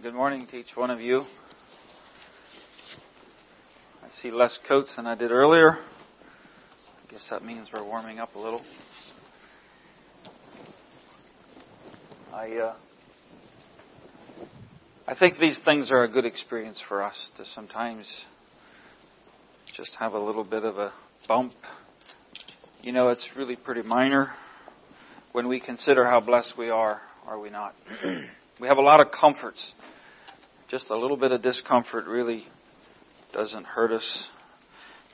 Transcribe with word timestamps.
Good 0.00 0.14
morning 0.14 0.46
to 0.52 0.56
each 0.56 0.76
one 0.76 0.90
of 0.90 1.00
you. 1.00 1.24
I 4.00 4.10
see 4.10 4.30
less 4.30 4.56
coats 4.68 4.94
than 4.94 5.08
I 5.08 5.16
did 5.16 5.32
earlier. 5.32 5.72
I 5.72 7.10
guess 7.10 7.28
that 7.30 7.44
means 7.44 7.70
we're 7.74 7.82
warming 7.82 8.20
up 8.20 8.36
a 8.36 8.38
little. 8.38 8.62
I 12.32 12.52
uh, 12.58 12.76
I 15.08 15.16
think 15.16 15.38
these 15.38 15.58
things 15.58 15.90
are 15.90 16.04
a 16.04 16.08
good 16.08 16.26
experience 16.26 16.80
for 16.80 17.02
us 17.02 17.32
to 17.36 17.44
sometimes 17.44 18.24
just 19.74 19.96
have 19.96 20.12
a 20.12 20.20
little 20.20 20.44
bit 20.44 20.62
of 20.62 20.78
a 20.78 20.92
bump. 21.26 21.54
You 22.82 22.92
know, 22.92 23.08
it's 23.08 23.30
really 23.36 23.56
pretty 23.56 23.82
minor 23.82 24.30
when 25.32 25.48
we 25.48 25.58
consider 25.58 26.04
how 26.04 26.20
blessed 26.20 26.54
we 26.56 26.70
are, 26.70 27.00
are 27.26 27.40
we 27.40 27.50
not? 27.50 27.74
we 28.60 28.66
have 28.66 28.78
a 28.78 28.82
lot 28.82 29.00
of 29.00 29.12
comforts. 29.12 29.72
Just 30.68 30.90
a 30.90 30.96
little 30.98 31.16
bit 31.16 31.32
of 31.32 31.42
discomfort 31.42 32.06
really 32.06 32.44
doesn't 33.32 33.64
hurt 33.64 33.92
us. 33.92 34.28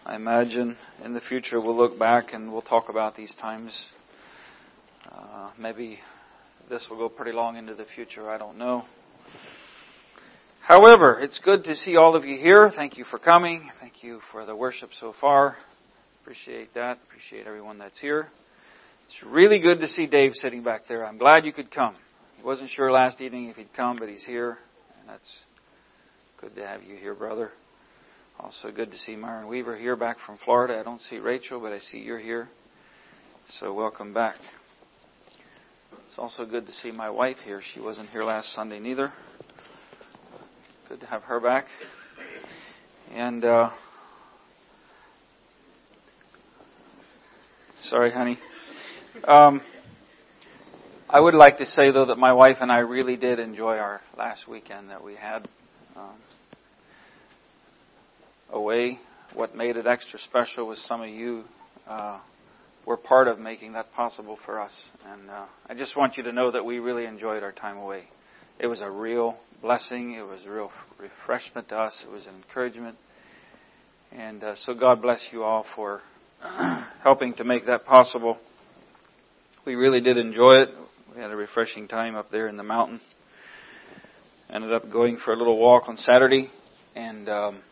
I 0.06 0.16
imagine 0.16 0.76
in 1.04 1.14
the 1.14 1.20
future 1.20 1.60
we'll 1.60 1.76
look 1.76 1.98
back 1.98 2.32
and 2.32 2.52
we'll 2.52 2.62
talk 2.62 2.88
about 2.88 3.14
these 3.14 3.34
times. 3.34 3.90
Uh, 5.10 5.50
maybe 5.58 5.98
this 6.68 6.88
will 6.88 6.96
go 6.96 7.08
pretty 7.08 7.32
long 7.32 7.56
into 7.56 7.74
the 7.74 7.84
future. 7.84 8.28
I 8.28 8.38
don't 8.38 8.58
know. 8.58 8.84
However, 10.60 11.20
it's 11.20 11.38
good 11.38 11.64
to 11.64 11.76
see 11.76 11.96
all 11.96 12.16
of 12.16 12.24
you 12.24 12.38
here. 12.38 12.70
Thank 12.74 12.96
you 12.96 13.04
for 13.04 13.18
coming. 13.18 13.70
Thank 13.80 14.02
you 14.02 14.20
for 14.32 14.46
the 14.46 14.56
worship 14.56 14.90
so 14.98 15.12
far. 15.20 15.56
Appreciate 16.22 16.72
that. 16.74 16.98
Appreciate 17.06 17.46
everyone 17.46 17.78
that's 17.78 17.98
here. 17.98 18.28
It's 19.04 19.22
really 19.22 19.58
good 19.58 19.80
to 19.80 19.88
see 19.88 20.06
Dave 20.06 20.32
sitting 20.34 20.62
back 20.62 20.86
there. 20.88 21.06
I'm 21.06 21.18
glad 21.18 21.44
you 21.44 21.52
could 21.52 21.70
come. 21.70 21.94
Wasn't 22.44 22.68
sure 22.68 22.92
last 22.92 23.22
evening 23.22 23.48
if 23.48 23.56
he'd 23.56 23.72
come, 23.72 23.96
but 23.96 24.10
he's 24.10 24.22
here, 24.22 24.58
and 25.00 25.08
that's 25.08 25.44
good 26.38 26.54
to 26.56 26.66
have 26.66 26.82
you 26.82 26.94
here, 26.94 27.14
brother. 27.14 27.50
Also 28.38 28.70
good 28.70 28.90
to 28.90 28.98
see 28.98 29.16
Myron 29.16 29.48
Weaver 29.48 29.78
here 29.78 29.96
back 29.96 30.18
from 30.18 30.36
Florida. 30.36 30.78
I 30.78 30.82
don't 30.82 31.00
see 31.00 31.16
Rachel, 31.16 31.58
but 31.58 31.72
I 31.72 31.78
see 31.78 32.00
you're 32.00 32.18
here. 32.18 32.50
So 33.48 33.72
welcome 33.72 34.12
back. 34.12 34.36
It's 36.06 36.18
also 36.18 36.44
good 36.44 36.66
to 36.66 36.72
see 36.72 36.90
my 36.90 37.08
wife 37.08 37.38
here. 37.46 37.62
She 37.62 37.80
wasn't 37.80 38.10
here 38.10 38.24
last 38.24 38.52
Sunday 38.52 38.78
neither. 38.78 39.10
Good 40.90 41.00
to 41.00 41.06
have 41.06 41.22
her 41.22 41.40
back. 41.40 41.64
And, 43.14 43.42
uh, 43.42 43.70
sorry, 47.84 48.12
honey. 48.12 48.36
Um, 49.26 49.62
I 51.14 51.20
would 51.20 51.34
like 51.34 51.58
to 51.58 51.66
say, 51.66 51.92
though, 51.92 52.06
that 52.06 52.18
my 52.18 52.32
wife 52.32 52.56
and 52.60 52.72
I 52.72 52.78
really 52.78 53.16
did 53.16 53.38
enjoy 53.38 53.76
our 53.76 54.00
last 54.18 54.48
weekend 54.48 54.90
that 54.90 55.04
we 55.04 55.14
had 55.14 55.46
um, 55.94 56.16
away. 58.50 58.98
What 59.32 59.54
made 59.54 59.76
it 59.76 59.86
extra 59.86 60.18
special 60.18 60.66
was 60.66 60.82
some 60.82 61.02
of 61.02 61.08
you 61.08 61.44
uh, 61.86 62.18
were 62.84 62.96
part 62.96 63.28
of 63.28 63.38
making 63.38 63.74
that 63.74 63.92
possible 63.92 64.40
for 64.44 64.58
us. 64.58 64.72
And 65.06 65.30
uh, 65.30 65.46
I 65.68 65.74
just 65.74 65.96
want 65.96 66.16
you 66.16 66.24
to 66.24 66.32
know 66.32 66.50
that 66.50 66.64
we 66.64 66.80
really 66.80 67.06
enjoyed 67.06 67.44
our 67.44 67.52
time 67.52 67.76
away. 67.76 68.08
It 68.58 68.66
was 68.66 68.80
a 68.80 68.90
real 68.90 69.38
blessing. 69.62 70.14
It 70.14 70.26
was 70.26 70.44
a 70.44 70.50
real 70.50 70.72
refreshment 70.98 71.68
to 71.68 71.76
us. 71.76 71.96
It 72.04 72.10
was 72.10 72.26
an 72.26 72.34
encouragement. 72.34 72.96
And 74.10 74.42
uh, 74.42 74.56
so 74.56 74.74
God 74.74 75.00
bless 75.00 75.28
you 75.30 75.44
all 75.44 75.64
for 75.76 76.00
helping 77.04 77.34
to 77.34 77.44
make 77.44 77.66
that 77.66 77.84
possible. 77.84 78.36
We 79.64 79.76
really 79.76 80.00
did 80.00 80.18
enjoy 80.18 80.54
it. 80.54 80.70
We 81.14 81.22
had 81.22 81.30
a 81.30 81.36
refreshing 81.36 81.86
time 81.86 82.16
up 82.16 82.32
there 82.32 82.48
in 82.48 82.56
the 82.56 82.64
mountain. 82.64 83.00
Ended 84.50 84.72
up 84.72 84.90
going 84.90 85.16
for 85.16 85.32
a 85.32 85.36
little 85.36 85.56
walk 85.56 85.84
on 85.88 85.96
Saturday 85.96 86.50
and 86.96 87.28
um, 87.28 87.62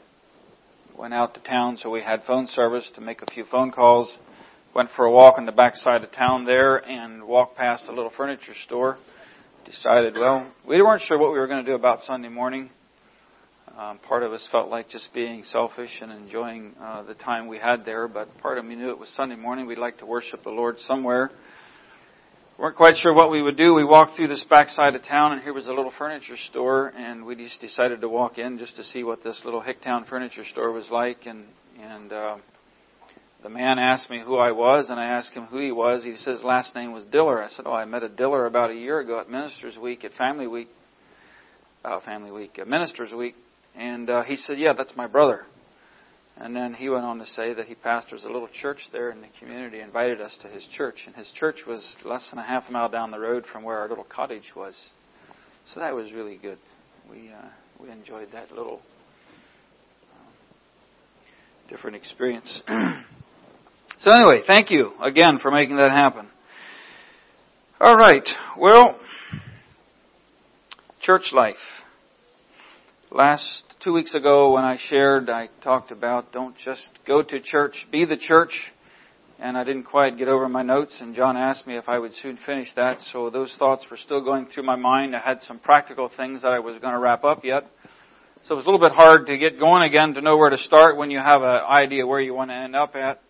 went 0.96 1.12
out 1.12 1.34
to 1.34 1.40
town, 1.40 1.76
so 1.76 1.90
we 1.90 2.02
had 2.02 2.22
phone 2.22 2.46
service 2.46 2.92
to 2.94 3.00
make 3.00 3.20
a 3.20 3.26
few 3.32 3.44
phone 3.44 3.72
calls. 3.72 4.16
Went 4.76 4.90
for 4.92 5.06
a 5.06 5.10
walk 5.10 5.38
on 5.38 5.46
the 5.46 5.52
backside 5.52 6.04
of 6.04 6.12
town 6.12 6.44
there 6.44 6.76
and 6.88 7.24
walked 7.24 7.56
past 7.56 7.88
a 7.88 7.92
little 7.92 8.12
furniture 8.16 8.54
store 8.54 8.96
decided, 9.64 10.14
well, 10.14 10.52
we 10.68 10.80
weren't 10.80 11.02
sure 11.02 11.18
what 11.18 11.32
we 11.32 11.38
were 11.40 11.48
going 11.48 11.64
to 11.64 11.68
do 11.68 11.74
about 11.74 12.02
Sunday 12.02 12.28
morning. 12.28 12.70
Um, 13.76 13.98
part 13.98 14.22
of 14.22 14.32
us 14.32 14.48
felt 14.52 14.68
like 14.68 14.88
just 14.88 15.12
being 15.12 15.42
selfish 15.42 15.98
and 16.00 16.12
enjoying 16.12 16.74
uh, 16.80 17.02
the 17.02 17.14
time 17.14 17.48
we 17.48 17.58
had 17.58 17.84
there, 17.84 18.06
but 18.06 18.38
part 18.38 18.58
of 18.58 18.64
me 18.64 18.76
knew 18.76 18.90
it 18.90 18.98
was 19.00 19.08
Sunday 19.08 19.34
morning. 19.34 19.66
We'd 19.66 19.78
like 19.78 19.98
to 19.98 20.06
worship 20.06 20.44
the 20.44 20.50
Lord 20.50 20.78
somewhere. 20.78 21.30
Weren't 22.62 22.76
quite 22.76 22.96
sure 22.96 23.12
what 23.12 23.32
we 23.32 23.42
would 23.42 23.56
do. 23.56 23.74
We 23.74 23.84
walked 23.84 24.14
through 24.14 24.28
this 24.28 24.44
backside 24.44 24.94
of 24.94 25.02
town, 25.02 25.32
and 25.32 25.42
here 25.42 25.52
was 25.52 25.66
a 25.66 25.72
little 25.72 25.90
furniture 25.90 26.36
store, 26.36 26.92
and 26.96 27.24
we 27.24 27.34
just 27.34 27.60
decided 27.60 28.00
to 28.02 28.08
walk 28.08 28.38
in 28.38 28.56
just 28.58 28.76
to 28.76 28.84
see 28.84 29.02
what 29.02 29.24
this 29.24 29.44
little 29.44 29.60
Hicktown 29.60 30.06
furniture 30.06 30.44
store 30.44 30.70
was 30.70 30.88
like, 30.88 31.26
and 31.26 31.44
and 31.80 32.12
uh, 32.12 32.36
the 33.42 33.48
man 33.48 33.80
asked 33.80 34.10
me 34.10 34.22
who 34.24 34.36
I 34.36 34.52
was, 34.52 34.90
and 34.90 35.00
I 35.00 35.06
asked 35.06 35.32
him 35.32 35.46
who 35.46 35.58
he 35.58 35.72
was. 35.72 36.04
He 36.04 36.10
his 36.10 36.44
last 36.44 36.76
name 36.76 36.92
was 36.92 37.04
Diller. 37.04 37.42
I 37.42 37.48
said, 37.48 37.66
"Oh, 37.66 37.72
I 37.72 37.84
met 37.84 38.04
a 38.04 38.08
Diller 38.08 38.46
about 38.46 38.70
a 38.70 38.74
year 38.74 39.00
ago 39.00 39.18
at 39.18 39.28
Ministers 39.28 39.76
Week, 39.76 40.04
at 40.04 40.12
Family 40.12 40.46
Week, 40.46 40.68
uh, 41.84 41.98
Family 41.98 42.30
Week, 42.30 42.60
uh, 42.62 42.64
Ministers 42.64 43.12
Week." 43.12 43.34
And 43.74 44.08
uh, 44.08 44.22
he 44.22 44.36
said, 44.36 44.58
"Yeah, 44.58 44.74
that's 44.78 44.96
my 44.96 45.08
brother." 45.08 45.46
And 46.38 46.56
then 46.56 46.74
he 46.74 46.88
went 46.88 47.04
on 47.04 47.18
to 47.18 47.26
say 47.26 47.54
that 47.54 47.66
he 47.66 47.74
pastors 47.74 48.24
a 48.24 48.28
little 48.28 48.48
church 48.48 48.88
there 48.92 49.10
in 49.10 49.20
the 49.20 49.28
community, 49.38 49.80
invited 49.80 50.20
us 50.20 50.38
to 50.42 50.48
his 50.48 50.64
church, 50.66 51.04
and 51.06 51.14
his 51.14 51.30
church 51.32 51.66
was 51.66 51.96
less 52.04 52.30
than 52.30 52.38
a 52.38 52.42
half 52.42 52.68
a 52.68 52.72
mile 52.72 52.88
down 52.88 53.10
the 53.10 53.20
road 53.20 53.44
from 53.46 53.62
where 53.62 53.78
our 53.78 53.88
little 53.88 54.04
cottage 54.04 54.52
was. 54.56 54.74
So 55.66 55.80
that 55.80 55.94
was 55.94 56.12
really 56.12 56.38
good. 56.38 56.58
We 57.08 57.30
uh, 57.30 57.48
we 57.78 57.90
enjoyed 57.90 58.32
that 58.32 58.50
little 58.50 58.80
uh, 60.12 60.30
different 61.68 61.96
experience. 61.96 62.62
So 64.02 64.10
anyway, 64.10 64.42
thank 64.44 64.72
you 64.72 64.90
again 65.00 65.38
for 65.38 65.52
making 65.52 65.76
that 65.76 65.92
happen. 65.92 66.28
All 67.78 67.94
right. 67.94 68.28
Well, 68.58 68.98
church 71.00 71.32
life. 71.32 71.81
Last 73.14 73.76
two 73.80 73.92
weeks 73.92 74.14
ago 74.14 74.54
when 74.54 74.64
I 74.64 74.78
shared, 74.78 75.28
I 75.28 75.50
talked 75.62 75.90
about 75.90 76.32
don't 76.32 76.56
just 76.56 76.88
go 77.06 77.22
to 77.22 77.40
church, 77.40 77.86
be 77.92 78.06
the 78.06 78.16
church. 78.16 78.72
And 79.38 79.54
I 79.54 79.64
didn't 79.64 79.82
quite 79.82 80.16
get 80.16 80.28
over 80.28 80.48
my 80.48 80.62
notes 80.62 80.96
and 80.98 81.14
John 81.14 81.36
asked 81.36 81.66
me 81.66 81.76
if 81.76 81.90
I 81.90 81.98
would 81.98 82.14
soon 82.14 82.38
finish 82.38 82.72
that. 82.74 83.02
So 83.02 83.28
those 83.28 83.54
thoughts 83.58 83.86
were 83.90 83.98
still 83.98 84.24
going 84.24 84.46
through 84.46 84.62
my 84.62 84.76
mind. 84.76 85.14
I 85.14 85.18
had 85.18 85.42
some 85.42 85.58
practical 85.58 86.08
things 86.08 86.40
that 86.40 86.52
I 86.52 86.60
was 86.60 86.78
going 86.78 86.94
to 86.94 86.98
wrap 86.98 87.22
up 87.22 87.44
yet. 87.44 87.66
So 88.44 88.54
it 88.54 88.56
was 88.56 88.64
a 88.64 88.70
little 88.70 88.80
bit 88.80 88.92
hard 88.92 89.26
to 89.26 89.36
get 89.36 89.60
going 89.60 89.82
again 89.82 90.14
to 90.14 90.22
know 90.22 90.38
where 90.38 90.48
to 90.48 90.56
start 90.56 90.96
when 90.96 91.10
you 91.10 91.18
have 91.18 91.42
an 91.42 91.60
idea 91.68 92.06
where 92.06 92.20
you 92.20 92.32
want 92.32 92.48
to 92.48 92.56
end 92.56 92.74
up 92.74 92.96
at. 92.96 93.20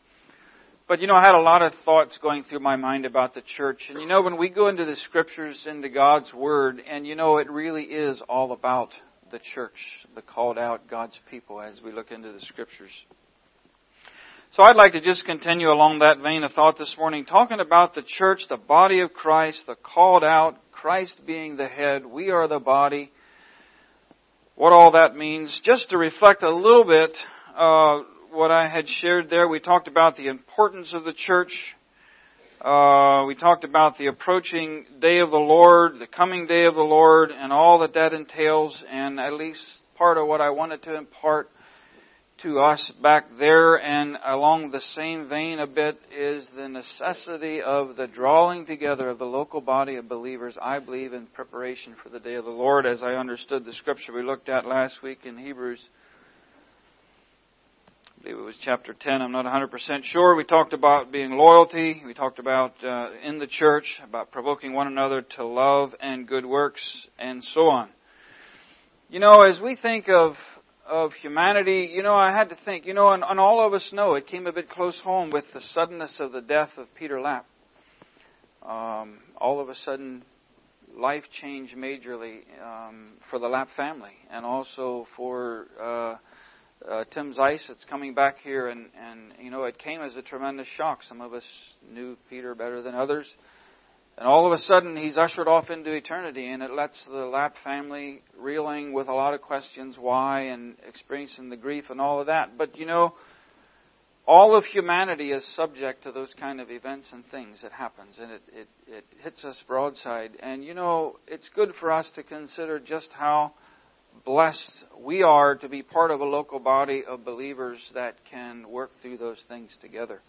But 0.86 1.00
you 1.00 1.08
know, 1.08 1.16
I 1.16 1.24
had 1.24 1.34
a 1.34 1.40
lot 1.40 1.60
of 1.60 1.74
thoughts 1.84 2.18
going 2.22 2.44
through 2.44 2.60
my 2.60 2.76
mind 2.76 3.04
about 3.04 3.34
the 3.34 3.42
church. 3.42 3.86
And 3.88 3.98
you 3.98 4.06
know, 4.06 4.22
when 4.22 4.38
we 4.38 4.48
go 4.48 4.68
into 4.68 4.84
the 4.84 4.94
scriptures, 4.94 5.66
into 5.68 5.88
God's 5.88 6.32
Word, 6.32 6.80
and 6.88 7.04
you 7.04 7.16
know, 7.16 7.38
it 7.38 7.50
really 7.50 7.82
is 7.82 8.22
all 8.28 8.52
about 8.52 8.92
the 9.32 9.40
church, 9.40 10.06
the 10.14 10.22
called 10.22 10.58
out 10.58 10.88
God's 10.88 11.18
people 11.30 11.60
as 11.60 11.80
we 11.82 11.90
look 11.90 12.12
into 12.12 12.30
the 12.30 12.40
scriptures. 12.40 12.92
So 14.50 14.62
I'd 14.62 14.76
like 14.76 14.92
to 14.92 15.00
just 15.00 15.24
continue 15.24 15.70
along 15.70 16.00
that 16.00 16.18
vein 16.18 16.44
of 16.44 16.52
thought 16.52 16.76
this 16.76 16.94
morning, 16.98 17.24
talking 17.24 17.58
about 17.58 17.94
the 17.94 18.02
church, 18.02 18.44
the 18.50 18.58
body 18.58 19.00
of 19.00 19.14
Christ, 19.14 19.66
the 19.66 19.74
called 19.74 20.22
out, 20.22 20.58
Christ 20.70 21.20
being 21.26 21.56
the 21.56 21.66
head, 21.66 22.04
we 22.04 22.30
are 22.30 22.46
the 22.46 22.60
body. 22.60 23.10
What 24.54 24.74
all 24.74 24.92
that 24.92 25.16
means, 25.16 25.58
just 25.64 25.90
to 25.90 25.98
reflect 25.98 26.42
a 26.42 26.54
little 26.54 26.84
bit 26.84 27.16
uh, 27.56 28.02
what 28.30 28.50
I 28.50 28.68
had 28.68 28.86
shared 28.86 29.30
there. 29.30 29.48
We 29.48 29.60
talked 29.60 29.88
about 29.88 30.16
the 30.16 30.28
importance 30.28 30.92
of 30.92 31.04
the 31.04 31.14
church. 31.14 31.74
Uh, 32.62 33.24
we 33.26 33.34
talked 33.34 33.64
about 33.64 33.98
the 33.98 34.06
approaching 34.06 34.86
day 35.00 35.18
of 35.18 35.32
the 35.32 35.36
Lord, 35.36 35.98
the 35.98 36.06
coming 36.06 36.46
day 36.46 36.64
of 36.66 36.76
the 36.76 36.80
Lord, 36.80 37.32
and 37.32 37.52
all 37.52 37.80
that 37.80 37.94
that 37.94 38.12
entails. 38.12 38.80
And 38.88 39.18
at 39.18 39.32
least 39.32 39.82
part 39.96 40.16
of 40.16 40.28
what 40.28 40.40
I 40.40 40.50
wanted 40.50 40.80
to 40.84 40.96
impart 40.96 41.50
to 42.42 42.60
us 42.60 42.92
back 43.02 43.24
there 43.36 43.80
and 43.80 44.16
along 44.24 44.70
the 44.70 44.80
same 44.80 45.28
vein 45.28 45.58
a 45.58 45.66
bit 45.66 45.98
is 46.16 46.48
the 46.54 46.68
necessity 46.68 47.60
of 47.60 47.96
the 47.96 48.06
drawing 48.06 48.64
together 48.64 49.08
of 49.08 49.18
the 49.18 49.26
local 49.26 49.60
body 49.60 49.96
of 49.96 50.08
believers, 50.08 50.56
I 50.62 50.78
believe, 50.78 51.12
in 51.12 51.26
preparation 51.26 51.96
for 52.00 52.10
the 52.10 52.20
day 52.20 52.34
of 52.34 52.44
the 52.44 52.50
Lord, 52.50 52.86
as 52.86 53.02
I 53.02 53.14
understood 53.14 53.64
the 53.64 53.72
scripture 53.72 54.12
we 54.12 54.22
looked 54.22 54.48
at 54.48 54.66
last 54.66 55.02
week 55.02 55.20
in 55.24 55.36
Hebrews 55.36 55.88
I 58.22 58.24
believe 58.24 58.38
it 58.38 58.44
was 58.44 58.56
chapter 58.60 58.94
10. 58.94 59.20
I'm 59.20 59.32
not 59.32 59.46
100% 59.46 60.04
sure. 60.04 60.36
We 60.36 60.44
talked 60.44 60.74
about 60.74 61.10
being 61.10 61.32
loyalty. 61.32 62.00
We 62.06 62.14
talked 62.14 62.38
about 62.38 62.72
uh, 62.84 63.10
in 63.24 63.40
the 63.40 63.48
church, 63.48 64.00
about 64.04 64.30
provoking 64.30 64.74
one 64.74 64.86
another 64.86 65.22
to 65.22 65.44
love 65.44 65.92
and 65.98 66.28
good 66.28 66.46
works, 66.46 67.08
and 67.18 67.42
so 67.42 67.62
on. 67.62 67.88
You 69.10 69.18
know, 69.18 69.42
as 69.42 69.60
we 69.60 69.74
think 69.74 70.08
of 70.08 70.36
of 70.86 71.14
humanity, 71.14 71.90
you 71.92 72.04
know, 72.04 72.14
I 72.14 72.30
had 72.30 72.50
to 72.50 72.56
think, 72.64 72.86
you 72.86 72.94
know, 72.94 73.08
and, 73.08 73.24
and 73.24 73.40
all 73.40 73.66
of 73.66 73.72
us 73.72 73.92
know 73.92 74.14
it 74.14 74.28
came 74.28 74.46
a 74.46 74.52
bit 74.52 74.68
close 74.68 75.00
home 75.00 75.30
with 75.30 75.46
the 75.52 75.60
suddenness 75.60 76.20
of 76.20 76.30
the 76.30 76.42
death 76.42 76.70
of 76.76 76.86
Peter 76.94 77.20
Lapp. 77.20 77.46
Um, 78.62 79.18
all 79.36 79.58
of 79.58 79.68
a 79.68 79.74
sudden, 79.74 80.22
life 80.96 81.24
changed 81.32 81.76
majorly 81.76 82.42
um, 82.64 83.14
for 83.28 83.40
the 83.40 83.48
Lapp 83.48 83.70
family, 83.76 84.14
and 84.30 84.46
also 84.46 85.08
for 85.16 85.66
uh, 85.82 86.14
uh, 86.90 87.04
Tim 87.10 87.32
Zeiss 87.32 87.66
that's 87.68 87.84
coming 87.84 88.14
back 88.14 88.38
here, 88.38 88.68
and 88.68 88.86
and 88.98 89.32
you 89.40 89.50
know 89.50 89.64
it 89.64 89.78
came 89.78 90.00
as 90.00 90.16
a 90.16 90.22
tremendous 90.22 90.66
shock. 90.66 91.02
Some 91.02 91.20
of 91.20 91.32
us 91.32 91.44
knew 91.92 92.16
Peter 92.28 92.54
better 92.54 92.82
than 92.82 92.94
others, 92.94 93.34
and 94.18 94.26
all 94.26 94.46
of 94.46 94.52
a 94.52 94.58
sudden 94.58 94.96
he's 94.96 95.16
ushered 95.16 95.48
off 95.48 95.70
into 95.70 95.92
eternity, 95.92 96.50
and 96.50 96.62
it 96.62 96.72
lets 96.72 97.04
the 97.06 97.26
Lapp 97.26 97.56
family 97.64 98.22
reeling 98.36 98.92
with 98.92 99.08
a 99.08 99.14
lot 99.14 99.34
of 99.34 99.42
questions 99.42 99.98
why 99.98 100.42
and 100.42 100.76
experiencing 100.86 101.50
the 101.50 101.56
grief 101.56 101.90
and 101.90 102.00
all 102.00 102.20
of 102.20 102.26
that. 102.26 102.56
But 102.58 102.76
you 102.76 102.86
know 102.86 103.14
all 104.26 104.56
of 104.56 104.64
humanity 104.64 105.32
is 105.32 105.44
subject 105.44 106.04
to 106.04 106.12
those 106.12 106.32
kind 106.34 106.60
of 106.60 106.70
events 106.70 107.10
and 107.12 107.26
things 107.26 107.62
that 107.62 107.72
happens 107.72 108.18
and 108.20 108.30
it, 108.30 108.42
it, 108.52 108.68
it 108.86 109.04
hits 109.18 109.44
us 109.44 109.62
broadside 109.66 110.36
and 110.40 110.64
you 110.64 110.74
know 110.74 111.16
it's 111.26 111.48
good 111.48 111.74
for 111.74 111.90
us 111.90 112.08
to 112.14 112.22
consider 112.22 112.78
just 112.78 113.12
how 113.12 113.52
blessed 114.24 114.84
we 115.00 115.22
are 115.22 115.56
to 115.56 115.68
be 115.68 115.82
part 115.82 116.10
of 116.10 116.20
a 116.20 116.24
local 116.24 116.58
body 116.58 117.04
of 117.06 117.24
believers 117.24 117.90
that 117.94 118.14
can 118.30 118.68
work 118.68 118.90
through 119.00 119.16
those 119.16 119.44
things 119.48 119.76
together 119.80 120.20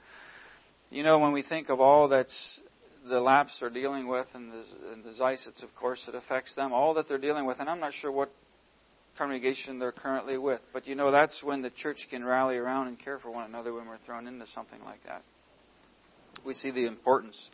you 0.90 1.04
know 1.04 1.20
when 1.20 1.32
we 1.32 1.44
think 1.44 1.70
of 1.70 1.80
all 1.80 2.08
that's 2.08 2.62
the 3.10 3.20
Lapps 3.20 3.62
are 3.62 3.70
dealing 3.70 4.08
with 4.08 4.28
and 4.34 4.50
the, 4.50 4.64
and 4.94 5.04
the 5.04 5.10
Zeissits, 5.10 5.62
of 5.62 5.76
course 5.76 6.06
it 6.08 6.16
affects 6.16 6.56
them 6.56 6.72
all 6.72 6.94
that 6.94 7.08
they're 7.08 7.18
dealing 7.18 7.46
with 7.46 7.60
and 7.60 7.70
i'm 7.70 7.80
not 7.80 7.94
sure 7.94 8.12
what 8.12 8.32
congregation 9.18 9.80
they're 9.80 9.92
currently 9.92 10.38
with. 10.38 10.62
But 10.72 10.88
you 10.88 10.96
know, 10.96 11.12
that's 11.12 11.44
when 11.44 11.62
the 11.62 11.70
church 11.70 12.08
can 12.10 12.24
rally 12.24 12.58
around 12.58 12.88
and 12.88 13.00
care 13.00 13.20
for 13.20 13.32
one 13.32 13.46
another 13.46 13.74
when 13.74 13.88
we're 13.88 13.98
thrown 14.00 14.28
into 14.28 14.48
something 14.48 14.84
like 14.84 15.04
that. 15.06 15.24
We 16.46 16.54
see 16.54 16.72
the 16.72 16.86
importance 16.86 17.50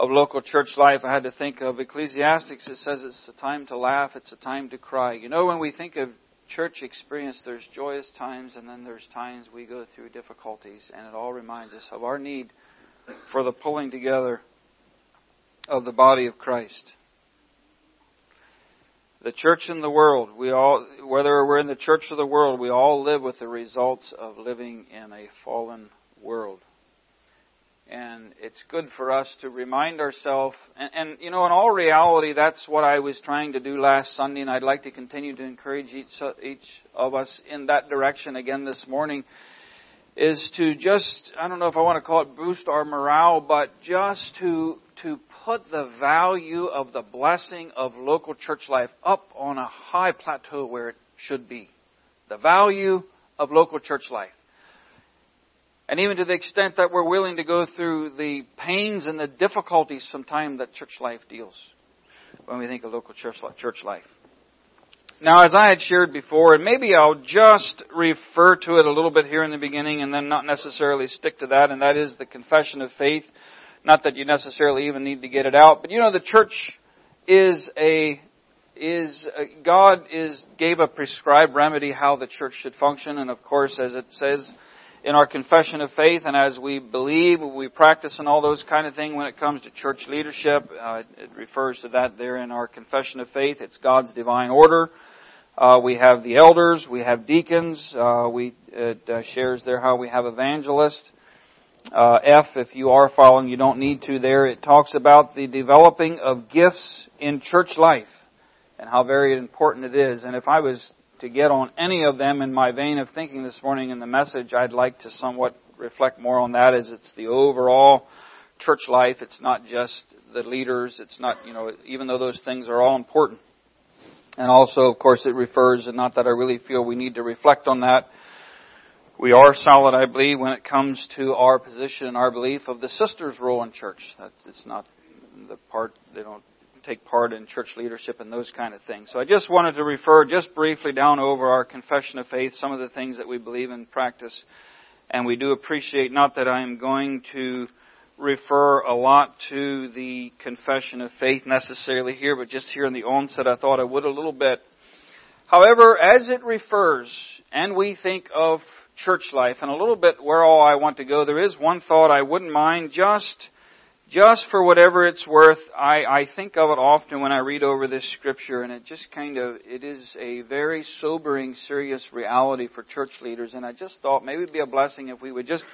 of 0.00 0.10
local 0.10 0.40
church 0.40 0.78
life. 0.78 1.02
I 1.04 1.12
had 1.12 1.24
to 1.24 1.30
think 1.30 1.60
of 1.60 1.78
Ecclesiastes. 1.78 2.66
It 2.66 2.76
says 2.76 3.04
it's 3.04 3.28
a 3.28 3.38
time 3.38 3.66
to 3.66 3.76
laugh, 3.76 4.12
it's 4.16 4.32
a 4.32 4.36
time 4.36 4.70
to 4.70 4.78
cry. 4.78 5.12
You 5.12 5.28
know, 5.28 5.44
when 5.44 5.58
we 5.58 5.72
think 5.72 5.96
of 5.96 6.08
church 6.48 6.82
experience, 6.82 7.42
there's 7.44 7.68
joyous 7.74 8.10
times 8.16 8.56
and 8.56 8.66
then 8.66 8.82
there's 8.82 9.06
times 9.12 9.50
we 9.52 9.66
go 9.66 9.84
through 9.94 10.08
difficulties, 10.08 10.90
and 10.96 11.06
it 11.06 11.14
all 11.14 11.34
reminds 11.34 11.74
us 11.74 11.86
of 11.92 12.02
our 12.02 12.18
need 12.18 12.50
for 13.30 13.42
the 13.42 13.52
pulling 13.52 13.90
together 13.90 14.40
of 15.68 15.84
the 15.84 15.92
body 15.92 16.26
of 16.26 16.38
Christ. 16.38 16.94
The 19.22 19.32
church 19.32 19.68
in 19.68 19.82
the 19.82 19.90
world, 19.90 20.30
we 20.34 20.50
all, 20.50 20.86
whether 21.04 21.44
we're 21.44 21.58
in 21.58 21.66
the 21.66 21.76
church 21.76 22.06
of 22.10 22.16
the 22.16 22.24
world, 22.24 22.58
we 22.58 22.70
all 22.70 23.02
live 23.02 23.20
with 23.20 23.38
the 23.38 23.48
results 23.48 24.14
of 24.18 24.38
living 24.38 24.86
in 24.90 25.12
a 25.12 25.26
fallen 25.44 25.90
world. 26.22 26.60
And 27.90 28.34
it's 28.40 28.62
good 28.68 28.88
for 28.96 29.10
us 29.10 29.36
to 29.40 29.50
remind 29.50 30.00
ourselves, 30.00 30.56
and, 30.76 30.90
and, 30.94 31.18
you 31.20 31.32
know, 31.32 31.44
in 31.44 31.50
all 31.50 31.72
reality, 31.72 32.32
that's 32.34 32.68
what 32.68 32.84
I 32.84 33.00
was 33.00 33.18
trying 33.18 33.54
to 33.54 33.60
do 33.60 33.80
last 33.80 34.14
Sunday, 34.14 34.42
and 34.42 34.50
I'd 34.50 34.62
like 34.62 34.84
to 34.84 34.92
continue 34.92 35.34
to 35.34 35.42
encourage 35.42 35.92
each, 35.92 36.22
each 36.40 36.84
of 36.94 37.14
us 37.14 37.42
in 37.50 37.66
that 37.66 37.88
direction 37.88 38.36
again 38.36 38.64
this 38.64 38.86
morning, 38.86 39.24
is 40.16 40.52
to 40.56 40.76
just, 40.76 41.32
I 41.36 41.48
don't 41.48 41.58
know 41.58 41.66
if 41.66 41.76
I 41.76 41.80
want 41.80 41.96
to 41.96 42.06
call 42.06 42.22
it 42.22 42.36
boost 42.36 42.68
our 42.68 42.84
morale, 42.84 43.40
but 43.40 43.70
just 43.82 44.36
to 44.36 44.78
to 45.02 45.18
put 45.44 45.70
the 45.70 45.90
value 45.98 46.66
of 46.66 46.92
the 46.92 47.02
blessing 47.02 47.70
of 47.74 47.96
local 47.96 48.34
church 48.34 48.68
life 48.68 48.90
up 49.02 49.30
on 49.34 49.56
a 49.56 49.66
high 49.66 50.12
plateau 50.12 50.66
where 50.66 50.90
it 50.90 50.96
should 51.16 51.48
be. 51.48 51.70
The 52.28 52.36
value 52.36 53.02
of 53.38 53.50
local 53.50 53.80
church 53.80 54.10
life. 54.10 54.28
And 55.90 56.00
even 56.00 56.16
to 56.18 56.24
the 56.24 56.32
extent 56.32 56.76
that 56.76 56.90
we're 56.92 57.06
willing 57.06 57.36
to 57.36 57.44
go 57.44 57.66
through 57.66 58.10
the 58.16 58.46
pains 58.56 59.06
and 59.06 59.20
the 59.20 59.26
difficulties 59.26 60.08
sometimes 60.10 60.58
that 60.60 60.72
church 60.72 60.98
life 61.00 61.20
deals 61.28 61.60
when 62.46 62.58
we 62.58 62.66
think 62.66 62.84
of 62.84 62.92
local 62.92 63.12
church 63.12 63.84
life. 63.84 64.04
Now, 65.20 65.44
as 65.44 65.54
I 65.54 65.68
had 65.68 65.82
shared 65.82 66.14
before, 66.14 66.54
and 66.54 66.64
maybe 66.64 66.94
I'll 66.94 67.16
just 67.16 67.84
refer 67.94 68.56
to 68.56 68.78
it 68.78 68.86
a 68.86 68.90
little 68.90 69.10
bit 69.10 69.26
here 69.26 69.44
in 69.44 69.50
the 69.50 69.58
beginning 69.58 70.00
and 70.00 70.14
then 70.14 70.30
not 70.30 70.46
necessarily 70.46 71.08
stick 71.08 71.40
to 71.40 71.48
that, 71.48 71.70
and 71.70 71.82
that 71.82 71.98
is 71.98 72.16
the 72.16 72.24
confession 72.24 72.80
of 72.80 72.90
faith 72.92 73.24
not 73.84 74.04
that 74.04 74.16
you 74.16 74.24
necessarily 74.24 74.86
even 74.88 75.04
need 75.04 75.22
to 75.22 75.28
get 75.28 75.46
it 75.46 75.54
out, 75.54 75.82
but 75.82 75.90
you 75.90 75.98
know 75.98 76.12
the 76.12 76.20
church 76.20 76.78
is 77.26 77.70
a 77.76 78.20
is 78.76 79.26
a, 79.36 79.62
God 79.62 80.06
is 80.10 80.44
gave 80.58 80.80
a 80.80 80.86
prescribed 80.86 81.54
remedy 81.54 81.92
how 81.92 82.16
the 82.16 82.26
church 82.26 82.54
should 82.54 82.74
function, 82.74 83.18
and 83.18 83.30
of 83.30 83.42
course, 83.42 83.78
as 83.82 83.94
it 83.94 84.06
says 84.10 84.52
in 85.02 85.14
our 85.14 85.26
confession 85.26 85.80
of 85.80 85.90
faith, 85.92 86.22
and 86.24 86.36
as 86.36 86.58
we 86.58 86.78
believe, 86.78 87.40
we 87.40 87.68
practice, 87.68 88.18
and 88.18 88.28
all 88.28 88.42
those 88.42 88.62
kind 88.62 88.86
of 88.86 88.94
things 88.94 89.14
when 89.14 89.26
it 89.26 89.38
comes 89.38 89.62
to 89.62 89.70
church 89.70 90.06
leadership, 90.08 90.70
uh, 90.78 91.02
it 91.16 91.30
refers 91.36 91.80
to 91.80 91.88
that 91.88 92.18
there 92.18 92.36
in 92.36 92.50
our 92.50 92.68
confession 92.68 93.20
of 93.20 93.28
faith. 93.30 93.58
It's 93.60 93.76
God's 93.78 94.12
divine 94.12 94.50
order. 94.50 94.90
Uh, 95.56 95.80
we 95.82 95.96
have 95.96 96.22
the 96.22 96.36
elders, 96.36 96.86
we 96.90 97.00
have 97.00 97.26
deacons. 97.26 97.92
Uh, 97.96 98.28
we 98.32 98.54
it 98.68 99.08
uh, 99.08 99.22
shares 99.22 99.64
there 99.64 99.80
how 99.80 99.96
we 99.96 100.08
have 100.08 100.24
evangelists 100.26 101.10
uh, 101.92 102.18
F, 102.22 102.46
if 102.56 102.74
you 102.74 102.90
are 102.90 103.08
following, 103.08 103.48
you 103.48 103.56
don't 103.56 103.78
need 103.78 104.02
to 104.02 104.18
there. 104.18 104.46
It 104.46 104.62
talks 104.62 104.94
about 104.94 105.34
the 105.34 105.46
developing 105.46 106.18
of 106.18 106.48
gifts 106.48 107.08
in 107.18 107.40
church 107.40 107.76
life 107.76 108.08
and 108.78 108.88
how 108.88 109.04
very 109.04 109.36
important 109.36 109.86
it 109.86 109.94
is. 109.94 110.24
And 110.24 110.36
if 110.36 110.46
I 110.46 110.60
was 110.60 110.92
to 111.20 111.28
get 111.28 111.50
on 111.50 111.70
any 111.76 112.04
of 112.04 112.18
them 112.18 112.42
in 112.42 112.52
my 112.52 112.72
vein 112.72 112.98
of 112.98 113.10
thinking 113.10 113.42
this 113.42 113.62
morning 113.62 113.90
in 113.90 114.00
the 114.00 114.06
message, 114.06 114.54
I'd 114.54 114.72
like 114.72 115.00
to 115.00 115.10
somewhat 115.10 115.54
reflect 115.76 116.18
more 116.18 116.38
on 116.38 116.52
that 116.52 116.74
as 116.74 116.92
it's 116.92 117.12
the 117.12 117.28
overall 117.28 118.06
church 118.58 118.88
life. 118.88 119.18
It's 119.20 119.40
not 119.40 119.66
just 119.66 120.14
the 120.32 120.42
leaders. 120.42 120.98
It's 121.00 121.20
not, 121.20 121.46
you 121.46 121.52
know, 121.52 121.72
even 121.86 122.06
though 122.06 122.18
those 122.18 122.40
things 122.42 122.68
are 122.68 122.80
all 122.80 122.96
important. 122.96 123.40
And 124.38 124.50
also, 124.50 124.82
of 124.82 124.98
course, 124.98 125.26
it 125.26 125.34
refers, 125.34 125.86
and 125.86 125.96
not 125.96 126.14
that 126.14 126.26
I 126.26 126.30
really 126.30 126.58
feel 126.58 126.84
we 126.84 126.94
need 126.94 127.16
to 127.16 127.22
reflect 127.22 127.66
on 127.66 127.80
that, 127.80 128.08
we 129.18 129.32
are 129.32 129.52
solid, 129.52 129.94
I 129.94 130.06
believe, 130.06 130.38
when 130.38 130.52
it 130.52 130.64
comes 130.64 131.06
to 131.16 131.34
our 131.34 131.58
position 131.58 132.06
and 132.06 132.16
our 132.16 132.30
belief 132.30 132.68
of 132.68 132.80
the 132.80 132.88
sisters' 132.88 133.38
role 133.38 133.62
in 133.62 133.72
church. 133.72 134.14
That's, 134.18 134.46
it's 134.46 134.64
not 134.64 134.86
the 135.48 135.58
part, 135.70 135.98
they 136.14 136.22
don't 136.22 136.42
take 136.82 137.04
part 137.04 137.32
in 137.32 137.46
church 137.46 137.76
leadership 137.76 138.20
and 138.20 138.32
those 138.32 138.50
kind 138.50 138.74
of 138.74 138.82
things. 138.82 139.10
So 139.12 139.20
I 139.20 139.24
just 139.24 139.50
wanted 139.50 139.74
to 139.74 139.84
refer 139.84 140.24
just 140.24 140.54
briefly 140.54 140.92
down 140.92 141.18
over 141.18 141.48
our 141.48 141.64
confession 141.64 142.18
of 142.18 142.26
faith, 142.26 142.54
some 142.54 142.72
of 142.72 142.78
the 142.78 142.88
things 142.88 143.18
that 143.18 143.28
we 143.28 143.38
believe 143.38 143.70
and 143.70 143.90
practice. 143.90 144.42
And 145.10 145.26
we 145.26 145.36
do 145.36 145.52
appreciate, 145.52 146.12
not 146.12 146.36
that 146.36 146.48
I'm 146.48 146.78
going 146.78 147.22
to 147.32 147.66
refer 148.16 148.80
a 148.80 148.94
lot 148.94 149.34
to 149.48 149.88
the 149.88 150.32
confession 150.38 151.00
of 151.00 151.10
faith 151.18 151.46
necessarily 151.46 152.14
here, 152.14 152.36
but 152.36 152.48
just 152.48 152.68
here 152.68 152.84
in 152.84 152.92
the 152.92 153.04
onset, 153.04 153.46
I 153.46 153.56
thought 153.56 153.80
I 153.80 153.84
would 153.84 154.04
a 154.04 154.10
little 154.10 154.32
bit. 154.32 154.60
However, 155.46 155.98
as 155.98 156.28
it 156.28 156.44
refers, 156.44 157.40
and 157.50 157.74
we 157.74 157.96
think 157.96 158.30
of 158.34 158.60
church 158.96 159.32
life 159.32 159.58
and 159.62 159.70
a 159.70 159.74
little 159.74 159.96
bit 159.96 160.22
where 160.22 160.42
all 160.42 160.62
I 160.62 160.74
want 160.74 160.98
to 160.98 161.04
go. 161.04 161.24
There 161.24 161.42
is 161.42 161.58
one 161.58 161.80
thought 161.80 162.10
I 162.10 162.22
wouldn't 162.22 162.52
mind 162.52 162.92
just 162.92 163.48
just 164.10 164.50
for 164.50 164.62
whatever 164.64 165.06
it's 165.06 165.24
worth, 165.24 165.60
I, 165.78 166.04
I 166.04 166.26
think 166.26 166.56
of 166.56 166.68
it 166.70 166.78
often 166.78 167.20
when 167.22 167.30
I 167.30 167.38
read 167.38 167.62
over 167.62 167.86
this 167.86 168.10
scripture, 168.10 168.62
and 168.62 168.72
it 168.72 168.84
just 168.84 169.10
kind 169.12 169.38
of 169.38 169.58
it 169.64 169.84
is 169.84 170.16
a 170.18 170.42
very 170.42 170.82
sobering, 170.82 171.54
serious 171.54 172.08
reality 172.12 172.66
for 172.66 172.82
church 172.82 173.12
leaders. 173.22 173.54
And 173.54 173.64
I 173.64 173.72
just 173.72 174.02
thought 174.02 174.24
maybe 174.24 174.42
it'd 174.42 174.52
be 174.52 174.58
a 174.58 174.66
blessing 174.66 175.08
if 175.08 175.22
we 175.22 175.30
would 175.30 175.46
just 175.46 175.64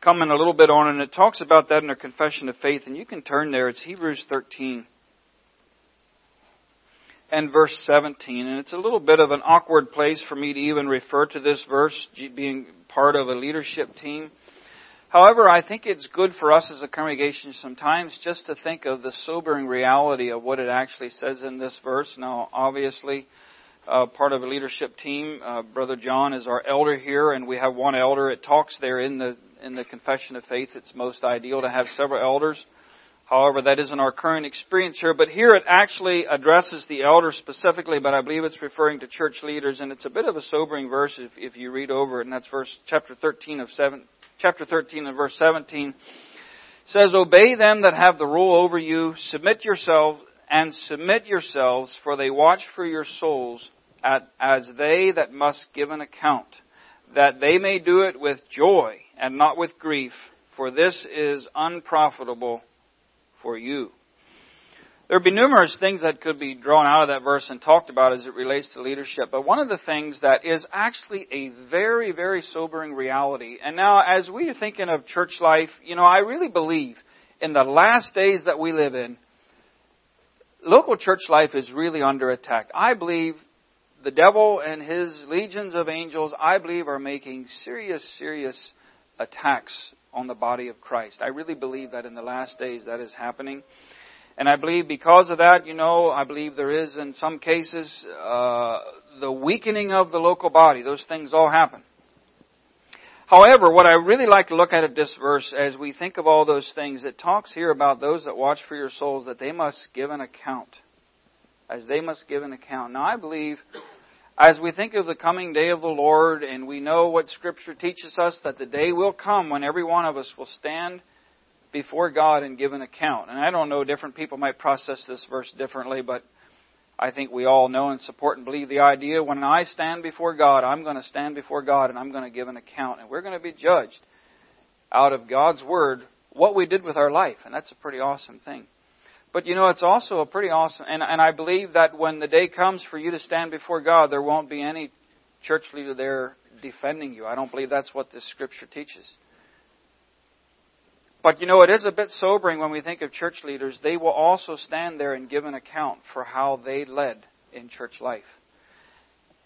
come 0.00 0.22
in 0.22 0.30
a 0.30 0.36
little 0.36 0.52
bit 0.52 0.70
on, 0.70 0.86
it. 0.86 0.90
and 0.90 1.00
it 1.02 1.12
talks 1.12 1.40
about 1.40 1.70
that 1.70 1.82
in 1.82 1.90
our 1.90 1.96
confession 1.96 2.48
of 2.48 2.56
faith. 2.56 2.84
And 2.86 2.96
you 2.96 3.04
can 3.04 3.20
turn 3.20 3.50
there; 3.50 3.66
it's 3.68 3.82
Hebrews 3.82 4.26
13 4.30 4.86
and 7.32 7.50
verse 7.50 7.76
17. 7.84 8.46
And 8.46 8.60
it's 8.60 8.72
a 8.72 8.78
little 8.78 9.00
bit 9.00 9.18
of 9.18 9.32
an 9.32 9.40
awkward 9.44 9.90
place 9.90 10.22
for 10.22 10.36
me 10.36 10.52
to 10.52 10.60
even 10.60 10.86
refer 10.86 11.26
to 11.26 11.40
this 11.40 11.64
verse, 11.68 12.08
being 12.14 12.66
part 12.86 13.16
of 13.16 13.26
a 13.26 13.34
leadership 13.34 13.96
team. 13.96 14.30
However, 15.12 15.46
I 15.46 15.60
think 15.60 15.84
it's 15.84 16.06
good 16.06 16.34
for 16.34 16.54
us 16.54 16.70
as 16.70 16.80
a 16.80 16.88
congregation 16.88 17.52
sometimes 17.52 18.18
just 18.24 18.46
to 18.46 18.54
think 18.54 18.86
of 18.86 19.02
the 19.02 19.12
sobering 19.12 19.66
reality 19.66 20.30
of 20.30 20.42
what 20.42 20.58
it 20.58 20.70
actually 20.70 21.10
says 21.10 21.42
in 21.42 21.58
this 21.58 21.78
verse. 21.84 22.14
Now, 22.16 22.48
obviously, 22.50 23.26
uh, 23.86 24.06
part 24.06 24.32
of 24.32 24.42
a 24.42 24.46
leadership 24.46 24.96
team, 24.96 25.42
uh, 25.44 25.60
Brother 25.64 25.96
John 25.96 26.32
is 26.32 26.46
our 26.46 26.66
elder 26.66 26.96
here, 26.96 27.32
and 27.32 27.46
we 27.46 27.58
have 27.58 27.74
one 27.74 27.94
elder. 27.94 28.30
It 28.30 28.42
talks 28.42 28.78
there 28.78 29.00
in 29.00 29.18
the 29.18 29.36
in 29.62 29.74
the 29.74 29.84
Confession 29.84 30.34
of 30.36 30.44
Faith. 30.44 30.70
It's 30.74 30.94
most 30.94 31.24
ideal 31.24 31.60
to 31.60 31.68
have 31.68 31.88
several 31.88 32.18
elders. 32.18 32.64
However, 33.26 33.60
that 33.62 33.78
isn't 33.78 34.00
our 34.00 34.12
current 34.12 34.46
experience 34.46 34.98
here, 34.98 35.12
but 35.12 35.28
here 35.28 35.54
it 35.54 35.64
actually 35.66 36.24
addresses 36.24 36.86
the 36.86 37.02
elders 37.02 37.36
specifically, 37.36 37.98
but 37.98 38.14
I 38.14 38.22
believe 38.22 38.44
it's 38.44 38.62
referring 38.62 39.00
to 39.00 39.06
church 39.06 39.42
leaders, 39.42 39.82
and 39.82 39.92
it's 39.92 40.06
a 40.06 40.10
bit 40.10 40.24
of 40.24 40.36
a 40.36 40.42
sobering 40.42 40.88
verse 40.88 41.18
if, 41.18 41.32
if 41.36 41.56
you 41.56 41.70
read 41.70 41.90
over 41.90 42.20
it, 42.20 42.24
and 42.24 42.32
that's 42.32 42.48
verse, 42.48 42.74
chapter 42.86 43.14
13 43.14 43.60
of 43.60 43.70
7, 43.70 44.04
chapter 44.42 44.64
13 44.64 45.06
and 45.06 45.16
verse 45.16 45.36
17. 45.38 45.94
Says, 46.84 47.14
Obey 47.14 47.54
them 47.54 47.82
that 47.82 47.94
have 47.94 48.18
the 48.18 48.26
rule 48.26 48.56
over 48.56 48.76
you, 48.76 49.14
submit 49.16 49.64
yourselves, 49.64 50.20
and 50.50 50.74
submit 50.74 51.26
yourselves, 51.26 51.96
for 52.02 52.16
they 52.16 52.28
watch 52.28 52.66
for 52.74 52.84
your 52.84 53.04
souls 53.04 53.70
at, 54.02 54.28
as 54.40 54.68
they 54.76 55.12
that 55.12 55.32
must 55.32 55.72
give 55.72 55.90
an 55.92 56.00
account, 56.00 56.48
that 57.14 57.40
they 57.40 57.58
may 57.58 57.78
do 57.78 58.02
it 58.02 58.18
with 58.18 58.40
joy 58.50 58.96
and 59.16 59.38
not 59.38 59.56
with 59.56 59.78
grief, 59.78 60.12
for 60.56 60.72
this 60.72 61.06
is 61.06 61.46
unprofitable 61.54 62.62
for 63.42 63.56
you. 63.56 63.92
There'd 65.12 65.22
be 65.22 65.30
numerous 65.30 65.76
things 65.76 66.00
that 66.00 66.22
could 66.22 66.40
be 66.40 66.54
drawn 66.54 66.86
out 66.86 67.02
of 67.02 67.08
that 67.08 67.22
verse 67.22 67.50
and 67.50 67.60
talked 67.60 67.90
about 67.90 68.14
as 68.14 68.24
it 68.24 68.32
relates 68.32 68.70
to 68.70 68.80
leadership, 68.80 69.28
but 69.30 69.44
one 69.44 69.58
of 69.58 69.68
the 69.68 69.76
things 69.76 70.20
that 70.20 70.42
is 70.46 70.66
actually 70.72 71.26
a 71.30 71.50
very, 71.68 72.12
very 72.12 72.40
sobering 72.40 72.94
reality, 72.94 73.58
and 73.62 73.76
now 73.76 73.98
as 73.98 74.30
we 74.30 74.48
are 74.48 74.54
thinking 74.54 74.88
of 74.88 75.04
church 75.04 75.38
life, 75.38 75.68
you 75.84 75.96
know, 75.96 76.02
I 76.02 76.20
really 76.20 76.48
believe 76.48 76.96
in 77.42 77.52
the 77.52 77.62
last 77.62 78.14
days 78.14 78.44
that 78.46 78.58
we 78.58 78.72
live 78.72 78.94
in, 78.94 79.18
local 80.64 80.96
church 80.96 81.28
life 81.28 81.54
is 81.54 81.70
really 81.70 82.00
under 82.00 82.30
attack. 82.30 82.70
I 82.72 82.94
believe 82.94 83.34
the 84.02 84.10
devil 84.10 84.60
and 84.60 84.80
his 84.80 85.26
legions 85.28 85.74
of 85.74 85.90
angels, 85.90 86.32
I 86.40 86.56
believe, 86.56 86.88
are 86.88 86.98
making 86.98 87.48
serious, 87.48 88.02
serious 88.16 88.72
attacks 89.18 89.94
on 90.14 90.26
the 90.26 90.34
body 90.34 90.68
of 90.68 90.80
Christ. 90.80 91.20
I 91.20 91.26
really 91.26 91.54
believe 91.54 91.90
that 91.90 92.06
in 92.06 92.14
the 92.14 92.22
last 92.22 92.58
days 92.58 92.86
that 92.86 93.00
is 93.00 93.12
happening. 93.12 93.62
And 94.38 94.48
I 94.48 94.56
believe 94.56 94.88
because 94.88 95.30
of 95.30 95.38
that, 95.38 95.66
you 95.66 95.74
know, 95.74 96.10
I 96.10 96.24
believe 96.24 96.56
there 96.56 96.70
is 96.70 96.96
in 96.96 97.12
some 97.12 97.38
cases 97.38 98.04
uh, 98.04 98.80
the 99.20 99.30
weakening 99.30 99.92
of 99.92 100.10
the 100.10 100.18
local 100.18 100.50
body. 100.50 100.82
Those 100.82 101.04
things 101.04 101.34
all 101.34 101.50
happen. 101.50 101.82
However, 103.26 103.72
what 103.72 103.86
I 103.86 103.94
really 103.94 104.26
like 104.26 104.48
to 104.48 104.56
look 104.56 104.72
at 104.72 104.84
at 104.84 104.94
this 104.94 105.14
verse 105.18 105.54
as 105.56 105.76
we 105.76 105.92
think 105.92 106.18
of 106.18 106.26
all 106.26 106.44
those 106.44 106.70
things, 106.74 107.04
it 107.04 107.18
talks 107.18 107.52
here 107.52 107.70
about 107.70 108.00
those 108.00 108.24
that 108.24 108.36
watch 108.36 108.62
for 108.68 108.76
your 108.76 108.90
souls 108.90 109.24
that 109.26 109.38
they 109.38 109.52
must 109.52 109.88
give 109.94 110.10
an 110.10 110.20
account. 110.20 110.68
As 111.70 111.86
they 111.86 112.00
must 112.00 112.28
give 112.28 112.42
an 112.42 112.52
account. 112.52 112.92
Now 112.92 113.04
I 113.04 113.16
believe 113.16 113.58
as 114.38 114.58
we 114.58 114.72
think 114.72 114.94
of 114.94 115.06
the 115.06 115.14
coming 115.14 115.52
day 115.52 115.68
of 115.68 115.80
the 115.80 115.86
Lord 115.86 116.42
and 116.42 116.66
we 116.66 116.80
know 116.80 117.08
what 117.08 117.28
scripture 117.28 117.74
teaches 117.74 118.18
us 118.18 118.40
that 118.44 118.58
the 118.58 118.66
day 118.66 118.92
will 118.92 119.12
come 119.12 119.50
when 119.50 119.64
every 119.64 119.84
one 119.84 120.04
of 120.04 120.16
us 120.16 120.34
will 120.36 120.46
stand 120.46 121.00
before 121.72 122.10
God 122.10 122.42
and 122.42 122.58
give 122.58 122.72
an 122.72 122.82
account. 122.82 123.30
And 123.30 123.38
I 123.38 123.50
don't 123.50 123.68
know, 123.68 123.84
different 123.84 124.14
people 124.14 124.38
might 124.38 124.58
process 124.58 125.04
this 125.04 125.26
verse 125.28 125.52
differently, 125.52 126.02
but 126.02 126.22
I 126.98 127.10
think 127.10 127.32
we 127.32 127.46
all 127.46 127.68
know 127.68 127.90
and 127.90 128.00
support 128.00 128.36
and 128.36 128.44
believe 128.44 128.68
the 128.68 128.80
idea 128.80 129.24
when 129.24 129.42
I 129.42 129.64
stand 129.64 130.02
before 130.02 130.34
God, 130.34 130.64
I'm 130.64 130.84
going 130.84 130.96
to 130.96 131.02
stand 131.02 131.34
before 131.34 131.62
God 131.62 131.90
and 131.90 131.98
I'm 131.98 132.12
going 132.12 132.24
to 132.24 132.30
give 132.30 132.48
an 132.48 132.56
account. 132.56 133.00
And 133.00 133.10
we're 133.10 133.22
going 133.22 133.36
to 133.36 133.42
be 133.42 133.52
judged 133.52 134.00
out 134.92 135.12
of 135.12 135.28
God's 135.28 135.62
Word 135.64 136.02
what 136.30 136.54
we 136.54 136.66
did 136.66 136.84
with 136.84 136.96
our 136.96 137.10
life. 137.10 137.38
And 137.44 137.54
that's 137.54 137.72
a 137.72 137.76
pretty 137.76 137.98
awesome 137.98 138.38
thing. 138.38 138.66
But 139.32 139.46
you 139.46 139.54
know, 139.54 139.68
it's 139.68 139.82
also 139.82 140.20
a 140.20 140.26
pretty 140.26 140.50
awesome, 140.50 140.84
and, 140.86 141.02
and 141.02 141.20
I 141.20 141.32
believe 141.32 141.72
that 141.72 141.96
when 141.96 142.18
the 142.18 142.28
day 142.28 142.48
comes 142.48 142.84
for 142.84 142.98
you 142.98 143.12
to 143.12 143.18
stand 143.18 143.50
before 143.50 143.80
God, 143.80 144.10
there 144.10 144.20
won't 144.20 144.50
be 144.50 144.60
any 144.60 144.90
church 145.42 145.64
leader 145.72 145.94
there 145.94 146.36
defending 146.60 147.14
you. 147.14 147.24
I 147.24 147.34
don't 147.34 147.50
believe 147.50 147.70
that's 147.70 147.94
what 147.94 148.10
this 148.10 148.28
scripture 148.28 148.66
teaches. 148.66 149.10
But 151.22 151.40
you 151.40 151.46
know, 151.46 151.62
it 151.62 151.70
is 151.70 151.86
a 151.86 151.92
bit 151.92 152.10
sobering 152.10 152.58
when 152.58 152.70
we 152.70 152.80
think 152.80 153.00
of 153.02 153.12
church 153.12 153.44
leaders. 153.44 153.78
They 153.82 153.96
will 153.96 154.08
also 154.08 154.56
stand 154.56 154.98
there 154.98 155.14
and 155.14 155.30
give 155.30 155.44
an 155.44 155.54
account 155.54 156.00
for 156.12 156.24
how 156.24 156.60
they 156.64 156.84
led 156.84 157.24
in 157.52 157.68
church 157.68 158.00
life. 158.00 158.24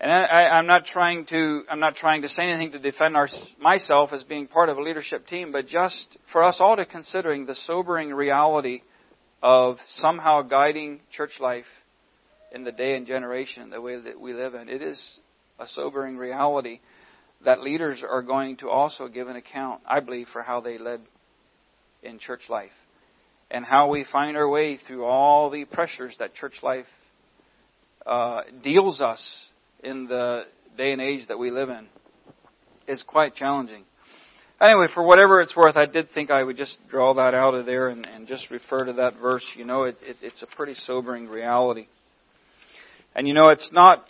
And 0.01 0.11
I, 0.11 0.59
am 0.59 0.67
not 0.67 0.85
trying 0.85 1.25
to 1.27 1.63
I'm 1.71 1.81
not 1.81 1.97
trying 1.97 2.23
to 2.23 2.29
say 2.29 2.45
anything 2.45 2.73
to 2.73 2.79
defend 2.79 3.17
our, 3.17 3.29
myself 3.59 4.13
as 4.13 4.23
being 4.23 4.47
part 4.47 4.69
of 4.69 4.77
a 4.77 4.83
leadership 4.83 5.27
team, 5.27 5.53
but 5.53 5.67
just 5.67 6.19
for 6.33 6.43
us 6.43 6.59
all 6.61 6.77
to 6.77 6.85
considering 6.85 7.47
the 7.47 7.55
sobering 7.55 8.13
reality 8.13 8.83
of 9.43 9.79
somehow 9.87 10.43
guiding 10.43 11.01
church 11.11 11.41
life 11.41 11.67
in 12.53 12.65
the 12.65 12.73
day 12.73 12.97
and 12.97 13.07
generation 13.07 13.71
the 13.71 13.81
way 13.81 13.99
that 13.99 14.21
we 14.21 14.35
live 14.35 14.55
in. 14.55 14.69
It 14.69 14.83
is 14.83 15.19
a 15.59 15.67
sobering 15.67 16.19
reality 16.19 16.81
that 17.45 17.63
leaders 17.63 18.03
are 18.03 18.23
going 18.23 18.59
to 18.59 18.69
also 18.69 19.09
give 19.09 19.29
an 19.29 19.37
account, 19.37 19.81
I 19.87 20.01
believe, 20.01 20.29
for 20.29 20.43
how 20.43 20.61
they 20.61 20.79
led 20.79 21.01
in 22.07 22.19
church 22.19 22.49
life 22.49 22.73
and 23.51 23.65
how 23.65 23.89
we 23.89 24.05
find 24.05 24.37
our 24.37 24.49
way 24.49 24.77
through 24.77 25.05
all 25.05 25.51
the 25.51 25.65
pressures 25.65 26.17
that 26.19 26.35
church 26.35 26.63
life 26.63 26.87
uh, 28.05 28.43
deals 28.63 29.01
us 29.01 29.49
in 29.83 30.07
the 30.07 30.45
day 30.77 30.93
and 30.93 31.01
age 31.01 31.27
that 31.29 31.39
we 31.39 31.51
live 31.51 31.69
in 31.69 31.87
is 32.87 33.03
quite 33.03 33.35
challenging. 33.35 33.85
Anyway, 34.61 34.87
for 34.93 35.03
whatever 35.03 35.41
it's 35.41 35.55
worth, 35.55 35.77
I 35.77 35.87
did 35.87 36.11
think 36.11 36.31
I 36.31 36.43
would 36.43 36.57
just 36.57 36.79
draw 36.89 37.15
that 37.15 37.35
out 37.35 37.55
of 37.55 37.67
there 37.67 37.89
and, 37.89 38.07
and 38.07 38.27
just 38.27 38.51
refer 38.51 38.85
to 38.85 38.95
that 38.95 39.19
verse. 39.21 39.47
You 39.55 39.67
know, 39.67 39.85
it, 39.85 39.97
it, 40.03 40.17
it's 40.23 40.43
a 40.43 40.47
pretty 40.47 40.75
sobering 40.75 41.29
reality. 41.29 41.89
And 43.15 43.29
you 43.29 43.35
know, 43.35 43.51
it's 43.51 43.71
not 43.73 44.07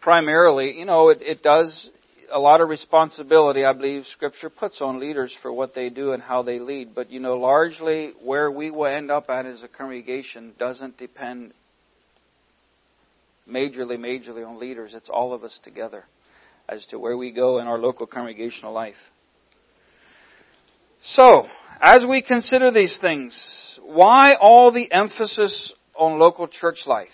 primarily, 0.00 0.76
you 0.76 0.84
know, 0.84 1.10
it, 1.10 1.18
it 1.22 1.42
does 1.42 1.90
a 2.30 2.38
lot 2.38 2.60
of 2.60 2.68
responsibility, 2.68 3.64
I 3.64 3.72
believe, 3.72 4.06
Scripture 4.06 4.50
puts 4.50 4.80
on 4.80 5.00
leaders 5.00 5.36
for 5.40 5.52
what 5.52 5.74
they 5.74 5.90
do 5.90 6.12
and 6.12 6.22
how 6.22 6.42
they 6.42 6.58
lead. 6.58 6.94
But, 6.94 7.10
you 7.10 7.20
know, 7.20 7.34
largely 7.34 8.12
where 8.22 8.50
we 8.50 8.70
will 8.70 8.86
end 8.86 9.10
up 9.10 9.30
at 9.30 9.46
as 9.46 9.62
a 9.62 9.68
congregation 9.68 10.52
doesn't 10.58 10.98
depend 10.98 11.52
majorly, 13.48 13.98
majorly 13.98 14.46
on 14.46 14.58
leaders. 14.58 14.94
It's 14.94 15.10
all 15.10 15.32
of 15.32 15.44
us 15.44 15.60
together 15.62 16.04
as 16.68 16.86
to 16.86 16.98
where 16.98 17.16
we 17.16 17.30
go 17.30 17.58
in 17.58 17.66
our 17.66 17.78
local 17.78 18.06
congregational 18.06 18.72
life. 18.72 18.96
So, 21.02 21.46
as 21.80 22.04
we 22.06 22.22
consider 22.22 22.70
these 22.70 22.98
things, 22.98 23.78
why 23.82 24.34
all 24.40 24.72
the 24.72 24.90
emphasis 24.90 25.72
on 25.94 26.18
local 26.18 26.48
church 26.48 26.86
life? 26.86 27.08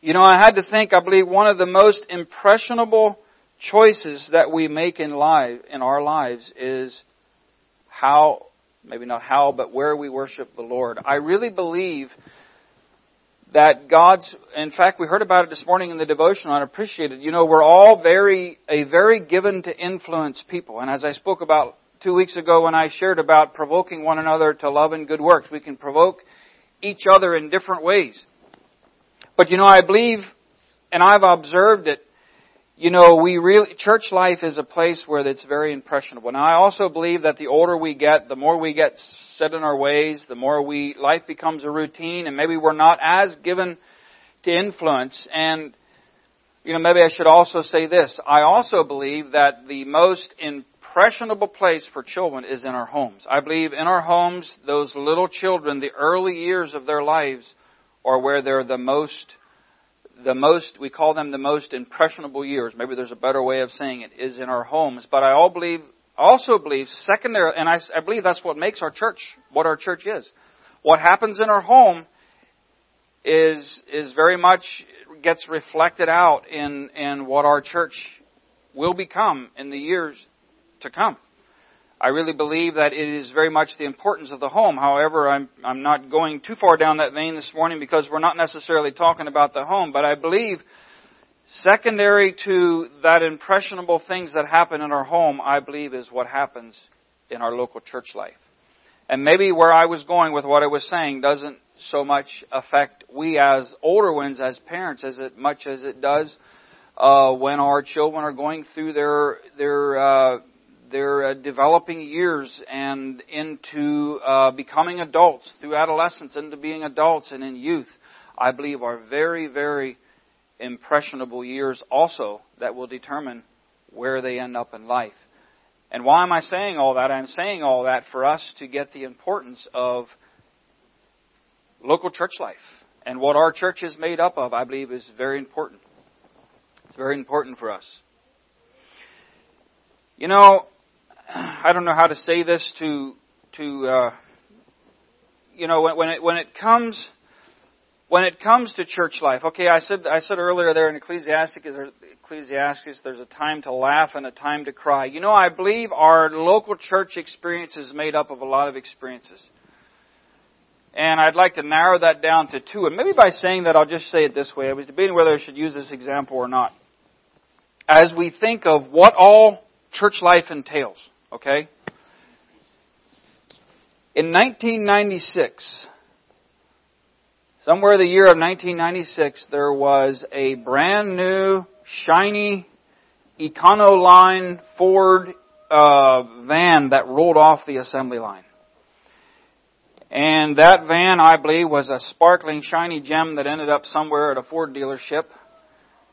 You 0.00 0.14
know, 0.14 0.22
I 0.22 0.36
had 0.36 0.56
to 0.56 0.64
think, 0.64 0.92
I 0.92 0.98
believe 0.98 1.28
one 1.28 1.46
of 1.46 1.58
the 1.58 1.66
most 1.66 2.06
impressionable 2.10 3.18
choices 3.62 4.28
that 4.32 4.50
we 4.50 4.66
make 4.66 4.98
in 4.98 5.12
life, 5.12 5.60
in 5.70 5.82
our 5.82 6.02
lives 6.02 6.52
is 6.58 7.02
how, 7.88 8.46
maybe 8.84 9.06
not 9.06 9.22
how, 9.22 9.52
but 9.52 9.72
where 9.72 9.96
we 9.96 10.08
worship 10.08 10.54
the 10.56 10.62
Lord. 10.62 10.98
I 11.04 11.14
really 11.14 11.48
believe 11.48 12.10
that 13.52 13.88
God's, 13.88 14.34
in 14.56 14.72
fact, 14.72 14.98
we 14.98 15.06
heard 15.06 15.22
about 15.22 15.44
it 15.44 15.50
this 15.50 15.64
morning 15.64 15.90
in 15.90 15.98
the 15.98 16.06
devotion, 16.06 16.50
I 16.50 16.62
appreciated. 16.62 17.22
You 17.22 17.30
know, 17.30 17.44
we're 17.44 17.62
all 17.62 18.02
very, 18.02 18.58
a 18.68 18.82
very 18.84 19.24
given 19.24 19.62
to 19.62 19.78
influence 19.78 20.42
people. 20.48 20.80
And 20.80 20.90
as 20.90 21.04
I 21.04 21.12
spoke 21.12 21.40
about 21.40 21.76
two 22.00 22.14
weeks 22.14 22.36
ago 22.36 22.64
when 22.64 22.74
I 22.74 22.88
shared 22.88 23.20
about 23.20 23.54
provoking 23.54 24.02
one 24.02 24.18
another 24.18 24.54
to 24.54 24.70
love 24.70 24.92
and 24.92 25.06
good 25.06 25.20
works, 25.20 25.50
we 25.50 25.60
can 25.60 25.76
provoke 25.76 26.24
each 26.80 27.04
other 27.08 27.36
in 27.36 27.48
different 27.48 27.84
ways. 27.84 28.26
But 29.36 29.50
you 29.50 29.56
know, 29.56 29.64
I 29.64 29.82
believe, 29.82 30.18
and 30.90 31.00
I've 31.00 31.22
observed 31.22 31.86
it, 31.86 32.04
you 32.76 32.90
know, 32.90 33.16
we 33.16 33.38
really, 33.38 33.74
church 33.74 34.12
life 34.12 34.42
is 34.42 34.56
a 34.56 34.62
place 34.62 35.04
where 35.06 35.26
it's 35.26 35.44
very 35.44 35.72
impressionable. 35.72 36.32
Now 36.32 36.44
I 36.44 36.54
also 36.54 36.88
believe 36.88 37.22
that 37.22 37.36
the 37.36 37.48
older 37.48 37.76
we 37.76 37.94
get, 37.94 38.28
the 38.28 38.36
more 38.36 38.58
we 38.58 38.72
get 38.72 38.98
set 38.98 39.52
in 39.52 39.62
our 39.62 39.76
ways, 39.76 40.24
the 40.28 40.34
more 40.34 40.62
we, 40.62 40.94
life 40.98 41.26
becomes 41.26 41.64
a 41.64 41.70
routine 41.70 42.26
and 42.26 42.36
maybe 42.36 42.56
we're 42.56 42.72
not 42.72 42.98
as 43.02 43.36
given 43.36 43.76
to 44.44 44.50
influence 44.50 45.28
and, 45.32 45.74
you 46.64 46.72
know, 46.72 46.78
maybe 46.78 47.02
I 47.02 47.08
should 47.08 47.26
also 47.26 47.60
say 47.60 47.88
this. 47.88 48.18
I 48.26 48.42
also 48.42 48.84
believe 48.84 49.32
that 49.32 49.68
the 49.68 49.84
most 49.84 50.32
impressionable 50.38 51.48
place 51.48 51.86
for 51.92 52.02
children 52.02 52.44
is 52.44 52.64
in 52.64 52.70
our 52.70 52.86
homes. 52.86 53.26
I 53.30 53.40
believe 53.40 53.72
in 53.72 53.86
our 53.86 54.00
homes, 54.00 54.58
those 54.66 54.94
little 54.96 55.28
children, 55.28 55.80
the 55.80 55.90
early 55.90 56.36
years 56.36 56.72
of 56.72 56.86
their 56.86 57.02
lives 57.02 57.54
are 58.04 58.18
where 58.18 58.42
they're 58.42 58.64
the 58.64 58.78
most 58.78 59.36
the 60.24 60.34
most, 60.34 60.78
we 60.80 60.90
call 60.90 61.14
them 61.14 61.30
the 61.30 61.38
most 61.38 61.74
impressionable 61.74 62.44
years. 62.44 62.74
Maybe 62.76 62.94
there's 62.94 63.12
a 63.12 63.16
better 63.16 63.42
way 63.42 63.60
of 63.60 63.70
saying 63.70 64.02
it, 64.02 64.12
is 64.18 64.38
in 64.38 64.48
our 64.48 64.64
homes. 64.64 65.06
But 65.10 65.22
I 65.22 65.32
all 65.32 65.50
believe, 65.50 65.80
also 66.16 66.58
believe 66.58 66.88
secondary, 66.88 67.52
and 67.56 67.68
I, 67.68 67.80
I 67.94 68.00
believe 68.00 68.22
that's 68.22 68.44
what 68.44 68.56
makes 68.56 68.82
our 68.82 68.90
church 68.90 69.36
what 69.52 69.66
our 69.66 69.76
church 69.76 70.06
is. 70.06 70.30
What 70.82 71.00
happens 71.00 71.40
in 71.40 71.48
our 71.48 71.60
home 71.60 72.06
is, 73.24 73.82
is 73.92 74.12
very 74.12 74.36
much 74.36 74.84
gets 75.22 75.48
reflected 75.48 76.08
out 76.08 76.48
in, 76.48 76.90
in 76.90 77.26
what 77.26 77.44
our 77.44 77.60
church 77.60 78.08
will 78.74 78.94
become 78.94 79.50
in 79.56 79.70
the 79.70 79.78
years 79.78 80.26
to 80.80 80.90
come. 80.90 81.16
I 82.02 82.08
really 82.08 82.32
believe 82.32 82.74
that 82.74 82.92
it 82.92 83.08
is 83.08 83.30
very 83.30 83.48
much 83.48 83.78
the 83.78 83.84
importance 83.84 84.32
of 84.32 84.40
the 84.40 84.48
home. 84.48 84.76
However, 84.76 85.28
I'm, 85.28 85.48
I'm 85.62 85.82
not 85.82 86.10
going 86.10 86.40
too 86.40 86.56
far 86.56 86.76
down 86.76 86.96
that 86.96 87.12
vein 87.12 87.36
this 87.36 87.52
morning 87.54 87.78
because 87.78 88.08
we're 88.10 88.18
not 88.18 88.36
necessarily 88.36 88.90
talking 88.90 89.28
about 89.28 89.54
the 89.54 89.64
home, 89.64 89.92
but 89.92 90.04
I 90.04 90.16
believe 90.16 90.64
secondary 91.46 92.34
to 92.44 92.88
that 93.04 93.22
impressionable 93.22 94.00
things 94.00 94.34
that 94.34 94.48
happen 94.48 94.80
in 94.80 94.90
our 94.90 95.04
home, 95.04 95.40
I 95.40 95.60
believe 95.60 95.94
is 95.94 96.10
what 96.10 96.26
happens 96.26 96.88
in 97.30 97.40
our 97.40 97.52
local 97.52 97.80
church 97.80 98.16
life. 98.16 98.32
And 99.08 99.22
maybe 99.22 99.52
where 99.52 99.72
I 99.72 99.86
was 99.86 100.02
going 100.02 100.32
with 100.32 100.44
what 100.44 100.64
I 100.64 100.66
was 100.66 100.84
saying 100.88 101.20
doesn't 101.20 101.58
so 101.76 102.04
much 102.04 102.42
affect 102.50 103.04
we 103.14 103.38
as 103.38 103.76
older 103.80 104.12
ones, 104.12 104.40
as 104.40 104.58
parents, 104.58 105.04
as 105.04 105.20
much 105.36 105.68
as 105.68 105.84
it 105.84 106.00
does 106.00 106.36
uh, 106.96 107.32
when 107.32 107.60
our 107.60 107.80
children 107.80 108.24
are 108.24 108.32
going 108.32 108.64
through 108.74 108.92
their 108.92 109.38
their 109.56 110.00
uh, 110.00 110.38
their 110.92 111.24
uh, 111.24 111.34
developing 111.34 112.02
years 112.02 112.62
and 112.70 113.22
into 113.28 114.20
uh, 114.24 114.50
becoming 114.52 115.00
adults, 115.00 115.52
through 115.60 115.74
adolescence 115.74 116.36
into 116.36 116.56
being 116.56 116.84
adults 116.84 117.32
and 117.32 117.42
in 117.42 117.56
youth, 117.56 117.88
I 118.38 118.52
believe 118.52 118.82
are 118.82 118.98
very, 118.98 119.48
very 119.48 119.98
impressionable 120.60 121.44
years 121.44 121.82
also 121.90 122.42
that 122.60 122.74
will 122.74 122.86
determine 122.86 123.42
where 123.90 124.22
they 124.22 124.38
end 124.38 124.56
up 124.56 124.74
in 124.74 124.86
life. 124.86 125.12
And 125.90 126.04
why 126.04 126.22
am 126.22 126.32
I 126.32 126.40
saying 126.40 126.78
all 126.78 126.94
that? 126.94 127.10
I'm 127.10 127.26
saying 127.26 127.62
all 127.62 127.84
that 127.84 128.04
for 128.12 128.24
us 128.24 128.54
to 128.58 128.68
get 128.68 128.92
the 128.92 129.04
importance 129.04 129.66
of 129.74 130.06
local 131.82 132.10
church 132.10 132.32
life. 132.38 132.56
And 133.04 133.20
what 133.20 133.36
our 133.36 133.52
church 133.52 133.82
is 133.82 133.98
made 133.98 134.20
up 134.20 134.38
of, 134.38 134.52
I 134.52 134.64
believe, 134.64 134.92
is 134.92 135.10
very 135.18 135.38
important. 135.38 135.80
It's 136.86 136.96
very 136.96 137.16
important 137.16 137.58
for 137.58 137.70
us. 137.70 137.84
You 140.16 140.28
know, 140.28 140.66
I 141.28 141.72
don't 141.72 141.84
know 141.84 141.94
how 141.94 142.06
to 142.06 142.16
say 142.16 142.42
this 142.42 142.72
to 142.78 143.14
to 143.52 143.86
uh, 143.86 144.14
you 145.54 145.66
know 145.66 145.82
when, 145.82 145.96
when 145.96 146.08
it 146.10 146.22
when 146.22 146.36
it 146.36 146.54
comes 146.54 147.08
when 148.08 148.24
it 148.24 148.40
comes 148.40 148.74
to 148.74 148.84
church 148.84 149.22
life. 149.22 149.44
Okay, 149.44 149.68
I 149.68 149.78
said 149.78 150.06
I 150.06 150.20
said 150.20 150.38
earlier 150.38 150.74
there 150.74 150.88
in 150.88 150.96
Ecclesiastes, 150.96 151.58
Ecclesiastes, 152.22 153.00
there's 153.02 153.20
a 153.20 153.24
time 153.24 153.62
to 153.62 153.72
laugh 153.72 154.10
and 154.14 154.26
a 154.26 154.30
time 154.30 154.66
to 154.66 154.72
cry. 154.72 155.06
You 155.06 155.20
know, 155.20 155.30
I 155.30 155.48
believe 155.48 155.92
our 155.92 156.30
local 156.30 156.76
church 156.76 157.16
experience 157.16 157.76
is 157.76 157.92
made 157.92 158.14
up 158.14 158.30
of 158.30 158.40
a 158.40 158.44
lot 158.44 158.68
of 158.68 158.76
experiences. 158.76 159.48
And 160.94 161.18
I'd 161.18 161.34
like 161.34 161.54
to 161.54 161.62
narrow 161.62 161.98
that 161.98 162.20
down 162.20 162.48
to 162.48 162.60
two. 162.60 162.86
And 162.86 162.96
maybe 162.96 163.12
by 163.14 163.30
saying 163.30 163.64
that, 163.64 163.76
I'll 163.76 163.86
just 163.86 164.10
say 164.10 164.24
it 164.24 164.34
this 164.34 164.54
way. 164.54 164.68
I 164.68 164.74
was 164.74 164.86
debating 164.86 165.14
whether 165.14 165.30
I 165.30 165.38
should 165.38 165.56
use 165.56 165.72
this 165.72 165.90
example 165.90 166.36
or 166.36 166.48
not. 166.48 166.72
As 167.88 168.12
we 168.16 168.30
think 168.30 168.66
of 168.66 168.92
what 168.92 169.14
all 169.14 169.64
church 169.90 170.20
life 170.20 170.50
entails, 170.50 170.98
okay? 171.32 171.68
In 174.14 174.32
1996, 174.32 175.86
somewhere 177.60 177.94
in 177.94 178.00
the 178.00 178.06
year 178.06 178.24
of 178.24 178.38
1996, 178.38 179.46
there 179.50 179.72
was 179.72 180.24
a 180.30 180.54
brand 180.56 181.16
new, 181.16 181.64
shiny, 181.84 182.66
Econoline 183.40 184.60
Ford 184.76 185.30
uh, 185.70 186.22
van 186.44 186.90
that 186.90 187.06
rolled 187.06 187.38
off 187.38 187.64
the 187.66 187.78
assembly 187.78 188.18
line. 188.18 188.44
And 190.10 190.58
that 190.58 190.86
van, 190.86 191.18
I 191.18 191.38
believe, 191.38 191.70
was 191.70 191.88
a 191.88 191.98
sparkling, 191.98 192.60
shiny 192.60 193.00
gem 193.00 193.36
that 193.36 193.46
ended 193.46 193.70
up 193.70 193.86
somewhere 193.86 194.32
at 194.32 194.36
a 194.36 194.42
Ford 194.42 194.74
dealership. 194.74 195.24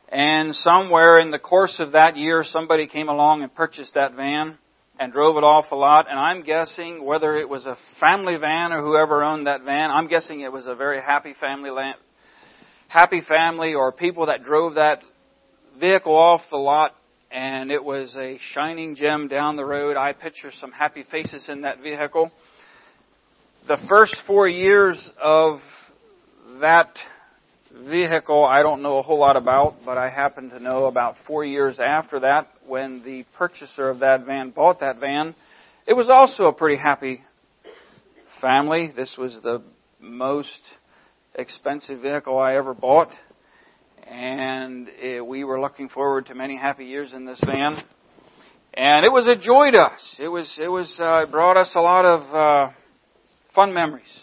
And 0.07 0.55
somewhere 0.55 1.19
in 1.19 1.31
the 1.31 1.37
course 1.37 1.81
of 1.81 1.91
that 1.91 2.15
year, 2.15 2.45
somebody 2.45 2.87
came 2.87 3.09
along 3.09 3.43
and 3.43 3.53
purchased 3.53 3.95
that 3.95 4.15
van 4.15 4.57
and 4.99 5.13
drove 5.13 5.37
it 5.37 5.43
off 5.43 5.71
a 5.71 5.75
lot. 5.75 6.07
And 6.09 6.19
I'm 6.19 6.43
guessing 6.43 7.03
whether 7.03 7.37
it 7.37 7.47
was 7.47 7.65
a 7.65 7.77
family 7.99 8.37
van 8.37 8.73
or 8.73 8.81
whoever 8.81 9.23
owned 9.23 9.47
that 9.47 9.63
van, 9.63 9.89
I'm 9.89 10.07
guessing 10.07 10.41
it 10.41 10.51
was 10.51 10.67
a 10.67 10.75
very 10.75 11.01
happy 11.01 11.33
family, 11.33 11.71
happy 12.87 13.21
family 13.21 13.73
or 13.73 13.91
people 13.91 14.27
that 14.27 14.43
drove 14.43 14.75
that 14.75 15.01
vehicle 15.79 16.15
off 16.15 16.41
the 16.51 16.57
lot. 16.57 16.95
And 17.31 17.71
it 17.71 17.83
was 17.83 18.17
a 18.17 18.37
shining 18.39 18.95
gem 18.95 19.27
down 19.27 19.55
the 19.55 19.65
road. 19.65 19.95
I 19.95 20.13
picture 20.13 20.51
some 20.51 20.71
happy 20.71 21.03
faces 21.03 21.47
in 21.47 21.61
that 21.61 21.79
vehicle 21.81 22.31
the 23.67 23.77
first 23.87 24.17
four 24.25 24.47
years 24.47 25.11
of 25.21 25.59
that 26.59 26.97
vehicle 27.71 28.45
I 28.45 28.61
don't 28.61 28.81
know 28.81 28.97
a 28.97 29.01
whole 29.01 29.19
lot 29.19 29.37
about, 29.37 29.77
but 29.85 29.97
I 29.97 30.09
happen 30.09 30.49
to 30.49 30.59
know 30.59 30.85
about 30.85 31.15
four 31.27 31.45
years 31.45 31.79
after 31.79 32.21
that 32.21 32.47
when 32.67 33.03
the 33.03 33.25
purchaser 33.37 33.89
of 33.89 33.99
that 33.99 34.25
van 34.25 34.51
bought 34.51 34.79
that 34.79 34.99
van. 34.99 35.35
It 35.87 35.93
was 35.93 36.09
also 36.09 36.45
a 36.45 36.53
pretty 36.53 36.81
happy 36.81 37.23
family. 38.41 38.91
This 38.95 39.17
was 39.17 39.39
the 39.41 39.61
most 39.99 40.61
expensive 41.35 42.01
vehicle 42.01 42.37
I 42.37 42.55
ever 42.55 42.73
bought. 42.73 43.11
And 44.07 44.89
it, 45.01 45.25
we 45.25 45.43
were 45.43 45.61
looking 45.61 45.89
forward 45.89 46.27
to 46.27 46.35
many 46.35 46.57
happy 46.57 46.85
years 46.85 47.13
in 47.13 47.25
this 47.25 47.41
van. 47.45 47.83
And 48.73 49.05
it 49.05 49.11
was 49.11 49.27
a 49.27 49.35
joy 49.35 49.71
to 49.71 49.79
us. 49.79 50.15
It 50.19 50.27
was, 50.27 50.57
it 50.59 50.67
was, 50.67 50.95
uh, 50.99 51.23
it 51.23 51.31
brought 51.31 51.57
us 51.57 51.73
a 51.75 51.81
lot 51.81 52.05
of, 52.05 52.21
uh, 52.33 52.71
Fun 53.55 53.73
memories. 53.73 54.21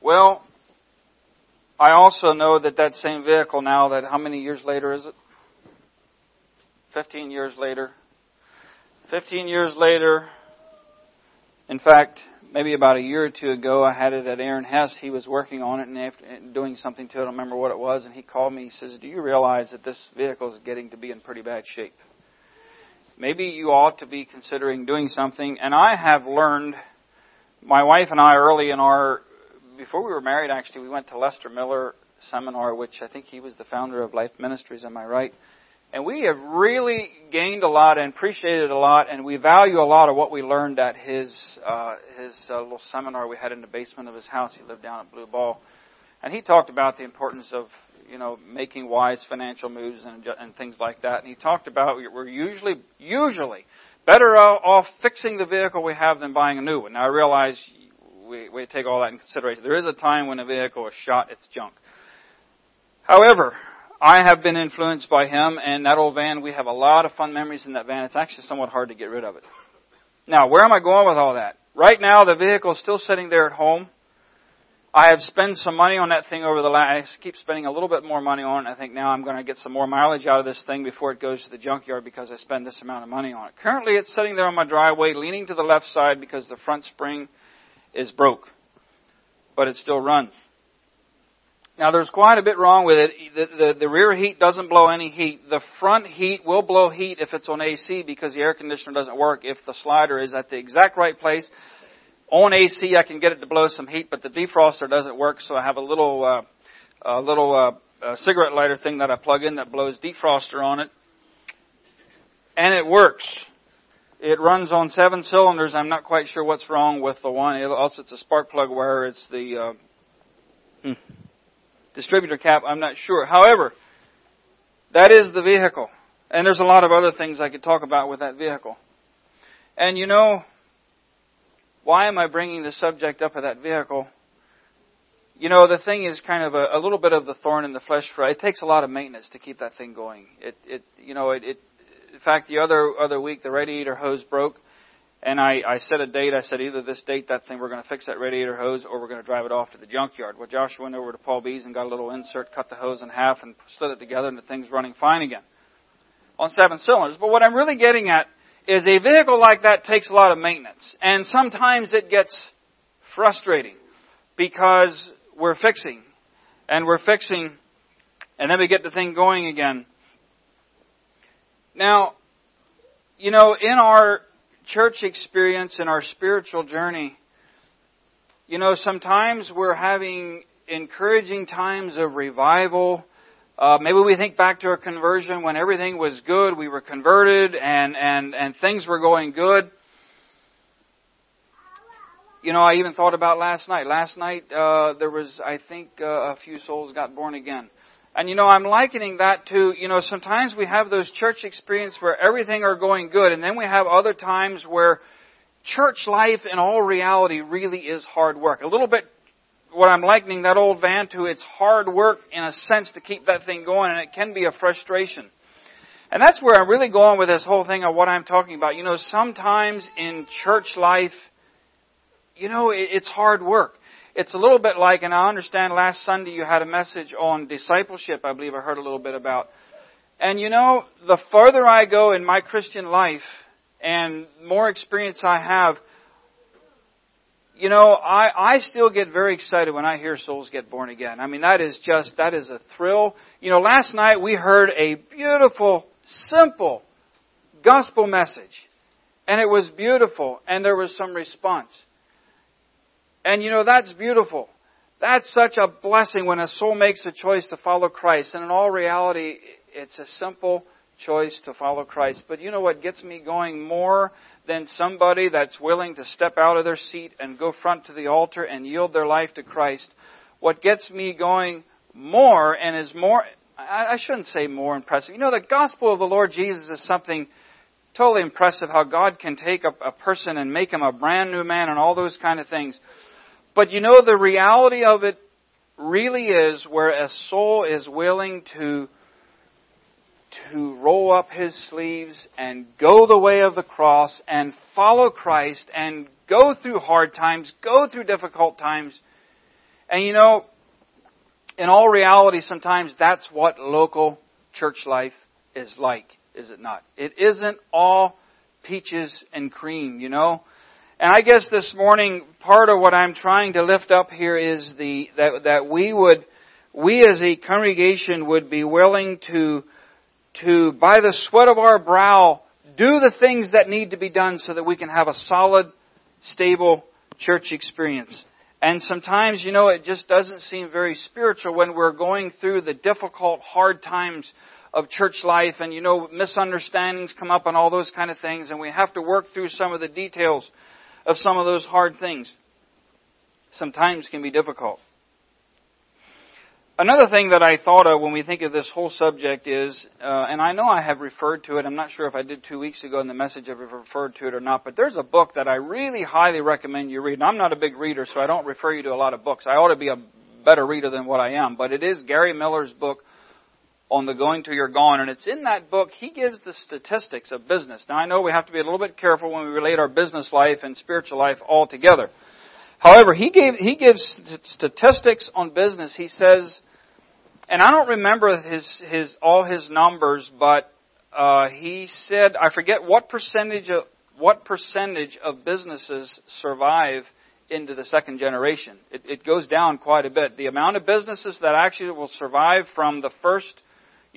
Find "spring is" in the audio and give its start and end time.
86.84-88.12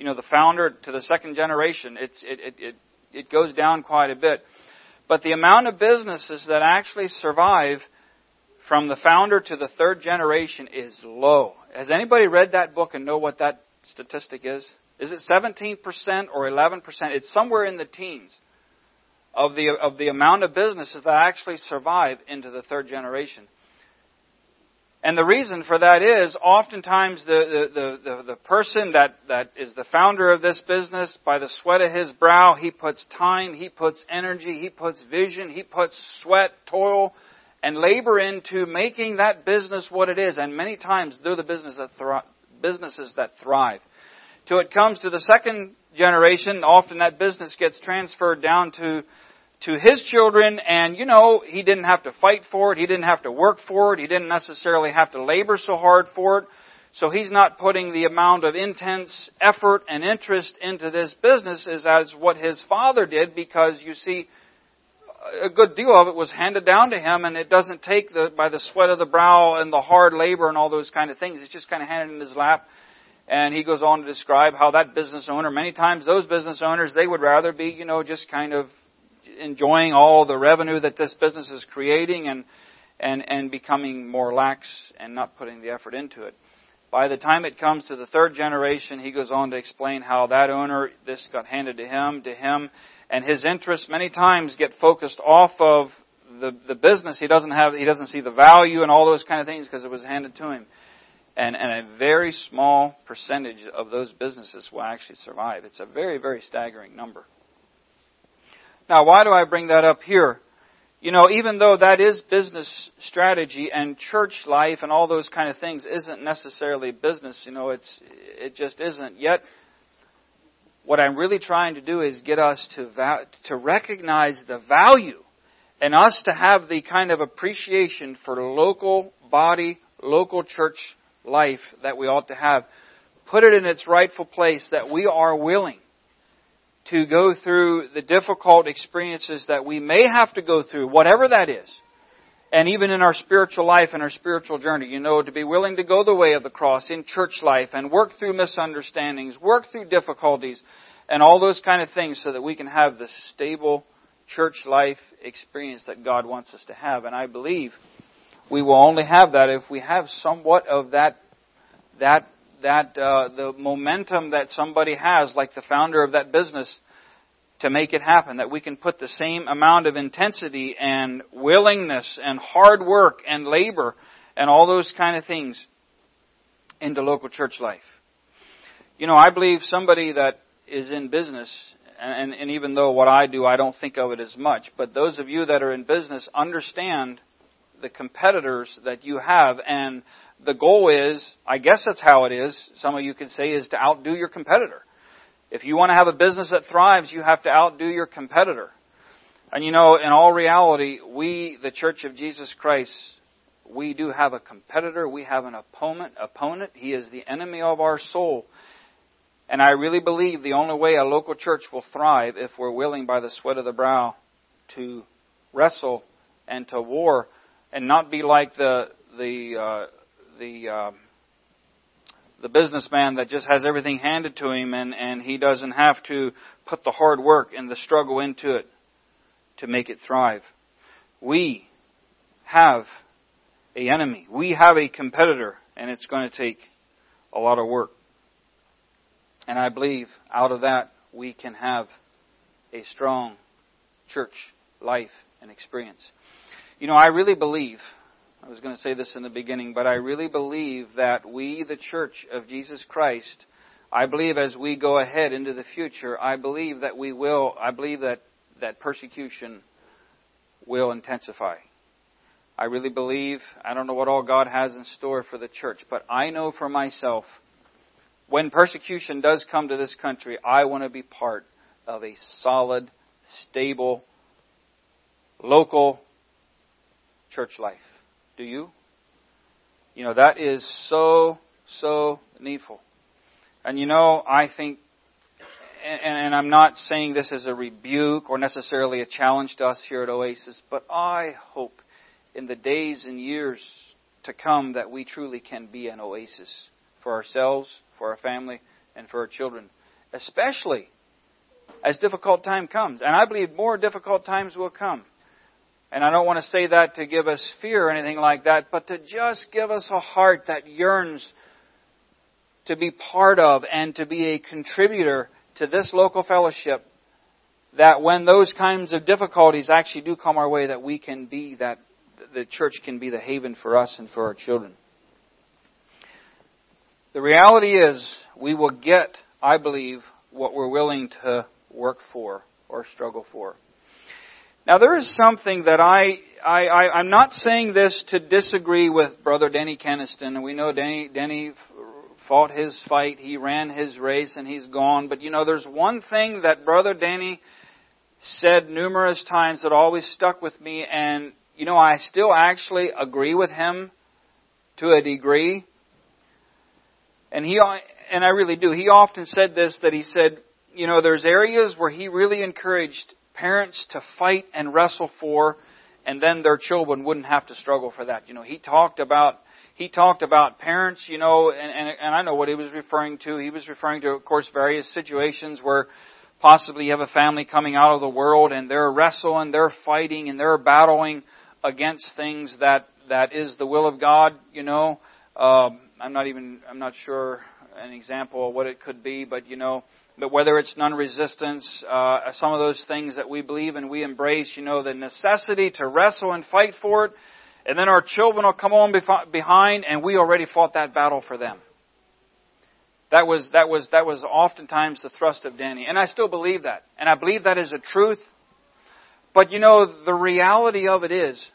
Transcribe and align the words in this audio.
you 0.00 0.06
know, 0.06 0.14
the 0.14 0.22
founder 0.22 0.70
to 0.70 0.92
the 0.92 1.02
second 1.02 1.34
generation, 1.34 1.98
it's, 2.00 2.24
it, 2.26 2.40
it, 2.40 2.54
it, 2.58 2.76
it 3.12 3.30
goes 3.30 3.52
down 3.52 3.82
quite 3.82 4.08
a 4.08 4.16
bit. 4.16 4.42
But 5.08 5.20
the 5.20 5.32
amount 5.32 5.66
of 5.66 5.78
businesses 5.78 6.46
that 6.48 6.62
actually 6.62 7.08
survive 7.08 7.82
from 8.66 8.88
the 8.88 8.96
founder 8.96 9.40
to 9.40 9.56
the 9.56 9.68
third 9.68 10.00
generation 10.00 10.68
is 10.72 10.98
low. 11.04 11.52
Has 11.74 11.90
anybody 11.90 12.28
read 12.28 12.52
that 12.52 12.74
book 12.74 12.94
and 12.94 13.04
know 13.04 13.18
what 13.18 13.40
that 13.40 13.60
statistic 13.82 14.40
is? 14.44 14.66
Is 14.98 15.12
it 15.12 15.20
17% 15.30 15.76
or 16.34 16.50
11%? 16.50 16.82
It's 17.10 17.30
somewhere 17.30 17.66
in 17.66 17.76
the 17.76 17.84
teens 17.84 18.34
of 19.34 19.54
the, 19.54 19.68
of 19.82 19.98
the 19.98 20.08
amount 20.08 20.44
of 20.44 20.54
businesses 20.54 21.04
that 21.04 21.12
actually 21.12 21.58
survive 21.58 22.20
into 22.26 22.50
the 22.50 22.62
third 22.62 22.88
generation. 22.88 23.46
And 25.02 25.16
the 25.16 25.24
reason 25.24 25.62
for 25.62 25.78
that 25.78 26.02
is 26.02 26.36
oftentimes 26.42 27.24
the, 27.24 27.70
the, 27.72 28.00
the, 28.04 28.22
the, 28.22 28.36
person 28.36 28.92
that, 28.92 29.16
that 29.28 29.50
is 29.56 29.72
the 29.72 29.84
founder 29.84 30.30
of 30.30 30.42
this 30.42 30.60
business, 30.60 31.18
by 31.24 31.38
the 31.38 31.48
sweat 31.48 31.80
of 31.80 31.90
his 31.90 32.12
brow, 32.12 32.54
he 32.54 32.70
puts 32.70 33.06
time, 33.06 33.54
he 33.54 33.70
puts 33.70 34.04
energy, 34.10 34.58
he 34.58 34.68
puts 34.68 35.02
vision, 35.04 35.48
he 35.48 35.62
puts 35.62 36.20
sweat, 36.22 36.52
toil, 36.66 37.14
and 37.62 37.76
labor 37.76 38.18
into 38.18 38.66
making 38.66 39.16
that 39.16 39.46
business 39.46 39.90
what 39.90 40.10
it 40.10 40.18
is. 40.18 40.36
And 40.36 40.54
many 40.54 40.76
times 40.76 41.18
they're 41.24 41.34
the 41.34 41.44
business 41.44 41.78
that 41.78 41.92
thri- 41.92 42.20
businesses 42.60 43.14
that 43.16 43.30
thrive. 43.42 43.80
Till 44.44 44.58
it 44.58 44.70
comes 44.70 45.00
to 45.00 45.08
the 45.08 45.20
second 45.20 45.76
generation, 45.94 46.62
often 46.62 46.98
that 46.98 47.18
business 47.18 47.56
gets 47.56 47.80
transferred 47.80 48.42
down 48.42 48.72
to 48.72 49.04
to 49.60 49.78
his 49.78 50.02
children 50.02 50.58
and 50.58 50.96
you 50.96 51.04
know 51.04 51.42
he 51.46 51.62
didn't 51.62 51.84
have 51.84 52.02
to 52.02 52.12
fight 52.12 52.42
for 52.50 52.72
it 52.72 52.78
he 52.78 52.86
didn't 52.86 53.04
have 53.04 53.22
to 53.22 53.30
work 53.32 53.58
for 53.66 53.94
it 53.94 54.00
he 54.00 54.06
didn't 54.06 54.28
necessarily 54.28 54.90
have 54.90 55.10
to 55.10 55.22
labor 55.22 55.56
so 55.56 55.76
hard 55.76 56.06
for 56.14 56.38
it 56.38 56.44
so 56.92 57.08
he's 57.08 57.30
not 57.30 57.58
putting 57.58 57.92
the 57.92 58.04
amount 58.04 58.44
of 58.44 58.56
intense 58.56 59.30
effort 59.40 59.84
and 59.88 60.02
interest 60.02 60.58
into 60.58 60.90
this 60.90 61.14
business 61.14 61.68
as, 61.68 61.86
as 61.86 62.14
what 62.14 62.36
his 62.36 62.60
father 62.62 63.06
did 63.06 63.34
because 63.34 63.82
you 63.82 63.94
see 63.94 64.28
a 65.42 65.50
good 65.50 65.74
deal 65.74 65.94
of 65.94 66.08
it 66.08 66.14
was 66.14 66.32
handed 66.32 66.64
down 66.64 66.90
to 66.90 66.98
him, 66.98 67.24
and 67.24 67.36
it 67.36 67.50
doesn't 67.50 67.82
take 67.82 68.10
the 68.12 68.32
by 68.34 68.48
the 68.48 68.58
sweat 68.58 68.90
of 68.90 68.98
the 68.98 69.06
brow 69.06 69.60
and 69.60 69.72
the 69.72 69.80
hard 69.80 70.12
labor 70.12 70.48
and 70.48 70.56
all 70.56 70.70
those 70.70 70.90
kind 70.90 71.10
of 71.10 71.18
things. 71.18 71.40
It's 71.40 71.52
just 71.52 71.68
kind 71.68 71.82
of 71.82 71.88
handed 71.88 72.14
in 72.14 72.20
his 72.20 72.34
lap. 72.34 72.66
And 73.28 73.54
he 73.54 73.62
goes 73.62 73.82
on 73.82 74.00
to 74.00 74.06
describe 74.06 74.54
how 74.54 74.72
that 74.72 74.94
business 74.94 75.28
owner, 75.28 75.50
many 75.50 75.72
times 75.72 76.04
those 76.04 76.26
business 76.26 76.62
owners, 76.62 76.94
they 76.94 77.06
would 77.06 77.20
rather 77.20 77.52
be, 77.52 77.66
you 77.66 77.84
know, 77.84 78.02
just 78.02 78.28
kind 78.28 78.52
of 78.52 78.66
enjoying 79.38 79.92
all 79.92 80.24
the 80.24 80.36
revenue 80.36 80.80
that 80.80 80.96
this 80.96 81.14
business 81.14 81.50
is 81.50 81.64
creating 81.64 82.26
and 82.26 82.44
and, 83.00 83.28
and 83.28 83.50
becoming 83.50 84.08
more 84.08 84.32
lax 84.32 84.92
and 84.98 85.14
not 85.14 85.36
putting 85.36 85.62
the 85.62 85.70
effort 85.70 85.94
into 85.94 86.24
it. 86.24 86.34
By 86.90 87.08
the 87.08 87.16
time 87.16 87.44
it 87.44 87.58
comes 87.58 87.84
to 87.84 87.96
the 87.96 88.06
third 88.06 88.34
generation, 88.34 88.98
he 88.98 89.12
goes 89.12 89.30
on 89.30 89.50
to 89.50 89.56
explain 89.56 90.02
how 90.02 90.26
that 90.28 90.50
owner, 90.50 90.90
this 91.06 91.28
got 91.32 91.46
handed 91.46 91.76
to 91.78 91.86
him, 91.86 92.22
to 92.22 92.34
him, 92.34 92.70
and 93.08 93.24
his 93.24 93.44
interests 93.44 93.88
many 93.88 94.10
times 94.10 94.56
get 94.56 94.74
focused 94.80 95.20
off 95.24 95.52
of 95.60 95.88
the, 96.40 96.54
the 96.66 96.74
business. 96.74 97.18
He 97.18 97.28
doesn't 97.28 97.52
have, 97.52 97.74
he 97.74 97.84
doesn't 97.84 98.06
see 98.06 98.20
the 98.20 98.32
value 98.32 98.82
and 98.82 98.90
all 98.90 99.06
those 99.06 99.24
kind 99.24 99.40
of 99.40 99.46
things 99.46 99.66
because 99.66 99.84
it 99.84 99.90
was 99.90 100.02
handed 100.02 100.34
to 100.36 100.50
him. 100.50 100.66
And, 101.36 101.56
and 101.56 101.86
a 101.86 101.96
very 101.96 102.32
small 102.32 102.98
percentage 103.06 103.64
of 103.72 103.90
those 103.90 104.12
businesses 104.12 104.68
will 104.72 104.82
actually 104.82 105.14
survive. 105.16 105.64
It's 105.64 105.80
a 105.80 105.86
very, 105.86 106.18
very 106.18 106.40
staggering 106.40 106.96
number. 106.96 107.24
Now, 108.90 109.04
why 109.04 109.22
do 109.22 109.30
I 109.30 109.44
bring 109.44 109.68
that 109.68 109.84
up 109.84 110.02
here? 110.02 110.40
You 111.00 111.12
know, 111.12 111.30
even 111.30 111.58
though 111.58 111.76
that 111.76 112.00
is 112.00 112.20
business 112.22 112.90
strategy 112.98 113.70
and 113.72 113.96
church 113.96 114.42
life 114.48 114.80
and 114.82 114.90
all 114.90 115.06
those 115.06 115.28
kind 115.28 115.48
of 115.48 115.58
things 115.58 115.86
isn't 115.86 116.24
necessarily 116.24 116.90
business, 116.90 117.44
you 117.46 117.52
know, 117.52 117.70
it's, 117.70 118.02
it 118.36 118.56
just 118.56 118.80
isn't. 118.80 119.20
Yet, 119.20 119.42
what 120.84 120.98
I'm 120.98 121.16
really 121.16 121.38
trying 121.38 121.76
to 121.76 121.80
do 121.80 122.00
is 122.00 122.20
get 122.22 122.40
us 122.40 122.68
to, 122.74 123.26
to 123.44 123.56
recognize 123.56 124.42
the 124.48 124.58
value 124.58 125.22
and 125.80 125.94
us 125.94 126.22
to 126.24 126.32
have 126.32 126.68
the 126.68 126.82
kind 126.82 127.12
of 127.12 127.20
appreciation 127.20 128.16
for 128.24 128.42
local 128.42 129.12
body, 129.30 129.78
local 130.02 130.42
church 130.42 130.96
life 131.24 131.60
that 131.84 131.96
we 131.96 132.08
ought 132.08 132.26
to 132.26 132.34
have. 132.34 132.64
Put 133.26 133.44
it 133.44 133.54
in 133.54 133.66
its 133.66 133.86
rightful 133.86 134.24
place 134.24 134.68
that 134.72 134.90
we 134.90 135.06
are 135.06 135.36
willing 135.36 135.78
to 136.86 137.06
go 137.06 137.34
through 137.34 137.88
the 137.94 138.02
difficult 138.02 138.66
experiences 138.66 139.46
that 139.48 139.64
we 139.64 139.80
may 139.80 140.06
have 140.06 140.32
to 140.34 140.42
go 140.42 140.62
through, 140.62 140.88
whatever 140.88 141.28
that 141.28 141.48
is. 141.48 141.70
And 142.52 142.68
even 142.68 142.90
in 142.90 143.00
our 143.00 143.14
spiritual 143.14 143.64
life 143.64 143.90
and 143.92 144.02
our 144.02 144.10
spiritual 144.10 144.58
journey, 144.58 144.86
you 144.86 144.98
know, 144.98 145.22
to 145.22 145.30
be 145.30 145.44
willing 145.44 145.76
to 145.76 145.84
go 145.84 146.02
the 146.02 146.14
way 146.14 146.32
of 146.32 146.42
the 146.42 146.50
cross 146.50 146.90
in 146.90 147.04
church 147.04 147.42
life 147.42 147.70
and 147.74 147.92
work 147.92 148.12
through 148.18 148.32
misunderstandings, 148.32 149.40
work 149.40 149.66
through 149.70 149.84
difficulties, 149.84 150.60
and 151.08 151.22
all 151.22 151.38
those 151.38 151.60
kind 151.60 151.80
of 151.80 151.90
things 151.90 152.20
so 152.20 152.32
that 152.32 152.42
we 152.42 152.56
can 152.56 152.66
have 152.66 152.98
the 152.98 153.08
stable 153.26 153.84
church 154.26 154.64
life 154.66 154.98
experience 155.22 155.84
that 155.86 156.04
God 156.04 156.26
wants 156.26 156.52
us 156.54 156.64
to 156.66 156.74
have. 156.74 157.04
And 157.04 157.14
I 157.14 157.26
believe 157.26 157.72
we 158.50 158.62
will 158.62 158.80
only 158.80 159.04
have 159.04 159.32
that 159.32 159.48
if 159.48 159.70
we 159.70 159.80
have 159.80 160.08
somewhat 160.08 160.66
of 160.66 160.92
that, 160.92 161.16
that 162.00 162.26
that 162.62 162.96
uh, 162.96 163.28
the 163.28 163.52
momentum 163.52 164.30
that 164.30 164.50
somebody 164.50 164.94
has, 164.94 165.34
like 165.34 165.54
the 165.54 165.62
founder 165.62 166.02
of 166.02 166.12
that 166.12 166.32
business, 166.32 166.80
to 167.60 167.70
make 167.70 167.92
it 167.92 168.02
happen. 168.02 168.38
That 168.38 168.50
we 168.50 168.60
can 168.60 168.76
put 168.76 168.98
the 168.98 169.08
same 169.08 169.48
amount 169.48 169.86
of 169.86 169.96
intensity 169.96 170.76
and 170.78 171.22
willingness 171.32 172.18
and 172.22 172.38
hard 172.38 172.84
work 172.84 173.20
and 173.26 173.46
labor 173.46 173.94
and 174.36 174.48
all 174.48 174.66
those 174.66 174.92
kind 174.92 175.16
of 175.16 175.24
things 175.24 175.66
into 176.80 177.02
local 177.02 177.28
church 177.28 177.60
life. 177.60 177.82
You 178.98 179.06
know, 179.06 179.16
I 179.16 179.30
believe 179.30 179.62
somebody 179.62 180.12
that 180.12 180.40
is 180.66 180.88
in 180.88 181.08
business, 181.08 181.74
and, 182.00 182.32
and 182.32 182.50
even 182.50 182.74
though 182.74 182.92
what 182.92 183.08
I 183.08 183.26
do, 183.26 183.44
I 183.44 183.56
don't 183.56 183.74
think 183.74 183.98
of 183.98 184.12
it 184.12 184.20
as 184.20 184.36
much, 184.36 184.72
but 184.76 184.94
those 184.94 185.18
of 185.18 185.28
you 185.28 185.44
that 185.46 185.62
are 185.62 185.72
in 185.72 185.84
business 185.84 186.28
understand 186.34 187.20
the 187.80 187.88
competitors 187.88 188.78
that 188.84 189.04
you 189.04 189.18
have 189.18 189.58
and 189.66 190.02
the 190.44 190.54
goal 190.54 190.88
is, 190.88 191.34
I 191.46 191.58
guess 191.58 191.84
that's 191.84 192.00
how 192.00 192.24
it 192.24 192.32
is, 192.32 192.70
some 192.74 192.94
of 192.94 193.02
you 193.02 193.14
can 193.14 193.28
say, 193.28 193.50
is 193.50 193.68
to 193.68 193.82
outdo 193.82 194.14
your 194.14 194.28
competitor. 194.28 194.82
If 195.50 195.64
you 195.64 195.76
want 195.76 195.90
to 195.90 195.94
have 195.94 196.06
a 196.06 196.12
business 196.12 196.50
that 196.50 196.64
thrives, 196.64 197.12
you 197.12 197.22
have 197.22 197.42
to 197.42 197.50
outdo 197.50 197.86
your 197.86 198.06
competitor. 198.06 198.70
And 199.52 199.64
you 199.64 199.72
know, 199.72 199.96
in 199.96 200.08
all 200.08 200.32
reality, 200.32 200.98
we, 201.04 201.58
the 201.60 201.72
Church 201.72 202.04
of 202.04 202.14
Jesus 202.14 202.54
Christ, 202.56 202.94
we 203.68 203.94
do 203.94 204.10
have 204.10 204.32
a 204.32 204.40
competitor. 204.40 205.08
We 205.08 205.24
have 205.24 205.44
an 205.44 205.54
opponent. 205.54 206.14
Opponent. 206.18 206.70
He 206.74 206.92
is 206.92 207.08
the 207.10 207.24
enemy 207.26 207.60
of 207.60 207.80
our 207.80 207.98
soul. 207.98 208.46
And 209.48 209.60
I 209.60 209.70
really 209.70 209.98
believe 209.98 210.42
the 210.42 210.52
only 210.52 210.76
way 210.76 210.94
a 210.94 211.04
local 211.04 211.34
church 211.34 211.64
will 211.72 211.84
thrive 211.92 212.34
if 212.36 212.52
we're 212.56 212.70
willing 212.70 213.06
by 213.06 213.18
the 213.18 213.30
sweat 213.30 213.58
of 213.58 213.64
the 213.64 213.72
brow 213.72 214.14
to 214.76 215.02
wrestle 215.52 216.04
and 216.46 216.68
to 216.68 216.80
war 216.80 217.26
and 217.72 217.86
not 217.86 218.10
be 218.10 218.22
like 218.22 218.54
the 218.54 218.88
the 219.16 219.56
uh, 219.56 219.86
the 220.38 220.68
uh, 220.68 220.90
the 222.42 222.48
businessman 222.48 223.16
that 223.16 223.28
just 223.28 223.48
has 223.48 223.64
everything 223.64 223.98
handed 223.98 224.36
to 224.36 224.50
him 224.50 224.74
and 224.74 224.94
and 224.94 225.22
he 225.22 225.38
doesn't 225.38 225.72
have 225.72 226.02
to 226.04 226.32
put 226.66 226.84
the 226.84 226.90
hard 226.90 227.20
work 227.20 227.50
and 227.56 227.70
the 227.70 227.76
struggle 227.76 228.20
into 228.20 228.56
it 228.56 228.66
to 229.58 229.66
make 229.66 229.90
it 229.90 229.98
thrive. 230.00 230.42
We 231.20 231.68
have 232.44 232.86
a 233.76 233.88
enemy. 233.88 234.26
We 234.30 234.52
have 234.52 234.76
a 234.76 234.88
competitor 234.88 235.56
and 235.76 235.90
it's 235.90 236.06
going 236.06 236.28
to 236.28 236.36
take 236.36 236.58
a 237.32 237.38
lot 237.38 237.58
of 237.58 237.66
work. 237.68 237.90
And 239.46 239.58
I 239.58 239.68
believe 239.68 240.08
out 240.32 240.52
of 240.52 240.62
that 240.62 240.92
we 241.12 241.32
can 241.32 241.54
have 241.54 241.88
a 242.72 242.82
strong 242.84 243.36
church 244.08 244.54
life 244.80 245.10
and 245.42 245.50
experience. 245.50 246.10
You 246.80 246.86
know, 246.86 246.94
I 246.94 247.08
really 247.08 247.34
believe 247.34 247.78
I 248.42 248.48
was 248.48 248.58
going 248.60 248.74
to 248.74 248.80
say 248.80 248.94
this 248.94 249.14
in 249.14 249.22
the 249.22 249.28
beginning, 249.28 249.74
but 249.74 249.86
I 249.86 249.96
really 249.96 250.28
believe 250.28 250.88
that 250.96 251.30
we, 251.30 251.62
the 251.62 251.76
Church 251.76 252.26
of 252.32 252.48
Jesus 252.48 252.86
Christ, 252.88 253.44
I 253.92 254.06
believe 254.06 254.38
as 254.38 254.56
we 254.56 254.76
go 254.76 254.98
ahead 254.98 255.34
into 255.34 255.52
the 255.52 255.62
future, 255.62 256.18
I 256.18 256.36
believe 256.36 256.80
that 256.80 256.96
we 256.96 257.12
will, 257.12 257.54
I 257.60 257.70
believe 257.70 258.00
that, 258.00 258.22
that 258.62 258.80
persecution 258.80 259.60
will 260.66 260.90
intensify. 260.90 261.56
I 262.56 262.64
really 262.64 262.88
believe, 262.88 263.42
I 263.62 263.74
don't 263.74 263.86
know 263.86 263.92
what 263.92 264.08
all 264.08 264.22
God 264.22 264.46
has 264.46 264.74
in 264.74 264.84
store 264.84 265.22
for 265.22 265.36
the 265.36 265.48
church, 265.48 265.84
but 265.90 266.06
I 266.08 266.30
know 266.30 266.50
for 266.50 266.70
myself, 266.70 267.26
when 268.26 268.48
persecution 268.48 269.20
does 269.20 269.44
come 269.50 269.68
to 269.68 269.76
this 269.76 269.94
country, 269.94 270.38
I 270.42 270.64
want 270.64 270.84
to 270.84 270.88
be 270.88 271.02
part 271.02 271.44
of 271.86 272.04
a 272.04 272.14
solid, 272.14 272.90
stable, 273.26 274.02
local 275.42 276.00
church 277.30 277.58
life. 277.58 277.78
Do 278.36 278.44
you? 278.44 278.70
You 279.94 280.04
know, 280.04 280.14
that 280.14 280.38
is 280.38 280.68
so, 280.88 281.38
so 281.66 282.20
needful. 282.38 282.80
And 283.64 283.78
you 283.78 283.86
know, 283.86 284.22
I 284.26 284.48
think, 284.54 284.78
and, 285.84 286.00
and 286.02 286.34
I'm 286.34 286.48
not 286.48 286.76
saying 286.76 287.14
this 287.14 287.32
as 287.32 287.46
a 287.46 287.54
rebuke 287.54 288.30
or 288.30 288.38
necessarily 288.38 289.00
a 289.00 289.06
challenge 289.06 289.56
to 289.56 289.66
us 289.66 289.82
here 289.86 290.02
at 290.02 290.08
Oasis, 290.08 290.62
but 290.70 290.84
I 290.90 291.32
hope 291.38 291.82
in 292.34 292.46
the 292.46 292.56
days 292.56 293.04
and 293.04 293.20
years 293.20 293.62
to 294.24 294.32
come 294.32 294.74
that 294.74 294.90
we 294.90 295.04
truly 295.04 295.40
can 295.40 295.66
be 295.66 295.88
an 295.88 296.00
oasis 296.00 296.68
for 297.02 297.12
ourselves, 297.12 297.80
for 297.98 298.10
our 298.10 298.16
family, 298.16 298.60
and 298.94 299.08
for 299.08 299.20
our 299.20 299.26
children. 299.26 299.70
Especially 300.12 300.88
as 301.84 301.98
difficult 301.98 302.44
time 302.44 302.68
comes. 302.68 303.00
And 303.00 303.14
I 303.14 303.24
believe 303.24 303.54
more 303.54 303.78
difficult 303.78 304.24
times 304.24 304.56
will 304.56 304.70
come. 304.70 305.04
And 305.92 306.04
I 306.04 306.10
don't 306.10 306.26
want 306.26 306.38
to 306.38 306.48
say 306.48 306.68
that 306.68 306.94
to 306.96 307.06
give 307.06 307.26
us 307.26 307.52
fear 307.60 307.86
or 307.86 307.90
anything 307.90 308.18
like 308.18 308.44
that, 308.44 308.70
but 308.70 308.86
to 308.88 308.98
just 308.98 309.50
give 309.50 309.70
us 309.70 309.90
a 309.90 309.98
heart 309.98 310.44
that 310.46 310.68
yearns 310.68 311.32
to 312.66 312.76
be 312.76 312.90
part 312.90 313.38
of 313.38 313.64
and 313.70 313.94
to 313.96 314.06
be 314.06 314.28
a 314.28 314.38
contributor 314.38 315.28
to 315.56 315.66
this 315.66 315.92
local 315.92 316.22
fellowship 316.22 316.86
that 317.76 318.02
when 318.02 318.24
those 318.24 318.52
kinds 318.52 318.92
of 318.92 319.04
difficulties 319.04 319.70
actually 319.70 320.02
do 320.02 320.16
come 320.16 320.38
our 320.38 320.48
way 320.48 320.66
that 320.66 320.82
we 320.82 320.98
can 320.98 321.26
be 321.26 321.56
that 321.56 321.78
the 322.34 322.44
church 322.44 322.82
can 322.84 322.98
be 322.98 323.10
the 323.10 323.18
haven 323.18 323.54
for 323.54 323.76
us 323.76 323.98
and 323.98 324.08
for 324.10 324.26
our 324.26 324.34
children. 324.34 324.72
The 327.12 327.22
reality 327.22 327.76
is 327.76 328.18
we 328.36 328.54
will 328.54 328.70
get, 328.70 329.16
I 329.42 329.58
believe, 329.58 330.04
what 330.30 330.54
we're 330.54 330.68
willing 330.68 331.08
to 331.22 331.46
work 331.70 331.98
for 332.12 332.42
or 332.68 332.84
struggle 332.84 333.26
for. 333.32 333.56
Now 334.66 334.78
there 334.78 334.96
is 334.96 335.14
something 335.16 335.64
that 335.64 335.80
I, 335.80 336.18
I, 336.44 336.66
I 336.66 336.98
I'm 336.98 337.08
not 337.08 337.32
saying 337.32 337.72
this 337.72 338.04
to 338.08 338.20
disagree 338.20 338.90
with 338.90 339.24
Brother 339.24 339.48
Denny 339.48 339.76
Kenaston, 339.76 340.34
and 340.34 340.42
we 340.42 340.52
know 340.52 340.70
Denny, 340.70 341.08
Denny 341.08 341.52
fought 342.28 342.50
his 342.50 342.80
fight, 342.88 343.18
he 343.18 343.36
ran 343.38 343.70
his 343.70 343.98
race, 343.98 344.36
and 344.36 344.46
he's 344.46 344.66
gone. 344.66 345.08
But 345.08 345.22
you 345.22 345.30
know, 345.30 345.44
there's 345.44 345.66
one 345.66 346.02
thing 346.02 346.42
that 346.42 346.66
Brother 346.66 346.92
Denny 346.92 347.40
said 348.22 348.68
numerous 348.68 349.24
times 349.24 349.62
that 349.62 349.72
always 349.72 350.04
stuck 350.06 350.42
with 350.42 350.60
me, 350.60 350.84
and 350.84 351.32
you 351.56 351.64
know, 351.64 351.76
I 351.76 351.96
still 351.96 352.32
actually 352.32 352.90
agree 352.96 353.34
with 353.34 353.50
him 353.50 353.90
to 354.76 354.92
a 354.92 355.02
degree. 355.02 355.64
And 357.32 357.44
he, 357.46 357.60
and 358.10 358.24
I 358.24 358.28
really 358.28 358.56
do. 358.56 358.72
He 358.72 358.88
often 358.88 359.24
said 359.24 359.54
this, 359.54 359.78
that 359.82 359.92
he 359.92 360.02
said, 360.02 360.38
you 360.74 360.86
know, 360.86 361.00
there's 361.00 361.24
areas 361.24 361.76
where 361.78 361.90
he 361.90 362.08
really 362.08 362.42
encouraged 362.42 363.14
parents 363.40 363.86
to 363.90 364.02
fight 364.18 364.44
and 364.52 364.74
wrestle 364.74 365.10
for, 365.18 365.56
and 366.04 366.22
then 366.22 366.42
their 366.42 366.58
children 366.58 367.04
wouldn't 367.04 367.26
have 367.26 367.46
to 367.46 367.54
struggle 367.54 367.90
for 367.90 368.04
that. 368.04 368.28
You 368.28 368.34
know, 368.34 368.42
he 368.42 368.58
talked 368.58 369.00
about 369.00 369.38
he 369.74 369.88
talked 369.88 370.22
about 370.22 370.58
parents, 370.58 371.08
you 371.08 371.16
know, 371.16 371.50
and, 371.50 371.72
and, 371.72 371.96
and 371.98 372.14
I 372.14 372.20
know 372.20 372.34
what 372.34 372.48
he 372.48 372.54
was 372.54 372.70
referring 372.70 373.16
to. 373.18 373.38
He 373.38 373.48
was 373.48 373.66
referring 373.66 374.02
to, 374.02 374.10
of 374.10 374.26
course, 374.26 374.50
various 374.52 374.86
situations 374.92 375.62
where 375.62 375.86
possibly 376.38 376.84
you 376.86 376.90
have 376.90 377.00
a 377.00 377.06
family 377.06 377.46
coming 377.46 377.76
out 377.76 377.94
of 377.94 378.02
the 378.02 378.08
world 378.08 378.52
and 378.52 378.70
they're 378.70 378.92
wrestling, 378.92 379.52
they're 379.52 379.72
fighting, 379.86 380.28
and 380.28 380.38
they're 380.38 380.58
battling 380.58 381.22
against 381.64 382.14
things 382.16 382.58
that 382.60 382.88
that 383.08 383.32
is 383.32 383.56
the 383.56 383.66
will 383.66 383.86
of 383.86 383.98
God. 383.98 384.34
You 384.52 384.64
know, 384.64 385.00
um, 385.34 385.80
I'm 385.98 386.12
not 386.12 386.26
even 386.26 386.60
I'm 386.68 386.78
not 386.78 386.94
sure 386.94 387.40
an 387.76 387.92
example 387.92 388.48
of 388.48 388.54
what 388.54 388.66
it 388.66 388.80
could 388.80 389.02
be, 389.02 389.24
but 389.24 389.46
you 389.46 389.56
know, 389.56 389.84
but 390.20 390.30
whether 390.30 390.58
it's 390.58 390.76
non-resistance, 390.76 391.82
uh, 391.88 392.30
some 392.32 392.52
of 392.52 392.58
those 392.58 392.84
things 392.84 393.16
that 393.16 393.28
we 393.28 393.42
believe 393.42 393.76
and 393.76 393.90
we 393.90 394.02
embrace, 394.02 394.56
you 394.56 394.62
know, 394.62 394.82
the 394.82 394.94
necessity 394.94 395.70
to 395.72 395.86
wrestle 395.86 396.32
and 396.32 396.44
fight 396.44 396.74
for 396.80 397.06
it, 397.06 397.12
and 397.66 397.78
then 397.78 397.88
our 397.88 398.02
children 398.02 398.44
will 398.44 398.52
come 398.52 398.72
on 398.72 398.92
behind, 399.32 399.84
and 399.84 400.02
we 400.02 400.16
already 400.16 400.46
fought 400.46 400.74
that 400.74 400.94
battle 400.94 401.20
for 401.20 401.36
them. 401.36 401.58
That 403.10 403.26
was 403.26 403.50
that 403.50 403.68
was 403.68 403.88
that 403.90 404.06
was 404.06 404.22
oftentimes 404.22 405.02
the 405.02 405.10
thrust 405.10 405.44
of 405.44 405.58
Danny, 405.58 405.86
and 405.86 405.98
I 405.98 406.04
still 406.04 406.28
believe 406.28 406.62
that, 406.62 406.84
and 406.96 407.08
I 407.08 407.16
believe 407.16 407.44
that 407.44 407.58
is 407.58 407.72
a 407.72 407.78
truth. 407.78 408.20
But 409.34 409.50
you 409.50 409.58
know, 409.58 410.04
the 410.04 410.14
reality 410.14 410.86
of 410.86 411.02
it 411.02 411.10
is, 411.10 411.50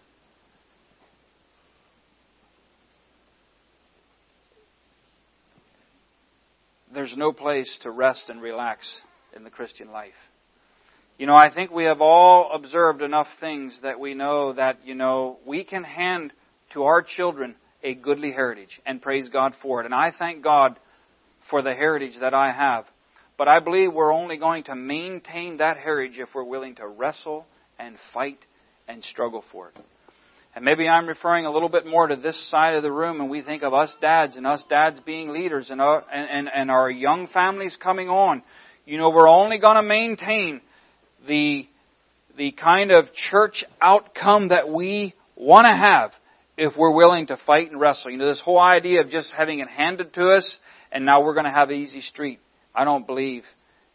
there's 6.95 7.15
no 7.15 7.31
place 7.31 7.77
to 7.83 7.91
rest 7.91 8.29
and 8.29 8.41
relax 8.41 9.01
in 9.35 9.43
the 9.43 9.49
Christian 9.49 9.91
life. 9.91 10.13
You 11.17 11.27
know, 11.27 11.35
I 11.35 11.53
think 11.53 11.71
we 11.71 11.85
have 11.85 12.01
all 12.01 12.51
observed 12.51 13.01
enough 13.01 13.27
things 13.39 13.79
that 13.83 13.99
we 13.99 14.13
know 14.13 14.53
that, 14.53 14.79
you 14.85 14.95
know, 14.95 15.37
we 15.45 15.63
can 15.63 15.83
hand 15.83 16.33
to 16.73 16.83
our 16.83 17.01
children 17.01 17.55
a 17.83 17.93
goodly 17.93 18.31
heritage 18.31 18.81
and 18.85 19.01
praise 19.01 19.29
God 19.29 19.53
for 19.61 19.79
it. 19.81 19.85
And 19.85 19.93
I 19.93 20.11
thank 20.11 20.43
God 20.43 20.77
for 21.49 21.61
the 21.61 21.73
heritage 21.73 22.17
that 22.19 22.33
I 22.33 22.51
have. 22.51 22.85
But 23.37 23.47
I 23.47 23.59
believe 23.59 23.93
we're 23.93 24.13
only 24.13 24.37
going 24.37 24.63
to 24.63 24.75
maintain 24.75 25.57
that 25.57 25.77
heritage 25.77 26.19
if 26.19 26.29
we're 26.33 26.43
willing 26.43 26.75
to 26.75 26.87
wrestle 26.87 27.45
and 27.77 27.97
fight 28.13 28.39
and 28.87 29.03
struggle 29.03 29.43
for 29.51 29.69
it. 29.69 29.77
And 30.55 30.63
maybe 30.63 30.87
I'm 30.87 31.05
referring 31.05 31.45
a 31.45 31.51
little 31.51 31.67
bit 31.67 31.85
more 31.85 32.07
to 32.07 32.15
this 32.15 32.49
side 32.49 32.75
of 32.75 32.83
the 32.83 32.91
room, 32.91 33.19
and 33.19 33.29
we 33.29 33.41
think 33.41 33.61
of 33.61 33.73
us 33.73 33.95
dads 33.99 34.37
and 34.37 34.47
us 34.47 34.63
dads 34.69 35.01
being 35.01 35.29
leaders 35.29 35.69
and 35.69 35.81
our, 35.81 36.03
and, 36.11 36.29
and, 36.29 36.49
and 36.53 36.71
our 36.71 36.89
young 36.89 37.27
families 37.27 37.75
coming 37.75 38.07
on. 38.07 38.41
You 38.85 38.97
know, 38.97 39.09
we're 39.09 39.27
only 39.27 39.59
going 39.59 39.75
to 39.75 39.83
maintain 39.83 40.61
the, 41.27 41.67
the 42.37 42.51
kind 42.51 42.91
of 42.91 43.13
church 43.13 43.65
outcome 43.81 44.47
that 44.47 44.69
we 44.69 45.13
want 45.35 45.65
to 45.65 45.75
have 45.75 46.11
if 46.57 46.77
we're 46.77 46.95
willing 46.95 47.27
to 47.27 47.35
fight 47.35 47.69
and 47.69 47.81
wrestle. 47.81 48.11
You 48.11 48.17
know, 48.17 48.27
this 48.27 48.39
whole 48.39 48.59
idea 48.59 49.01
of 49.01 49.09
just 49.09 49.33
having 49.33 49.59
it 49.59 49.67
handed 49.67 50.13
to 50.13 50.29
us 50.29 50.57
and 50.89 51.03
now 51.03 51.21
we're 51.21 51.33
going 51.33 51.45
to 51.45 51.51
have 51.51 51.71
easy 51.71 51.99
street, 51.99 52.39
I 52.73 52.85
don't 52.85 53.05
believe 53.05 53.43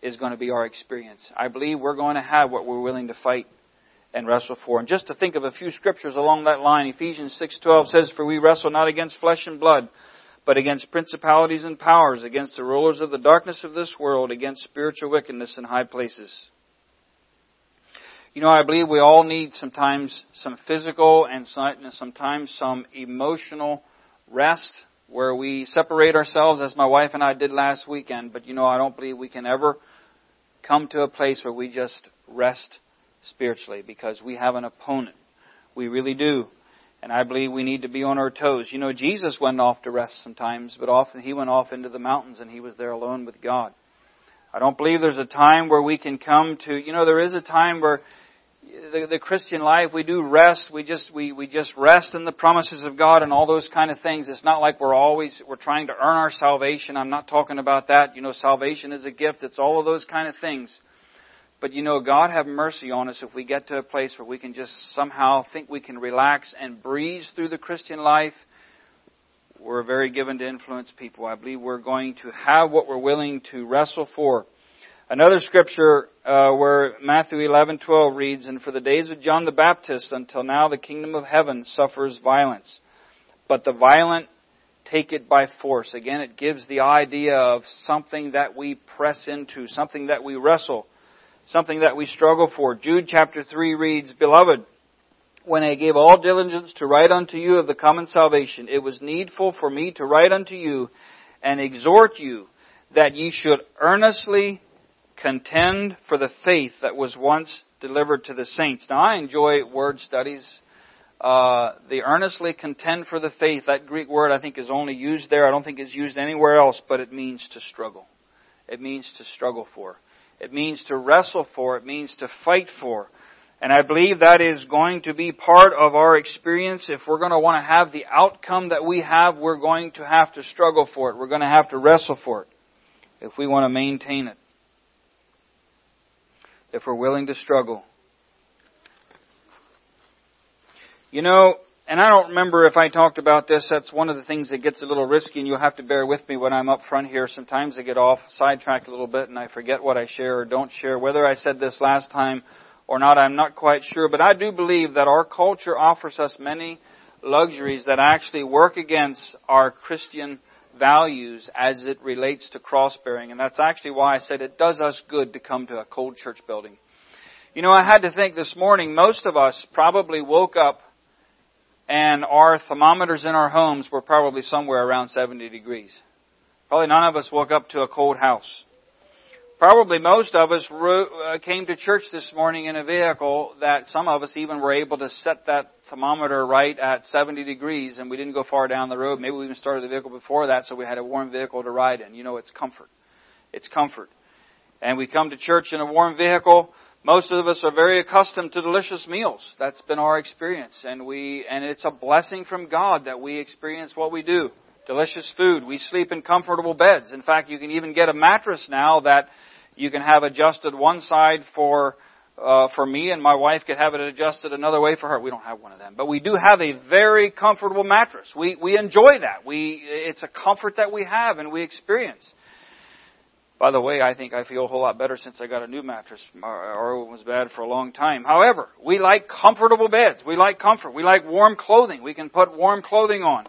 is 0.03 0.17
going 0.17 0.33
to 0.33 0.39
be 0.39 0.51
our 0.51 0.67
experience. 0.67 1.33
I 1.35 1.49
believe 1.49 1.81
we're 1.81 1.97
going 1.97 2.17
to 2.17 2.23
have 2.23 2.51
what 2.51 2.67
we're 2.67 2.81
willing 2.81 3.09
to 3.09 3.15
fight 3.15 3.47
and 4.13 4.27
wrestle 4.27 4.57
for. 4.57 4.79
And 4.79 4.89
just 4.89 5.07
to 5.07 5.15
think 5.15 5.37
of 5.37 5.45
a 5.45 5.51
few 5.51 5.71
scriptures 5.71 6.17
along 6.17 6.45
that 6.45 6.61
line, 6.61 6.87
Ephesians 6.87 7.33
6:12 7.35 7.89
says, 7.89 8.11
"For 8.11 8.25
we 8.25 8.39
wrestle 8.39 8.71
not 8.71 8.89
against 8.89 9.19
flesh 9.19 9.47
and 9.47 9.61
blood, 9.61 9.89
but 10.45 10.57
against 10.57 10.91
principalities 10.91 11.65
and 11.65 11.79
powers, 11.79 12.25
against 12.25 12.57
the 12.57 12.65
rulers 12.65 13.01
of 13.01 13.11
the 13.11 13.19
darkness 13.19 13.63
of 13.63 13.75
this 13.75 13.99
world, 13.99 14.31
against 14.31 14.63
spiritual 14.63 15.11
wickedness 15.11 15.59
in 15.59 15.65
high 15.65 15.85
places." 15.85 16.51
You 18.35 18.43
know, 18.43 18.49
I 18.49 18.63
believe 18.63 18.89
we 18.89 19.01
all 19.01 19.25
need 19.25 19.55
sometimes 19.55 20.25
some 20.33 20.57
physical 20.57 21.25
and 21.25 21.47
sometimes 21.47 22.51
some 22.53 22.87
emotional 22.93 23.83
rest 24.29 24.85
where 25.09 25.35
we 25.35 25.65
separate 25.65 26.15
ourselves 26.15 26.61
as 26.61 26.77
my 26.77 26.87
wife 26.87 27.15
and 27.15 27.25
I 27.25 27.35
did 27.35 27.51
last 27.51 27.89
weekend, 27.89 28.33
but 28.33 28.47
you 28.47 28.55
know, 28.55 28.65
I 28.65 28.79
don't 28.79 28.95
believe 28.95 29.19
we 29.19 29.29
can 29.29 29.47
ever 29.47 29.79
come 30.63 30.87
to 30.89 31.03
a 31.03 31.09
place 31.09 31.43
where 31.43 31.53
we 31.53 31.69
just 31.69 32.09
rest 32.29 32.79
spiritually 33.23 33.83
because 33.87 34.23
we 34.23 34.37
have 34.37 34.55
an 34.55 34.65
opponent. 34.65 35.17
We 35.75 35.89
really 35.89 36.15
do. 36.15 36.47
And 37.03 37.13
I 37.13 37.23
believe 37.23 37.51
we 37.51 37.63
need 37.63 37.83
to 37.83 37.89
be 37.89 38.03
on 38.03 38.19
our 38.19 38.31
toes. 38.31 38.71
You 38.71 38.79
know, 38.79 38.93
Jesus 38.93 39.41
went 39.41 39.61
off 39.61 39.83
to 39.83 39.91
rest 39.91 40.23
sometimes, 40.23 40.77
but 40.79 40.89
often 40.89 41.23
he 41.23 41.33
went 41.33 41.49
off 41.49 41.73
into 41.73 41.89
the 41.89 41.99
mountains 41.99 42.41
and 42.41 42.51
he 42.51 42.61
was 42.61 42.77
there 42.77 42.91
alone 42.91 43.25
with 43.25 43.41
God. 43.41 43.73
I 44.53 44.59
don't 44.59 44.77
believe 44.77 45.01
there's 45.01 45.17
a 45.17 45.25
time 45.25 45.69
where 45.69 45.81
we 45.81 45.97
can 45.97 46.19
come 46.19 46.59
to, 46.65 46.75
you 46.77 46.93
know, 46.93 47.05
there 47.05 47.21
is 47.21 47.33
a 47.33 47.41
time 47.41 47.81
where 47.81 48.01
the, 48.93 49.07
the 49.09 49.19
Christian 49.19 49.63
life, 49.63 49.93
we 49.95 50.03
do 50.03 50.23
rest. 50.23 50.71
We 50.73 50.83
just 50.83 51.13
we, 51.15 51.33
we 51.33 51.47
just 51.47 51.77
rest 51.77 52.15
in 52.15 52.25
the 52.25 52.33
promises 52.33 52.85
of 52.85 52.97
God 52.97 53.23
and 53.23 53.33
all 53.33 53.47
those 53.47 53.69
kind 53.69 53.91
of 53.91 54.01
things. 54.01 54.29
It's 54.29 54.45
not 54.45 54.61
like 54.61 54.81
we're 54.81 54.95
always 54.95 55.43
we're 55.47 55.57
trying 55.57 55.87
to 55.87 55.95
earn 55.95 56.17
our 56.17 56.31
salvation. 56.31 56.97
I'm 56.97 57.11
not 57.11 57.29
talking 57.29 57.59
about 57.59 57.89
that. 57.89 58.17
You 58.17 58.23
know, 58.23 58.33
salvation 58.33 58.93
is 58.93 59.05
a 59.05 59.11
gift. 59.11 59.43
It's 59.43 59.59
all 59.59 59.79
of 59.79 59.87
those 59.87 60.05
kind 60.05 60.29
of 60.29 60.37
things. 60.37 60.79
But 61.61 61.75
you 61.75 61.83
know, 61.83 62.01
God 62.01 62.31
have 62.31 62.47
mercy 62.47 62.91
on 62.91 63.11
us 63.11 63.23
if 63.23 63.35
we 63.35 63.45
get 63.45 63.67
to 63.67 63.77
a 63.77 63.83
place 63.83 64.19
where 64.19 64.27
we 64.27 64.39
can 64.39 64.55
just 64.55 64.95
somehow 64.95 65.45
think 65.53 65.69
we 65.69 65.81
can 65.81 65.99
relax 65.99 66.55
and 66.59 66.83
breeze 66.83 67.31
through 67.37 67.49
the 67.49 67.59
Christian 67.59 67.99
life. 67.99 68.33
We're 69.59 69.83
very 69.83 70.11
given 70.11 70.39
to 70.39 70.49
influence 70.49 70.91
people. 70.91 71.27
I 71.27 71.35
believe 71.35 71.61
we're 71.61 71.77
going 71.77 72.15
to 72.23 72.31
have 72.31 72.71
what 72.71 72.89
we're 72.89 72.97
willing 72.97 73.43
to 73.51 73.67
wrestle 73.67 74.07
for. 74.07 74.47
Another 75.11 75.39
scripture 75.39 76.09
uh, 76.25 76.53
where 76.53 76.95
Matthew 77.03 77.37
11:12 77.37 78.17
reads, 78.17 78.47
"And 78.47 78.63
for 78.63 78.71
the 78.71 78.81
days 78.81 79.11
of 79.11 79.21
John 79.21 79.45
the 79.45 79.53
Baptist 79.53 80.13
until 80.13 80.43
now 80.43 80.69
the 80.69 80.79
kingdom 80.79 81.15
of 81.15 81.27
heaven 81.27 81.65
suffers 81.65 82.17
violence, 82.17 82.81
but 83.49 83.65
the 83.65 83.73
violent 83.73 84.29
take 84.87 85.13
it 85.13 85.29
by 85.29 85.47
force." 85.47 85.93
Again, 85.93 86.23
it 86.23 86.39
gives 86.39 86.67
the 86.69 86.81
idea 86.81 87.37
of 87.37 87.67
something 87.67 88.31
that 88.31 88.57
we 88.57 88.77
press 88.77 89.29
into, 89.29 89.67
something 89.67 90.07
that 90.07 90.25
we 90.25 90.37
wrestle, 90.37 90.87
something 91.47 91.81
that 91.81 91.97
we 91.97 92.07
struggle 92.07 92.47
for. 92.47 92.75
Jude 92.75 93.09
chapter 93.09 93.43
3 93.43 93.75
reads, 93.75 94.13
"Beloved, 94.13 94.65
when 95.45 95.63
I 95.63 95.75
gave 95.75 95.97
all 95.97 96.19
diligence 96.19 96.75
to 96.75 96.87
write 96.87 97.11
unto 97.11 97.37
you 97.37 97.59
of 97.59 97.67
the 97.67 97.75
common 97.75 98.07
salvation, 98.07 98.69
it 98.69 98.83
was 98.83 99.01
needful 99.01 99.53
for 99.53 99.71
me 99.71 99.93
to 99.93 100.05
write 100.05 100.33
unto 100.33 100.55
you 100.55 100.91
and 101.43 101.61
exhort 101.61 102.19
you 102.19 102.49
that 102.93 103.15
ye 103.15 103.31
should 103.31 103.61
earnestly 103.81 104.61
contend 105.17 105.97
for 106.09 106.19
the 106.19 106.31
faith 106.45 106.73
that 106.83 106.97
was 106.97 107.17
once 107.17 107.63
delivered 107.81 108.25
to 108.25 108.35
the 108.35 108.45
saints. 108.45 108.89
Now, 108.89 109.01
I 109.01 109.17
enjoy 109.17 109.65
word 109.65 110.01
studies. 110.01 110.61
Uh, 111.21 111.75
the 111.89 112.03
earnestly 112.03 112.53
contend 112.55 113.07
for 113.07 113.21
the 113.21 113.31
faith, 113.31 113.67
that 113.67 113.87
Greek 113.87 114.09
word 114.09 114.33
I 114.33 114.41
think 114.41 114.57
is 114.57 114.71
only 114.71 114.95
used 114.95 115.31
there. 115.31 115.47
I 115.47 115.51
don't 115.51 115.65
think 115.65 115.79
it's 115.79 115.95
used 115.95 116.19
anywhere 116.19 116.57
else, 116.57 116.81
but 116.89 117.01
it 117.01 117.13
means 117.13 117.49
to 117.51 117.61
struggle. 117.61 118.07
It 118.69 118.81
means 118.81 119.13
to 119.19 119.25
struggle 119.25 119.67
for. 119.75 119.99
It 120.41 120.53
means 120.53 120.85
to 120.85 120.97
wrestle 120.97 121.47
for. 121.55 121.77
It 121.77 121.85
means 121.85 122.17
to 122.17 122.29
fight 122.45 122.71
for. 122.81 123.09
And 123.61 123.73
I 123.73 123.83
believe 123.83 124.21
that 124.21 124.41
is 124.41 124.65
going 124.65 125.03
to 125.03 125.13
be 125.13 125.33
part 125.33 125.75
of 125.75 125.95
our 125.95 126.17
experience. 126.17 126.89
If 126.89 127.03
we're 127.07 127.19
going 127.19 127.33
to 127.33 127.39
want 127.39 127.63
to 127.63 127.67
have 127.67 127.93
the 127.93 128.07
outcome 128.11 128.71
that 128.71 128.85
we 128.85 129.03
have, 129.03 129.39
we're 129.39 129.59
going 129.59 129.93
to 129.93 130.07
have 130.07 130.33
to 130.33 130.43
struggle 130.43 130.87
for 130.87 131.11
it. 131.11 131.17
We're 131.19 131.29
going 131.29 131.43
to 131.43 131.47
have 131.47 131.69
to 131.69 131.79
wrestle 131.79 132.17
for 132.17 132.43
it 132.43 132.49
if 133.21 133.37
we 133.37 133.47
want 133.47 133.65
to 133.65 133.69
maintain 133.69 134.29
it 134.29 134.39
if 136.73 136.87
we're 136.87 136.95
willing 136.95 137.27
to 137.27 137.35
struggle. 137.35 137.83
You 141.11 141.23
know, 141.23 141.57
and 141.91 142.01
I 142.01 142.09
don't 142.09 142.29
remember 142.29 142.67
if 142.67 142.77
I 142.77 142.89
talked 142.89 143.19
about 143.19 143.49
this. 143.49 143.67
That's 143.69 143.93
one 143.93 144.09
of 144.09 144.15
the 144.15 144.23
things 144.23 144.51
that 144.51 144.59
gets 144.59 144.81
a 144.81 144.87
little 144.87 145.09
risky, 145.09 145.41
and 145.41 145.49
you'll 145.49 145.59
have 145.59 145.75
to 145.75 145.83
bear 145.83 146.07
with 146.07 146.27
me 146.29 146.37
when 146.37 146.53
I'm 146.53 146.69
up 146.69 146.83
front 146.83 147.09
here. 147.09 147.27
Sometimes 147.27 147.77
I 147.77 147.83
get 147.83 147.99
off 147.99 148.21
sidetracked 148.29 148.87
a 148.87 148.93
little 148.93 149.09
bit, 149.09 149.29
and 149.29 149.37
I 149.37 149.49
forget 149.49 149.83
what 149.83 149.97
I 149.97 150.07
share 150.07 150.39
or 150.39 150.45
don't 150.45 150.71
share. 150.71 151.01
Whether 151.01 151.27
I 151.27 151.35
said 151.35 151.59
this 151.59 151.81
last 151.81 152.13
time 152.13 152.45
or 152.87 153.01
not, 153.01 153.19
I'm 153.19 153.35
not 153.35 153.57
quite 153.57 153.83
sure. 153.83 154.09
But 154.09 154.21
I 154.21 154.35
do 154.35 154.53
believe 154.53 154.95
that 154.95 155.09
our 155.09 155.25
culture 155.25 155.77
offers 155.77 156.21
us 156.21 156.37
many 156.39 156.79
luxuries 157.25 157.87
that 157.87 157.99
actually 157.99 158.45
work 158.45 158.77
against 158.77 159.35
our 159.49 159.73
Christian 159.73 160.39
values 160.79 161.51
as 161.59 161.89
it 161.89 162.01
relates 162.03 162.51
to 162.51 162.61
cross 162.61 162.97
bearing. 163.05 163.33
And 163.33 163.41
that's 163.41 163.59
actually 163.59 163.91
why 163.91 164.15
I 164.15 164.19
said 164.19 164.43
it 164.43 164.57
does 164.57 164.81
us 164.81 165.03
good 165.09 165.33
to 165.33 165.41
come 165.41 165.67
to 165.67 165.81
a 165.81 165.85
cold 165.85 166.17
church 166.19 166.39
building. 166.47 166.79
You 167.53 167.63
know, 167.63 167.73
I 167.73 167.83
had 167.83 168.03
to 168.03 168.13
think 168.13 168.37
this 168.37 168.55
morning, 168.55 168.95
most 168.95 169.27
of 169.27 169.37
us 169.37 169.67
probably 169.73 170.21
woke 170.21 170.57
up 170.57 170.83
and 171.91 172.25
our 172.25 172.57
thermometers 172.57 173.25
in 173.25 173.33
our 173.33 173.49
homes 173.49 173.91
were 173.91 174.01
probably 174.01 174.43
somewhere 174.43 174.87
around 174.87 175.09
70 175.09 175.49
degrees. 175.49 175.99
Probably 176.69 176.87
none 176.87 177.03
of 177.03 177.17
us 177.17 177.33
woke 177.33 177.51
up 177.51 177.69
to 177.71 177.81
a 177.81 177.89
cold 177.89 178.17
house. 178.17 178.65
Probably 179.59 179.99
most 179.99 180.37
of 180.37 180.53
us 180.53 180.71
uh, 180.71 181.39
came 181.43 181.67
to 181.67 181.75
church 181.75 182.05
this 182.13 182.33
morning 182.33 182.67
in 182.67 182.77
a 182.77 182.85
vehicle 182.85 183.57
that 183.61 183.89
some 183.89 184.07
of 184.07 184.23
us 184.23 184.37
even 184.37 184.61
were 184.61 184.73
able 184.73 184.99
to 184.99 185.11
set 185.11 185.47
that 185.47 185.73
thermometer 185.91 186.47
right 186.47 186.79
at 186.79 187.05
70 187.07 187.43
degrees 187.43 187.99
and 187.99 188.09
we 188.09 188.17
didn't 188.17 188.35
go 188.35 188.45
far 188.45 188.69
down 188.69 188.89
the 188.89 188.97
road. 188.97 189.19
Maybe 189.19 189.33
we 189.33 189.45
even 189.45 189.57
started 189.57 189.83
the 189.83 189.89
vehicle 189.89 190.11
before 190.11 190.47
that 190.47 190.67
so 190.67 190.77
we 190.77 190.85
had 190.85 190.97
a 190.97 191.05
warm 191.05 191.33
vehicle 191.33 191.65
to 191.65 191.71
ride 191.73 192.01
in. 192.03 192.15
You 192.15 192.23
know, 192.23 192.37
it's 192.37 192.53
comfort. 192.53 192.89
It's 193.53 193.67
comfort. 193.67 194.11
And 194.81 194.97
we 194.97 195.09
come 195.09 195.31
to 195.31 195.37
church 195.37 195.73
in 195.73 195.81
a 195.81 195.93
warm 195.93 196.17
vehicle. 196.17 196.73
Most 197.03 197.33
of 197.33 197.47
us 197.47 197.63
are 197.65 197.73
very 197.73 197.99
accustomed 197.99 198.53
to 198.53 198.61
delicious 198.61 199.09
meals. 199.09 199.57
That's 199.59 199.81
been 199.83 199.99
our 199.99 200.19
experience. 200.19 200.85
And 200.87 201.07
we, 201.07 201.47
and 201.49 201.65
it's 201.65 201.87
a 201.87 201.91
blessing 201.91 202.45
from 202.45 202.69
God 202.69 203.07
that 203.07 203.21
we 203.21 203.39
experience 203.39 203.97
what 203.97 204.13
we 204.13 204.23
do. 204.23 204.51
Delicious 204.87 205.33
food. 205.35 205.65
We 205.65 205.79
sleep 205.79 206.13
in 206.13 206.21
comfortable 206.21 206.75
beds. 206.75 207.13
In 207.13 207.23
fact, 207.23 207.49
you 207.49 207.59
can 207.59 207.71
even 207.71 207.95
get 207.95 208.11
a 208.11 208.13
mattress 208.13 208.69
now 208.69 209.01
that 209.01 209.29
you 209.77 209.91
can 209.91 210.03
have 210.03 210.25
adjusted 210.25 210.75
one 210.75 211.01
side 211.01 211.45
for 211.55 211.97
uh, 212.41 212.69
for 212.75 212.87
me 212.87 213.11
and 213.11 213.23
my 213.23 213.35
wife 213.35 213.65
could 213.67 213.77
have 213.77 213.93
it 213.93 214.01
adjusted 214.01 214.53
another 214.53 214.81
way 214.81 214.97
for 214.97 215.09
her. 215.09 215.21
We 215.21 215.31
don't 215.31 215.43
have 215.43 215.61
one 215.61 215.73
of 215.73 215.79
them, 215.79 215.95
but 215.95 216.07
we 216.07 216.21
do 216.21 216.35
have 216.35 216.61
a 216.63 216.73
very 216.89 217.31
comfortable 217.31 217.85
mattress. 217.85 218.35
We 218.35 218.57
we 218.57 218.79
enjoy 218.79 219.21
that. 219.21 219.45
We 219.45 219.83
it's 219.85 220.23
a 220.23 220.29
comfort 220.29 220.77
that 220.77 220.91
we 220.91 221.05
have 221.05 221.39
and 221.39 221.53
we 221.53 221.63
experience. 221.63 222.35
By 223.61 223.71
the 223.71 223.81
way, 223.81 224.01
I 224.01 224.15
think 224.15 224.33
I 224.33 224.43
feel 224.43 224.65
a 224.65 224.69
whole 224.69 224.81
lot 224.81 224.97
better 224.97 225.19
since 225.19 225.39
I 225.43 225.47
got 225.47 225.63
a 225.63 225.67
new 225.67 225.83
mattress. 225.83 226.25
Our, 226.43 226.73
our 226.73 226.99
one 226.99 227.13
was 227.13 227.23
bad 227.23 227.51
for 227.51 227.61
a 227.61 227.69
long 227.69 227.93
time. 227.93 228.25
However, 228.25 228.71
we 228.83 228.99
like 228.99 229.29
comfortable 229.29 229.91
beds. 229.91 230.25
We 230.27 230.35
like 230.35 230.59
comfort. 230.59 230.95
We 230.95 231.03
like 231.03 231.27
warm 231.29 231.57
clothing. 231.57 232.03
We 232.03 232.15
can 232.15 232.31
put 232.31 232.57
warm 232.57 232.81
clothing 232.81 233.23
on. 233.23 233.45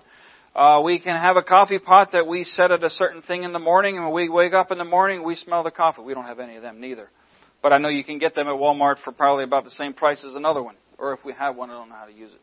Uh, 0.53 0.81
we 0.83 0.99
can 0.99 1.15
have 1.15 1.37
a 1.37 1.41
coffee 1.41 1.79
pot 1.79 2.11
that 2.11 2.27
we 2.27 2.43
set 2.43 2.71
at 2.71 2.83
a 2.83 2.89
certain 2.89 3.21
thing 3.21 3.43
in 3.43 3.53
the 3.53 3.59
morning, 3.59 3.95
and 3.95 4.03
when 4.03 4.13
we 4.13 4.27
wake 4.27 4.51
up 4.51 4.69
in 4.69 4.77
the 4.77 4.83
morning, 4.83 5.23
we 5.23 5.35
smell 5.35 5.63
the 5.63 5.71
coffee. 5.71 6.01
We 6.01 6.13
don't 6.13 6.25
have 6.25 6.41
any 6.41 6.57
of 6.57 6.61
them 6.61 6.81
neither. 6.81 7.07
But 7.61 7.71
I 7.71 7.77
know 7.77 7.87
you 7.87 8.03
can 8.03 8.17
get 8.17 8.35
them 8.35 8.49
at 8.49 8.55
Walmart 8.55 8.99
for 8.99 9.13
probably 9.13 9.45
about 9.45 9.63
the 9.63 9.71
same 9.71 9.93
price 9.93 10.25
as 10.25 10.35
another 10.35 10.61
one. 10.61 10.75
Or 10.97 11.13
if 11.13 11.23
we 11.23 11.31
have 11.31 11.55
one, 11.55 11.69
I 11.69 11.73
don't 11.75 11.87
know 11.87 11.95
how 11.95 12.05
to 12.05 12.13
use 12.13 12.33
it. 12.33 12.41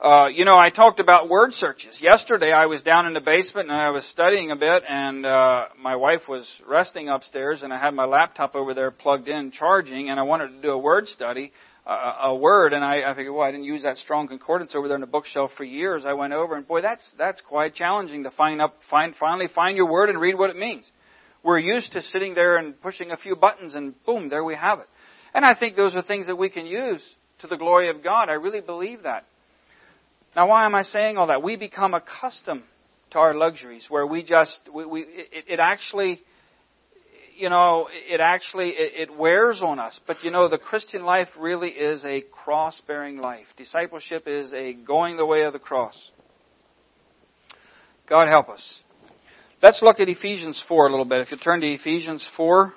Uh, 0.00 0.28
you 0.32 0.44
know, 0.44 0.56
I 0.56 0.70
talked 0.70 1.00
about 1.00 1.28
word 1.28 1.52
searches. 1.52 2.00
Yesterday 2.00 2.52
I 2.52 2.66
was 2.66 2.84
down 2.84 3.06
in 3.06 3.14
the 3.14 3.20
basement 3.20 3.68
and 3.68 3.76
I 3.76 3.90
was 3.90 4.04
studying 4.04 4.52
a 4.52 4.56
bit 4.56 4.84
and, 4.88 5.26
uh, 5.26 5.66
my 5.76 5.96
wife 5.96 6.28
was 6.28 6.48
resting 6.68 7.08
upstairs 7.08 7.64
and 7.64 7.72
I 7.72 7.78
had 7.78 7.94
my 7.94 8.04
laptop 8.04 8.54
over 8.54 8.74
there 8.74 8.92
plugged 8.92 9.26
in 9.26 9.50
charging 9.50 10.08
and 10.08 10.20
I 10.20 10.22
wanted 10.22 10.48
to 10.50 10.62
do 10.62 10.70
a 10.70 10.78
word 10.78 11.08
study, 11.08 11.52
uh, 11.84 12.12
a 12.20 12.36
word 12.36 12.74
and 12.74 12.84
I, 12.84 13.10
I 13.10 13.14
figured, 13.16 13.34
well, 13.34 13.42
I 13.42 13.50
didn't 13.50 13.64
use 13.64 13.82
that 13.82 13.96
strong 13.96 14.28
concordance 14.28 14.76
over 14.76 14.86
there 14.86 14.94
in 14.94 15.00
the 15.00 15.08
bookshelf 15.08 15.50
for 15.56 15.64
years. 15.64 16.06
I 16.06 16.12
went 16.12 16.32
over 16.32 16.54
and 16.54 16.64
boy, 16.64 16.80
that's, 16.80 17.12
that's 17.18 17.40
quite 17.40 17.74
challenging 17.74 18.22
to 18.22 18.30
find 18.30 18.62
up, 18.62 18.76
find, 18.88 19.16
finally 19.16 19.48
find 19.48 19.76
your 19.76 19.90
word 19.90 20.10
and 20.10 20.20
read 20.20 20.38
what 20.38 20.50
it 20.50 20.56
means. 20.56 20.88
We're 21.42 21.58
used 21.58 21.94
to 21.94 22.02
sitting 22.02 22.34
there 22.34 22.56
and 22.56 22.80
pushing 22.80 23.10
a 23.10 23.16
few 23.16 23.34
buttons 23.34 23.74
and 23.74 24.00
boom, 24.04 24.28
there 24.28 24.44
we 24.44 24.54
have 24.54 24.78
it. 24.78 24.88
And 25.34 25.44
I 25.44 25.56
think 25.56 25.74
those 25.74 25.96
are 25.96 26.02
things 26.02 26.28
that 26.28 26.36
we 26.36 26.50
can 26.50 26.66
use 26.66 27.02
to 27.40 27.48
the 27.48 27.56
glory 27.56 27.90
of 27.90 28.04
God. 28.04 28.28
I 28.28 28.34
really 28.34 28.60
believe 28.60 29.02
that. 29.02 29.24
Now, 30.38 30.46
why 30.46 30.66
am 30.66 30.74
I 30.76 30.82
saying 30.82 31.16
all 31.16 31.26
that? 31.26 31.42
We 31.42 31.56
become 31.56 31.94
accustomed 31.94 32.62
to 33.10 33.18
our 33.18 33.34
luxuries, 33.34 33.90
where 33.90 34.06
we 34.06 34.22
just 34.22 34.72
we, 34.72 34.84
we 34.86 35.00
it, 35.00 35.46
it 35.48 35.58
actually 35.58 36.22
you 37.34 37.48
know, 37.48 37.88
it 37.90 38.20
actually 38.20 38.68
it, 38.68 39.10
it, 39.10 39.16
wears 39.16 39.62
on 39.62 39.80
us. 39.80 39.98
But 40.06 40.22
you 40.22 40.30
know, 40.30 40.46
the 40.46 40.56
Christian 40.56 41.02
life 41.02 41.26
really 41.36 41.70
is 41.70 42.04
a 42.04 42.20
cross-bearing 42.20 43.18
life. 43.18 43.48
Discipleship 43.56 44.28
is 44.28 44.52
a 44.52 44.74
going 44.74 45.16
the 45.16 45.26
way 45.26 45.42
of 45.42 45.52
the 45.52 45.58
cross. 45.58 46.12
God 48.08 48.28
help 48.28 48.48
us. 48.48 48.80
Let's 49.60 49.82
look 49.82 49.98
at 49.98 50.08
Ephesians 50.08 50.64
4 50.68 50.86
a 50.86 50.90
little 50.90 51.04
bit. 51.04 51.18
If 51.18 51.32
you 51.32 51.36
turn 51.36 51.62
to 51.62 51.66
Ephesians 51.66 52.24
4, 52.36 52.72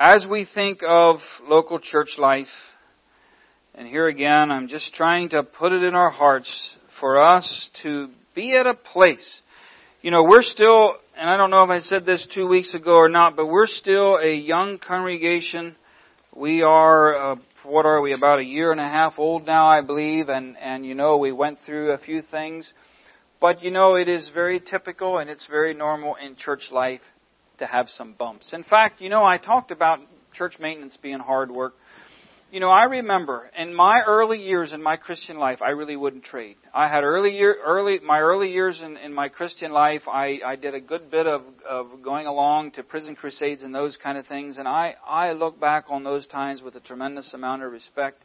as 0.00 0.26
we 0.26 0.46
think 0.46 0.80
of 0.82 1.18
local 1.46 1.78
church 1.78 2.16
life, 2.16 2.48
and 3.76 3.86
here 3.86 4.08
again, 4.08 4.50
I'm 4.50 4.68
just 4.68 4.94
trying 4.94 5.28
to 5.30 5.42
put 5.42 5.72
it 5.72 5.82
in 5.82 5.94
our 5.94 6.08
hearts 6.08 6.76
for 6.98 7.22
us 7.22 7.70
to 7.82 8.08
be 8.34 8.56
at 8.56 8.66
a 8.66 8.72
place. 8.72 9.42
You 10.00 10.10
know, 10.10 10.22
we're 10.22 10.40
still, 10.40 10.94
and 11.14 11.28
I 11.28 11.36
don't 11.36 11.50
know 11.50 11.62
if 11.62 11.68
I 11.68 11.80
said 11.80 12.06
this 12.06 12.26
two 12.26 12.48
weeks 12.48 12.72
ago 12.72 12.94
or 12.94 13.10
not, 13.10 13.36
but 13.36 13.48
we're 13.48 13.66
still 13.66 14.16
a 14.16 14.34
young 14.34 14.78
congregation. 14.78 15.76
We 16.34 16.62
are, 16.62 17.32
uh, 17.32 17.36
what 17.64 17.84
are 17.84 18.00
we, 18.00 18.14
about 18.14 18.38
a 18.38 18.44
year 18.44 18.72
and 18.72 18.80
a 18.80 18.88
half 18.88 19.18
old 19.18 19.44
now, 19.44 19.66
I 19.66 19.82
believe, 19.82 20.30
and, 20.30 20.56
and 20.56 20.86
you 20.86 20.94
know, 20.94 21.18
we 21.18 21.32
went 21.32 21.58
through 21.66 21.90
a 21.90 21.98
few 21.98 22.22
things. 22.22 22.72
But 23.42 23.62
you 23.62 23.70
know, 23.70 23.96
it 23.96 24.08
is 24.08 24.30
very 24.30 24.58
typical 24.58 25.18
and 25.18 25.28
it's 25.28 25.44
very 25.44 25.74
normal 25.74 26.14
in 26.14 26.36
church 26.36 26.70
life 26.72 27.02
to 27.58 27.66
have 27.66 27.90
some 27.90 28.14
bumps. 28.14 28.54
In 28.54 28.62
fact, 28.62 29.02
you 29.02 29.10
know, 29.10 29.22
I 29.22 29.36
talked 29.36 29.70
about 29.70 29.98
church 30.32 30.58
maintenance 30.58 30.96
being 30.96 31.18
hard 31.18 31.50
work 31.50 31.74
you 32.52 32.60
know, 32.60 32.70
I 32.70 32.84
remember 32.84 33.50
in 33.58 33.74
my 33.74 34.02
early 34.06 34.40
years 34.40 34.72
in 34.72 34.80
my 34.80 34.96
Christian 34.96 35.36
life, 35.36 35.62
I 35.62 35.70
really 35.70 35.96
wouldn't 35.96 36.22
trade. 36.22 36.56
I 36.72 36.86
had 36.86 37.02
early 37.02 37.36
year, 37.36 37.56
early, 37.64 37.98
my 37.98 38.20
early 38.20 38.52
years 38.52 38.82
in, 38.82 38.96
in 38.96 39.12
my 39.12 39.28
Christian 39.28 39.72
life, 39.72 40.02
I, 40.06 40.40
I 40.46 40.54
did 40.54 40.74
a 40.74 40.80
good 40.80 41.10
bit 41.10 41.26
of, 41.26 41.42
of 41.68 42.02
going 42.04 42.26
along 42.26 42.72
to 42.72 42.84
prison 42.84 43.16
crusades 43.16 43.64
and 43.64 43.74
those 43.74 43.96
kind 43.96 44.16
of 44.16 44.26
things, 44.26 44.58
and 44.58 44.68
I, 44.68 44.94
I 45.06 45.32
look 45.32 45.58
back 45.58 45.86
on 45.88 46.04
those 46.04 46.28
times 46.28 46.62
with 46.62 46.76
a 46.76 46.80
tremendous 46.80 47.34
amount 47.34 47.64
of 47.64 47.72
respect 47.72 48.22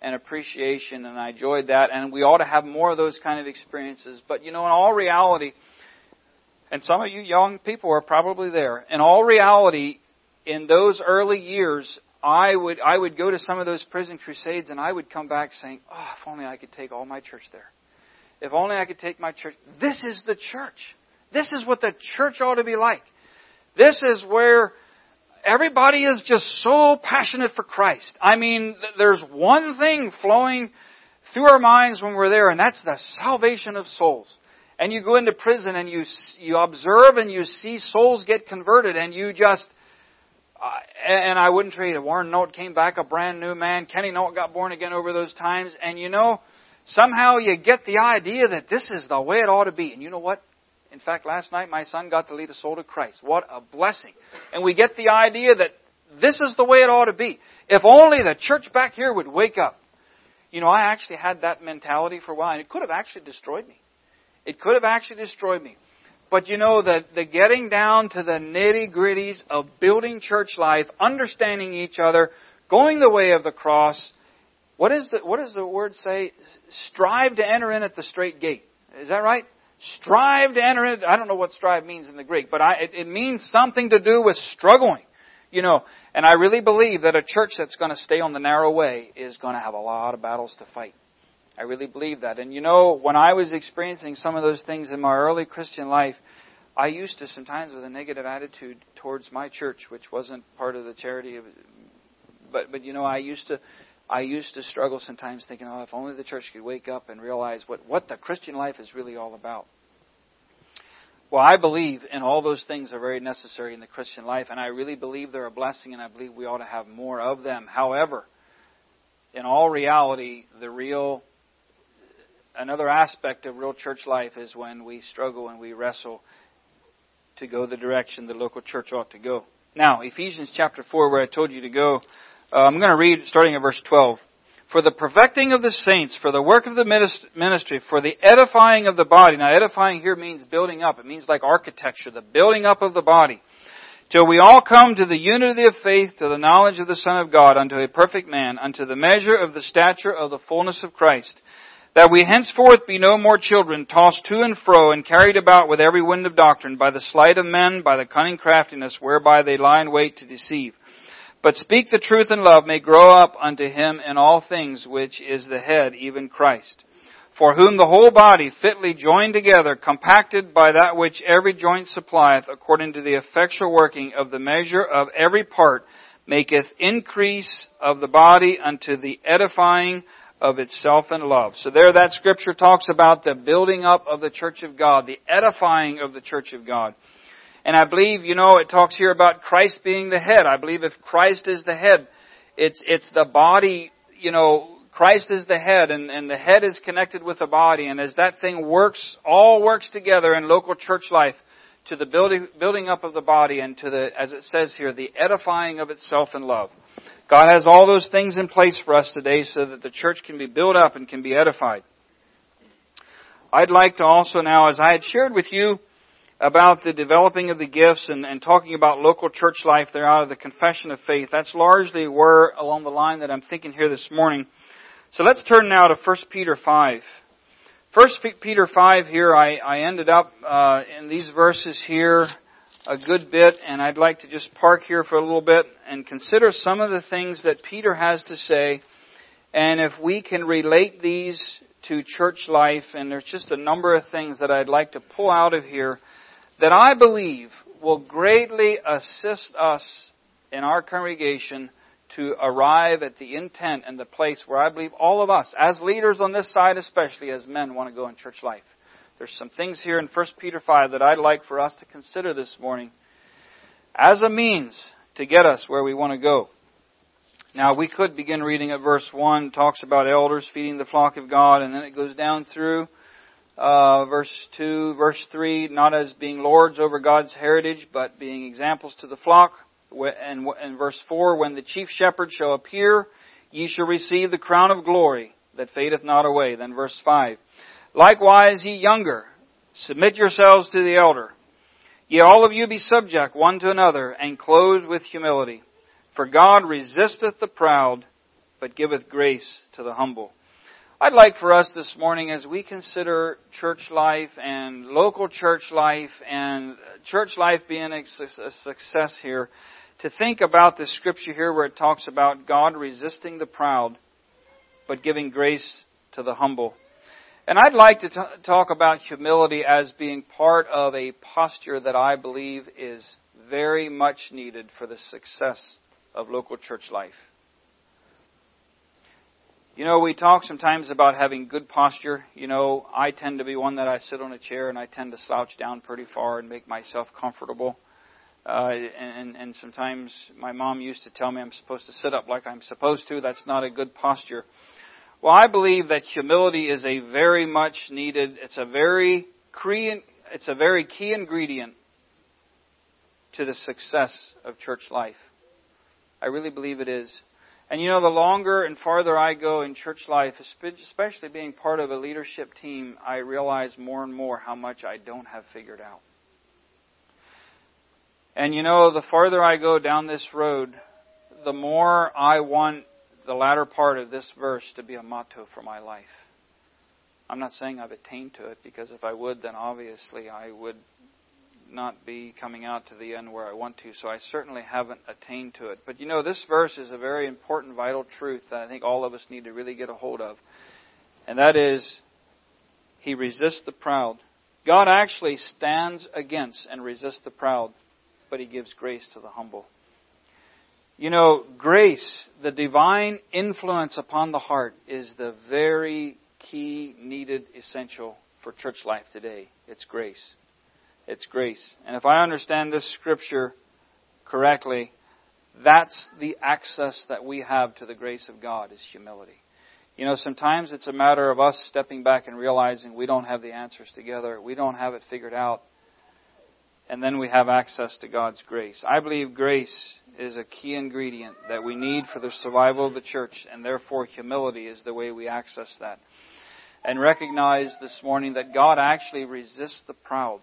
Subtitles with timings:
[0.00, 3.38] and appreciation, and I enjoyed that, and we ought to have more of those kind
[3.38, 4.22] of experiences.
[4.26, 5.52] But, you know, in all reality,
[6.70, 9.98] and some of you young people are probably there, in all reality,
[10.46, 14.70] in those early years, I would I would go to some of those prison crusades
[14.70, 17.42] and I would come back saying, "Oh, if only I could take all my church
[17.50, 17.70] there.
[18.40, 19.54] If only I could take my church.
[19.80, 20.96] This is the church.
[21.32, 23.02] This is what the church ought to be like.
[23.76, 24.72] This is where
[25.44, 28.16] everybody is just so passionate for Christ.
[28.20, 30.70] I mean, there's one thing flowing
[31.32, 34.38] through our minds when we're there, and that's the salvation of souls.
[34.78, 36.04] And you go into prison and you
[36.38, 39.70] you observe and you see souls get converted, and you just
[40.62, 42.02] uh, and I wouldn't trade it.
[42.02, 43.86] Warren Note came back a brand new man.
[43.86, 45.76] Kenny Note got born again over those times.
[45.82, 46.40] And you know,
[46.84, 49.92] somehow you get the idea that this is the way it ought to be.
[49.92, 50.40] And you know what?
[50.92, 53.22] In fact, last night my son got to lead a soul to Christ.
[53.22, 54.12] What a blessing.
[54.52, 55.72] And we get the idea that
[56.20, 57.40] this is the way it ought to be.
[57.68, 59.80] If only the church back here would wake up.
[60.52, 63.24] You know, I actually had that mentality for a while, and it could have actually
[63.24, 63.80] destroyed me.
[64.44, 65.76] It could have actually destroyed me.
[66.32, 70.86] But you know, the, the getting down to the nitty gritties of building church life,
[70.98, 72.30] understanding each other,
[72.70, 74.14] going the way of the cross,
[74.78, 76.32] what, is the, what does the word say?
[76.70, 78.64] Strive to enter in at the straight gate.
[78.98, 79.44] Is that right?
[79.78, 81.04] Strive to enter in.
[81.04, 83.90] I don't know what strive means in the Greek, but I, it, it means something
[83.90, 85.04] to do with struggling.
[85.50, 88.40] You know, and I really believe that a church that's going to stay on the
[88.40, 90.94] narrow way is going to have a lot of battles to fight.
[91.58, 92.38] I really believe that.
[92.38, 95.88] And you know, when I was experiencing some of those things in my early Christian
[95.88, 96.16] life,
[96.76, 100.84] I used to sometimes with a negative attitude towards my church, which wasn't part of
[100.84, 101.38] the charity
[102.52, 103.58] but but you know, I used to
[104.08, 107.20] I used to struggle sometimes thinking, oh, if only the church could wake up and
[107.20, 109.66] realize what, what the Christian life is really all about.
[111.30, 114.60] Well, I believe in all those things are very necessary in the Christian life, and
[114.60, 117.42] I really believe they're a blessing, and I believe we ought to have more of
[117.42, 117.66] them.
[117.66, 118.26] However,
[119.32, 121.24] in all reality, the real
[122.56, 126.22] another aspect of real church life is when we struggle and we wrestle
[127.36, 129.44] to go the direction the local church ought to go.
[129.74, 132.02] Now, Ephesians chapter 4, where I told you to go,
[132.52, 134.18] uh, I'm going to read starting at verse 12.
[134.70, 138.86] For the perfecting of the saints, for the work of the ministry, for the edifying
[138.86, 139.36] of the body.
[139.36, 140.98] Now, edifying here means building up.
[140.98, 143.42] It means like architecture, the building up of the body.
[144.08, 147.16] Till we all come to the unity of faith, to the knowledge of the Son
[147.18, 150.82] of God, unto a perfect man, unto the measure of the stature of the fullness
[150.82, 151.40] of Christ
[151.94, 155.80] that we henceforth be no more children, tossed to and fro and carried about with
[155.80, 159.58] every wind of doctrine by the sleight of men, by the cunning craftiness whereby they
[159.58, 160.74] lie in wait to deceive,
[161.42, 165.20] but speak the truth in love may grow up unto him in all things, which
[165.20, 166.84] is the head, even Christ.
[167.36, 172.46] For whom the whole body fitly joined together, compacted by that which every joint supplieth,
[172.50, 175.86] according to the effectual working of the measure of every part,
[176.26, 180.04] maketh increase of the body unto the edifying
[180.42, 181.54] of itself in love.
[181.54, 185.20] So there that scripture talks about the building up of the church of God, the
[185.28, 186.96] edifying of the church of God.
[187.64, 190.44] And I believe, you know, it talks here about Christ being the head.
[190.44, 192.08] I believe if Christ is the head,
[192.56, 196.80] it's, it's the body, you know, Christ is the head and, and the head is
[196.80, 197.86] connected with the body.
[197.86, 201.36] And as that thing works, all works together in local church life
[201.86, 204.92] to the building, building up of the body and to the, as it says here,
[204.92, 206.70] the edifying of itself in love.
[207.28, 210.38] God has all those things in place for us today so that the church can
[210.38, 211.82] be built up and can be edified.
[213.52, 215.78] I'd like to also now, as I had shared with you,
[216.40, 220.24] about the developing of the gifts and, and talking about local church life there out
[220.24, 221.28] of the confession of faith.
[221.30, 224.46] That's largely where along the line that I'm thinking here this morning.
[225.12, 227.02] So let's turn now to 1 Peter 5.
[227.94, 228.08] 1
[228.40, 232.26] Peter 5 here, I, I ended up uh, in these verses here
[232.86, 236.06] a good bit, and I'd like to just park here for a little bit and
[236.06, 238.80] consider some of the things that Peter has to say,
[239.54, 244.08] and if we can relate these to church life, and there's just a number of
[244.08, 245.98] things that I'd like to pull out of here
[246.60, 250.10] that I believe will greatly assist us
[250.50, 251.70] in our congregation
[252.16, 255.80] to arrive at the intent and the place where I believe all of us, as
[255.80, 258.62] leaders on this side especially, as men, want to go in church life.
[259.18, 262.34] There's some things here in 1 Peter 5 that I'd like for us to consider
[262.34, 262.90] this morning
[263.94, 264.82] as a means
[265.16, 266.48] to get us where we want to go.
[267.54, 271.28] Now, we could begin reading at verse 1, talks about elders feeding the flock of
[271.28, 272.88] God, and then it goes down through
[273.58, 278.94] uh, verse 2, verse 3, not as being lords over God's heritage, but being examples
[279.00, 279.52] to the flock.
[279.92, 283.06] And, and verse 4, when the chief shepherd shall appear,
[283.50, 286.56] ye shall receive the crown of glory that fadeth not away.
[286.56, 287.36] Then verse 5,
[287.94, 289.24] likewise ye younger,
[289.74, 291.30] submit yourselves to the elder.
[292.08, 295.62] Ye all of you be subject one to another, and clothed with humility.
[296.14, 298.04] For God resisteth the proud,
[298.60, 300.32] but giveth grace to the humble.
[301.00, 306.10] I'd like for us this morning, as we consider church life and local church life
[306.28, 309.48] and church life being a success here,
[309.98, 313.98] to think about the scripture here where it talks about God resisting the proud,
[314.86, 316.74] but giving grace to the humble.
[317.46, 321.96] And I'd like to t- talk about humility as being part of a posture that
[321.96, 323.16] I believe is
[323.50, 325.78] very much needed for the success
[326.14, 327.16] of local church life.
[329.74, 332.24] You know, we talk sometimes about having good posture.
[332.34, 334.86] You know, I tend to be one that I sit on a chair and I
[334.86, 337.76] tend to slouch down pretty far and make myself comfortable.
[338.46, 342.28] Uh, and, and sometimes my mom used to tell me I'm supposed to sit up
[342.28, 343.20] like I'm supposed to.
[343.20, 344.44] That's not a good posture.
[345.22, 349.28] Well, I believe that humility is a very much needed, it's a very
[350.32, 351.74] it's a very key ingredient
[353.34, 355.16] to the success of church life.
[356.20, 357.22] I really believe it is.
[357.70, 361.78] And you know, the longer and farther I go in church life, especially being part
[361.78, 365.80] of a leadership team, I realize more and more how much I don't have figured
[365.80, 366.00] out.
[368.34, 370.74] And you know, the farther I go down this road,
[371.44, 372.84] the more I want
[373.26, 376.04] the latter part of this verse to be a motto for my life.
[377.30, 380.76] I'm not saying I've attained to it because if I would, then obviously I would
[381.70, 385.00] not be coming out to the end where I want to, so I certainly haven't
[385.08, 385.80] attained to it.
[385.86, 389.04] But you know, this verse is a very important, vital truth that I think all
[389.04, 390.36] of us need to really get a hold of.
[391.26, 392.00] And that is,
[392.98, 394.18] He resists the proud.
[394.66, 397.72] God actually stands against and resists the proud,
[398.30, 399.66] but He gives grace to the humble.
[400.98, 408.16] You know, grace, the divine influence upon the heart, is the very key, needed, essential
[408.42, 409.48] for church life today.
[409.66, 410.34] It's grace.
[411.06, 411.74] It's grace.
[411.86, 413.54] And if I understand this scripture
[414.24, 414.92] correctly,
[415.64, 419.40] that's the access that we have to the grace of God is humility.
[419.96, 423.42] You know, sometimes it's a matter of us stepping back and realizing we don't have
[423.42, 425.62] the answers together, we don't have it figured out,
[426.92, 428.84] and then we have access to God's grace.
[428.86, 433.00] I believe grace is a key ingredient that we need for the survival of the
[433.00, 436.00] church, and therefore humility is the way we access that.
[436.84, 440.40] And recognize this morning that God actually resists the proud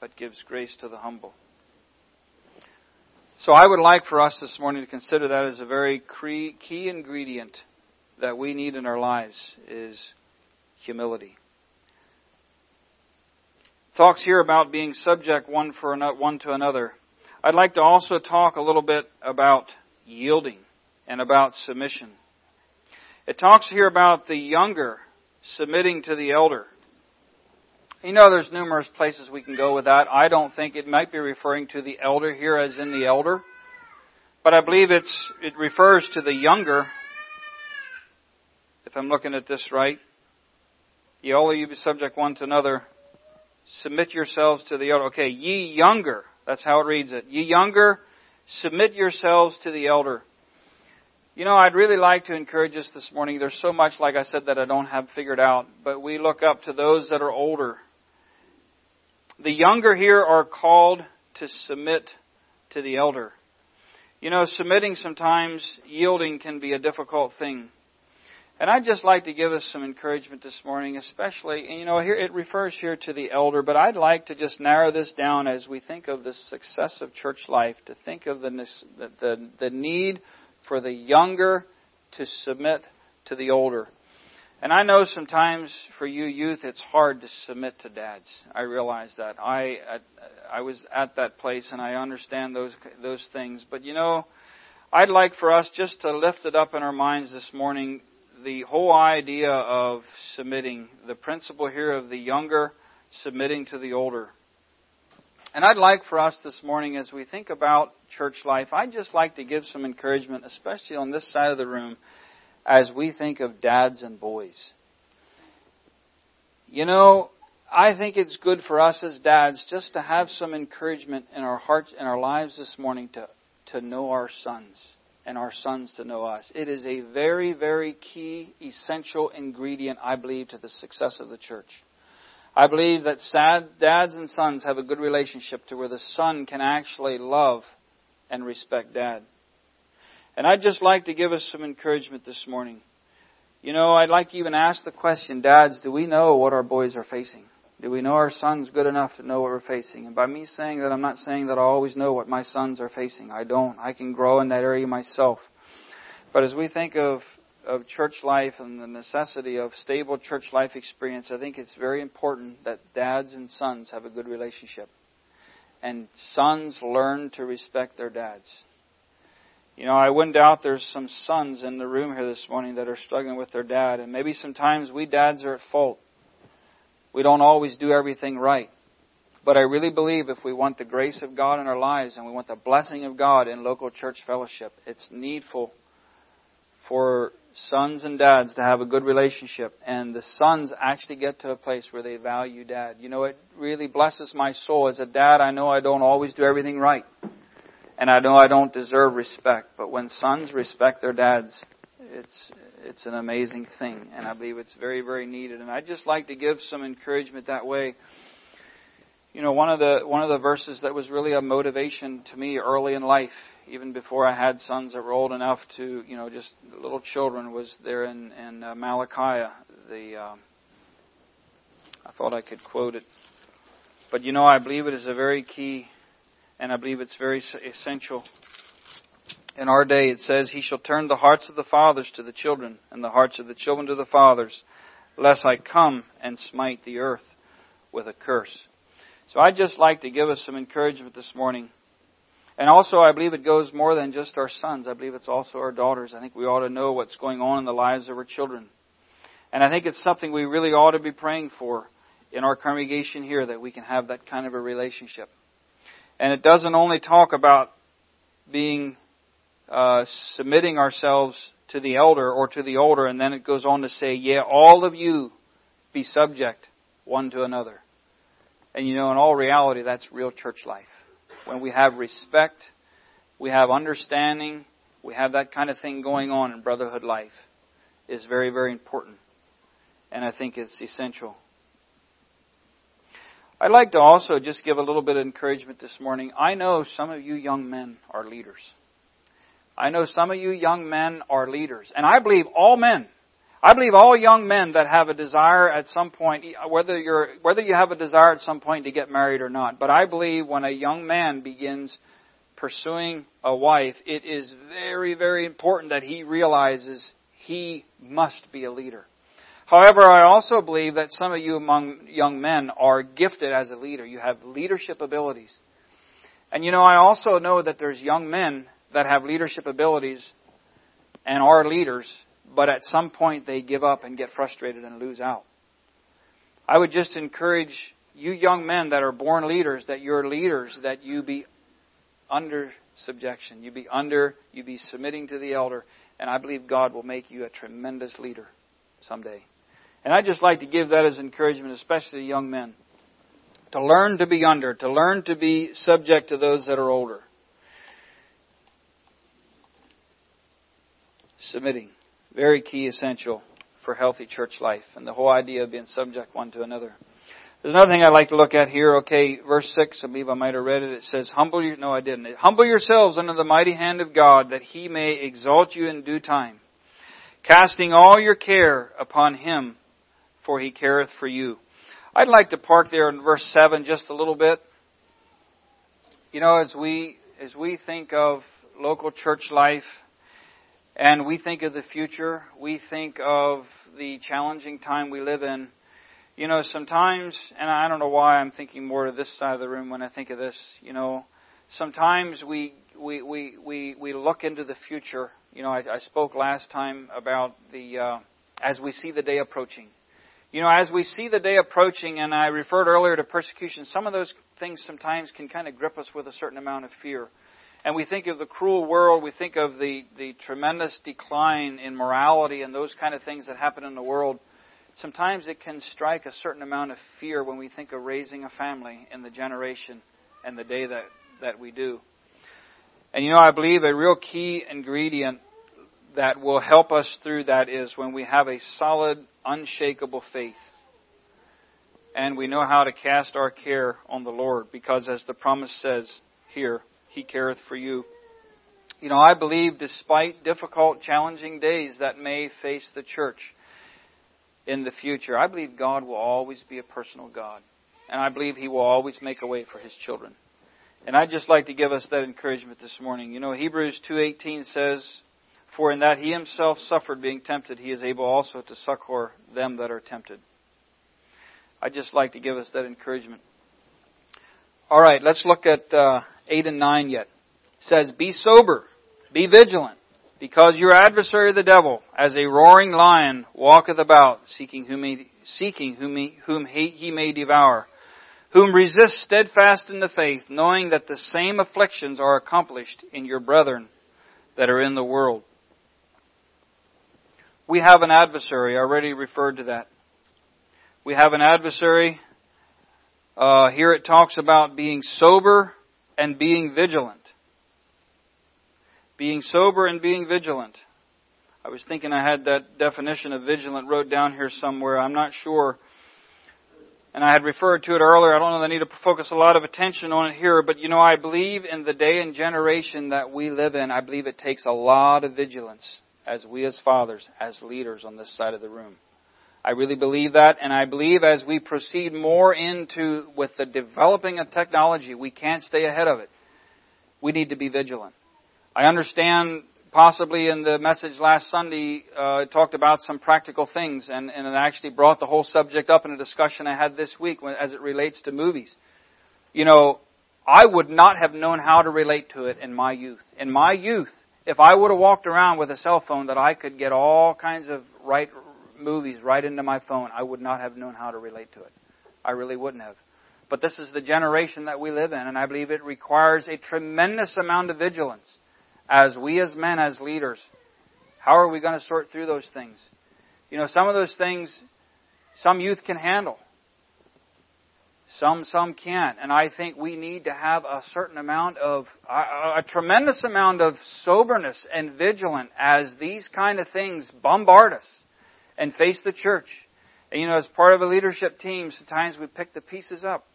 [0.00, 1.32] but gives grace to the humble.
[3.38, 6.90] So I would like for us this morning to consider that as a very key
[6.90, 7.56] ingredient
[8.20, 10.12] that we need in our lives is
[10.84, 11.38] humility.
[14.00, 16.94] Talks here about being subject one for one to another.
[17.44, 19.66] I'd like to also talk a little bit about
[20.06, 20.56] yielding
[21.06, 22.08] and about submission.
[23.26, 25.00] It talks here about the younger
[25.42, 26.64] submitting to the elder.
[28.02, 30.08] You know, there's numerous places we can go with that.
[30.10, 33.42] I don't think it might be referring to the elder here as in the elder,
[34.42, 36.86] but I believe it's, it refers to the younger,
[38.86, 39.98] if I'm looking at this right.
[41.20, 42.82] Ye all of you be subject one to another.
[43.74, 45.04] Submit yourselves to the elder.
[45.06, 46.24] Okay, ye younger.
[46.46, 47.26] That's how it reads it.
[47.28, 48.00] Ye younger,
[48.46, 50.22] submit yourselves to the elder.
[51.36, 53.38] You know, I'd really like to encourage us this morning.
[53.38, 56.42] There's so much, like I said, that I don't have figured out, but we look
[56.42, 57.76] up to those that are older.
[59.38, 61.04] The younger here are called
[61.34, 62.10] to submit
[62.70, 63.32] to the elder.
[64.20, 67.68] You know, submitting sometimes, yielding can be a difficult thing.
[68.60, 71.98] And I'd just like to give us some encouragement this morning, especially, and you know,
[71.98, 75.48] here it refers here to the elder, but I'd like to just narrow this down
[75.48, 78.50] as we think of the success of church life, to think of the,
[78.98, 80.20] the, the need
[80.68, 81.64] for the younger
[82.18, 82.86] to submit
[83.24, 83.88] to the older.
[84.60, 88.28] And I know sometimes for you youth it's hard to submit to dads.
[88.54, 89.36] I realize that.
[89.40, 89.78] I
[90.52, 93.64] I was at that place and I understand those those things.
[93.70, 94.26] But you know,
[94.92, 98.02] I'd like for us just to lift it up in our minds this morning
[98.44, 100.02] the whole idea of
[100.34, 102.72] submitting, the principle here of the younger
[103.10, 104.28] submitting to the older.
[105.52, 109.14] And I'd like for us this morning, as we think about church life, I'd just
[109.14, 111.96] like to give some encouragement, especially on this side of the room,
[112.64, 114.72] as we think of dads and boys.
[116.68, 117.30] You know,
[117.70, 121.58] I think it's good for us as dads just to have some encouragement in our
[121.58, 123.28] hearts and our lives this morning to,
[123.66, 124.96] to know our sons
[125.30, 126.50] and our sons to know us.
[126.56, 131.38] It is a very, very key, essential ingredient, I believe, to the success of the
[131.38, 131.84] church.
[132.56, 136.46] I believe that sad dads and sons have a good relationship to where the son
[136.46, 137.62] can actually love
[138.28, 139.22] and respect dad.
[140.36, 142.80] And I'd just like to give us some encouragement this morning.
[143.62, 146.64] You know, I'd like to even ask the question, dads, do we know what our
[146.64, 147.44] boys are facing?
[147.80, 150.06] Do we know our sons good enough to know what we're facing?
[150.06, 152.78] And by me saying that, I'm not saying that I always know what my sons
[152.78, 153.30] are facing.
[153.30, 153.78] I don't.
[153.78, 155.38] I can grow in that area myself.
[156.32, 157.22] But as we think of
[157.66, 162.00] of church life and the necessity of stable church life experience, I think it's very
[162.00, 164.88] important that dads and sons have a good relationship.
[165.82, 168.64] And sons learn to respect their dads.
[169.76, 172.88] You know, I wouldn't doubt there's some sons in the room here this morning that
[172.88, 175.98] are struggling with their dad, and maybe sometimes we dads are at fault.
[177.12, 178.70] We don't always do everything right.
[179.44, 182.26] But I really believe if we want the grace of God in our lives and
[182.26, 185.72] we want the blessing of God in local church fellowship, it's needful
[186.88, 191.50] for sons and dads to have a good relationship and the sons actually get to
[191.50, 192.96] a place where they value dad.
[193.00, 194.88] You know, it really blesses my soul.
[194.88, 197.04] As a dad, I know I don't always do everything right.
[197.98, 199.72] And I know I don't deserve respect.
[199.76, 201.64] But when sons respect their dads,
[202.10, 202.50] it's,
[202.82, 204.08] it's an amazing thing.
[204.14, 205.60] And I believe it's very, very needed.
[205.60, 207.94] And I'd just like to give some encouragement that way.
[209.32, 212.36] You know, one of the, one of the verses that was really a motivation to
[212.36, 213.30] me early in life
[213.70, 217.52] even before I had sons that were old enough to, you know, just little children,
[217.52, 219.48] was there in, in uh, Malachi.
[219.88, 220.40] The um,
[222.04, 223.04] I thought I could quote it,
[224.10, 225.86] but you know, I believe it is a very key,
[226.58, 228.24] and I believe it's very essential.
[229.56, 232.32] In our day, it says, "He shall turn the hearts of the fathers to the
[232.32, 234.64] children, and the hearts of the children to the fathers,
[235.16, 237.24] lest I come and smite the earth
[237.92, 238.66] with a curse."
[239.26, 241.70] So I'd just like to give us some encouragement this morning
[242.60, 244.86] and also, I believe it goes more than just our sons.
[244.86, 246.12] I believe it's also our daughters.
[246.12, 248.68] I think we ought to know what's going on in the lives of our children.
[249.50, 251.88] And I think it's something we really ought to be praying for
[252.30, 255.30] in our congregation here that we can have that kind of a relationship.
[256.18, 257.72] And it doesn't only talk about
[258.52, 258.98] being
[259.70, 263.82] uh, submitting ourselves to the elder or to the older, and then it goes on
[263.82, 265.32] to say, "Yeah, all of you
[265.92, 266.68] be subject
[267.04, 267.80] one to another."
[268.74, 270.86] And you know, in all reality, that's real church life
[271.44, 272.62] when we have respect,
[273.38, 274.64] we have understanding,
[275.02, 277.32] we have that kind of thing going on in brotherhood life
[278.08, 279.16] is very, very important.
[280.12, 281.36] And I think it's essential.
[283.60, 286.32] I'd like to also just give a little bit of encouragement this morning.
[286.38, 288.70] I know some of you young men are leaders.
[289.80, 291.92] I know some of you young men are leaders.
[291.96, 293.08] And I believe all men
[293.62, 297.60] I believe all young men that have a desire at some point, whether you're, whether
[297.60, 300.46] you have a desire at some point to get married or not, but I believe
[300.46, 301.98] when a young man begins
[302.56, 308.72] pursuing a wife, it is very, very important that he realizes he must be a
[308.72, 309.04] leader.
[309.66, 313.76] However, I also believe that some of you among young men are gifted as a
[313.76, 314.06] leader.
[314.06, 315.56] You have leadership abilities.
[316.50, 320.32] And you know, I also know that there's young men that have leadership abilities
[321.24, 322.16] and are leaders,
[322.54, 325.44] but at some point they give up and get frustrated and lose out.
[326.66, 331.02] I would just encourage you young men that are born leaders, that you're leaders, that
[331.02, 331.46] you be
[332.30, 333.62] under subjection.
[333.62, 335.84] You be under, you be submitting to the elder,
[336.18, 338.46] and I believe God will make you a tremendous leader
[339.00, 339.44] someday.
[340.04, 342.74] And I'd just like to give that as encouragement, especially to young men.
[343.72, 347.20] To learn to be under, to learn to be subject to those that are older.
[351.40, 351.88] Submitting.
[352.34, 353.42] Very key, essential
[353.84, 356.92] for healthy church life and the whole idea of being subject one to another.
[357.62, 358.96] There's another thing I'd like to look at here.
[358.98, 360.92] Okay, verse 6, I believe I might have read it.
[360.92, 362.34] It says, Humble you, no I didn't.
[362.36, 366.20] Humble yourselves under the mighty hand of God that he may exalt you in due
[366.20, 366.60] time.
[367.42, 369.76] Casting all your care upon him,
[370.44, 371.58] for he careth for you.
[372.14, 374.60] I'd like to park there in verse 7 just a little bit.
[376.32, 378.42] You know, as we, as we think of
[378.78, 379.84] local church life,
[381.00, 383.64] and we think of the future, we think of
[383.96, 385.68] the challenging time we live in,
[386.36, 389.60] you know, sometimes, and I don't know why I'm thinking more to this side of
[389.60, 391.24] the room when I think of this, you know,
[391.70, 395.30] sometimes we, we, we, we, we look into the future.
[395.54, 398.18] You know, I, I spoke last time about the, uh,
[398.62, 399.88] as we see the day approaching.
[400.52, 404.06] You know, as we see the day approaching, and I referred earlier to persecution, some
[404.06, 407.28] of those things sometimes can kind of grip us with a certain amount of fear.
[407.84, 411.96] And we think of the cruel world, we think of the, the tremendous decline in
[411.96, 414.38] morality and those kind of things that happen in the world
[415.00, 418.50] sometimes it can strike a certain amount of fear when we think of raising a
[418.50, 420.02] family in the generation
[420.44, 421.04] and the day that,
[421.40, 422.00] that we do.
[423.12, 425.40] And you know, I believe a real key ingredient
[426.16, 430.54] that will help us through that is when we have a solid, unshakable faith.
[432.14, 435.72] And we know how to cast our care on the Lord because as the promise
[435.80, 436.20] says
[436.52, 438.04] here, He careth for you.
[439.00, 443.54] You know, I believe despite difficult, challenging days that may face the church,
[444.66, 445.36] in the future.
[445.36, 447.62] I believe God will always be a personal God.
[448.08, 450.34] And I believe He will always make a way for His children.
[451.06, 453.32] And I'd just like to give us that encouragement this morning.
[453.32, 455.20] You know, Hebrews 2.18 says,
[455.76, 459.76] For in that He Himself suffered being tempted, He is able also to succor them
[459.78, 460.40] that are tempted.
[461.82, 463.40] I'd just like to give us that encouragement.
[464.90, 467.22] All right, let's look at uh, 8 and 9 yet.
[467.22, 467.28] It
[467.78, 468.84] says, Be sober,
[469.32, 469.96] be vigilant.
[470.40, 475.94] Because your adversary the devil, as a roaring lion, walketh about, seeking whom he, seeking
[475.94, 477.86] whom he, whom he, he may devour,
[478.50, 483.38] whom resist steadfast in the faith, knowing that the same afflictions are accomplished in your
[483.38, 483.88] brethren
[484.56, 485.42] that are in the world.
[487.68, 488.76] We have an adversary.
[488.76, 489.88] I already referred to that.
[491.04, 492.18] We have an adversary.
[493.36, 495.72] Uh, here it talks about being sober
[496.18, 497.20] and being vigilant
[499.20, 500.78] being sober and being vigilant.
[501.62, 504.98] I was thinking I had that definition of vigilant wrote down here somewhere.
[504.98, 505.78] I'm not sure.
[507.12, 508.34] And I had referred to it earlier.
[508.34, 510.62] I don't know that I need to focus a lot of attention on it here,
[510.62, 514.00] but you know, I believe in the day and generation that we live in, I
[514.00, 518.34] believe it takes a lot of vigilance as we as fathers, as leaders on this
[518.34, 518.96] side of the room.
[519.64, 524.38] I really believe that, and I believe as we proceed more into with the developing
[524.38, 526.30] of technology, we can't stay ahead of it.
[527.20, 528.14] We need to be vigilant.
[528.74, 534.30] I understand possibly in the message last Sunday, uh, talked about some practical things, and,
[534.30, 537.40] and it actually brought the whole subject up in a discussion I had this week
[537.58, 538.74] as it relates to movies.
[539.52, 540.00] You know,
[540.46, 543.22] I would not have known how to relate to it in my youth.
[543.38, 544.12] In my youth,
[544.46, 547.34] if I would have walked around with a cell phone that I could get all
[547.34, 548.30] kinds of right
[548.80, 551.72] movies right into my phone, I would not have known how to relate to it.
[552.24, 552.96] I really wouldn't have.
[553.48, 556.56] But this is the generation that we live in, and I believe it requires a
[556.56, 558.38] tremendous amount of vigilance
[558.88, 560.40] as we as men, as leaders,
[561.18, 562.80] how are we going to sort through those things?
[563.50, 564.62] You know, some of those things,
[565.36, 566.38] some youth can handle.
[568.16, 569.18] Some, some can't.
[569.22, 573.60] And I think we need to have a certain amount of, a, a tremendous amount
[573.60, 577.86] of soberness and vigilance as these kind of things bombard us
[578.60, 579.48] and face the church.
[580.12, 583.26] And you know, as part of a leadership team, sometimes we pick the pieces up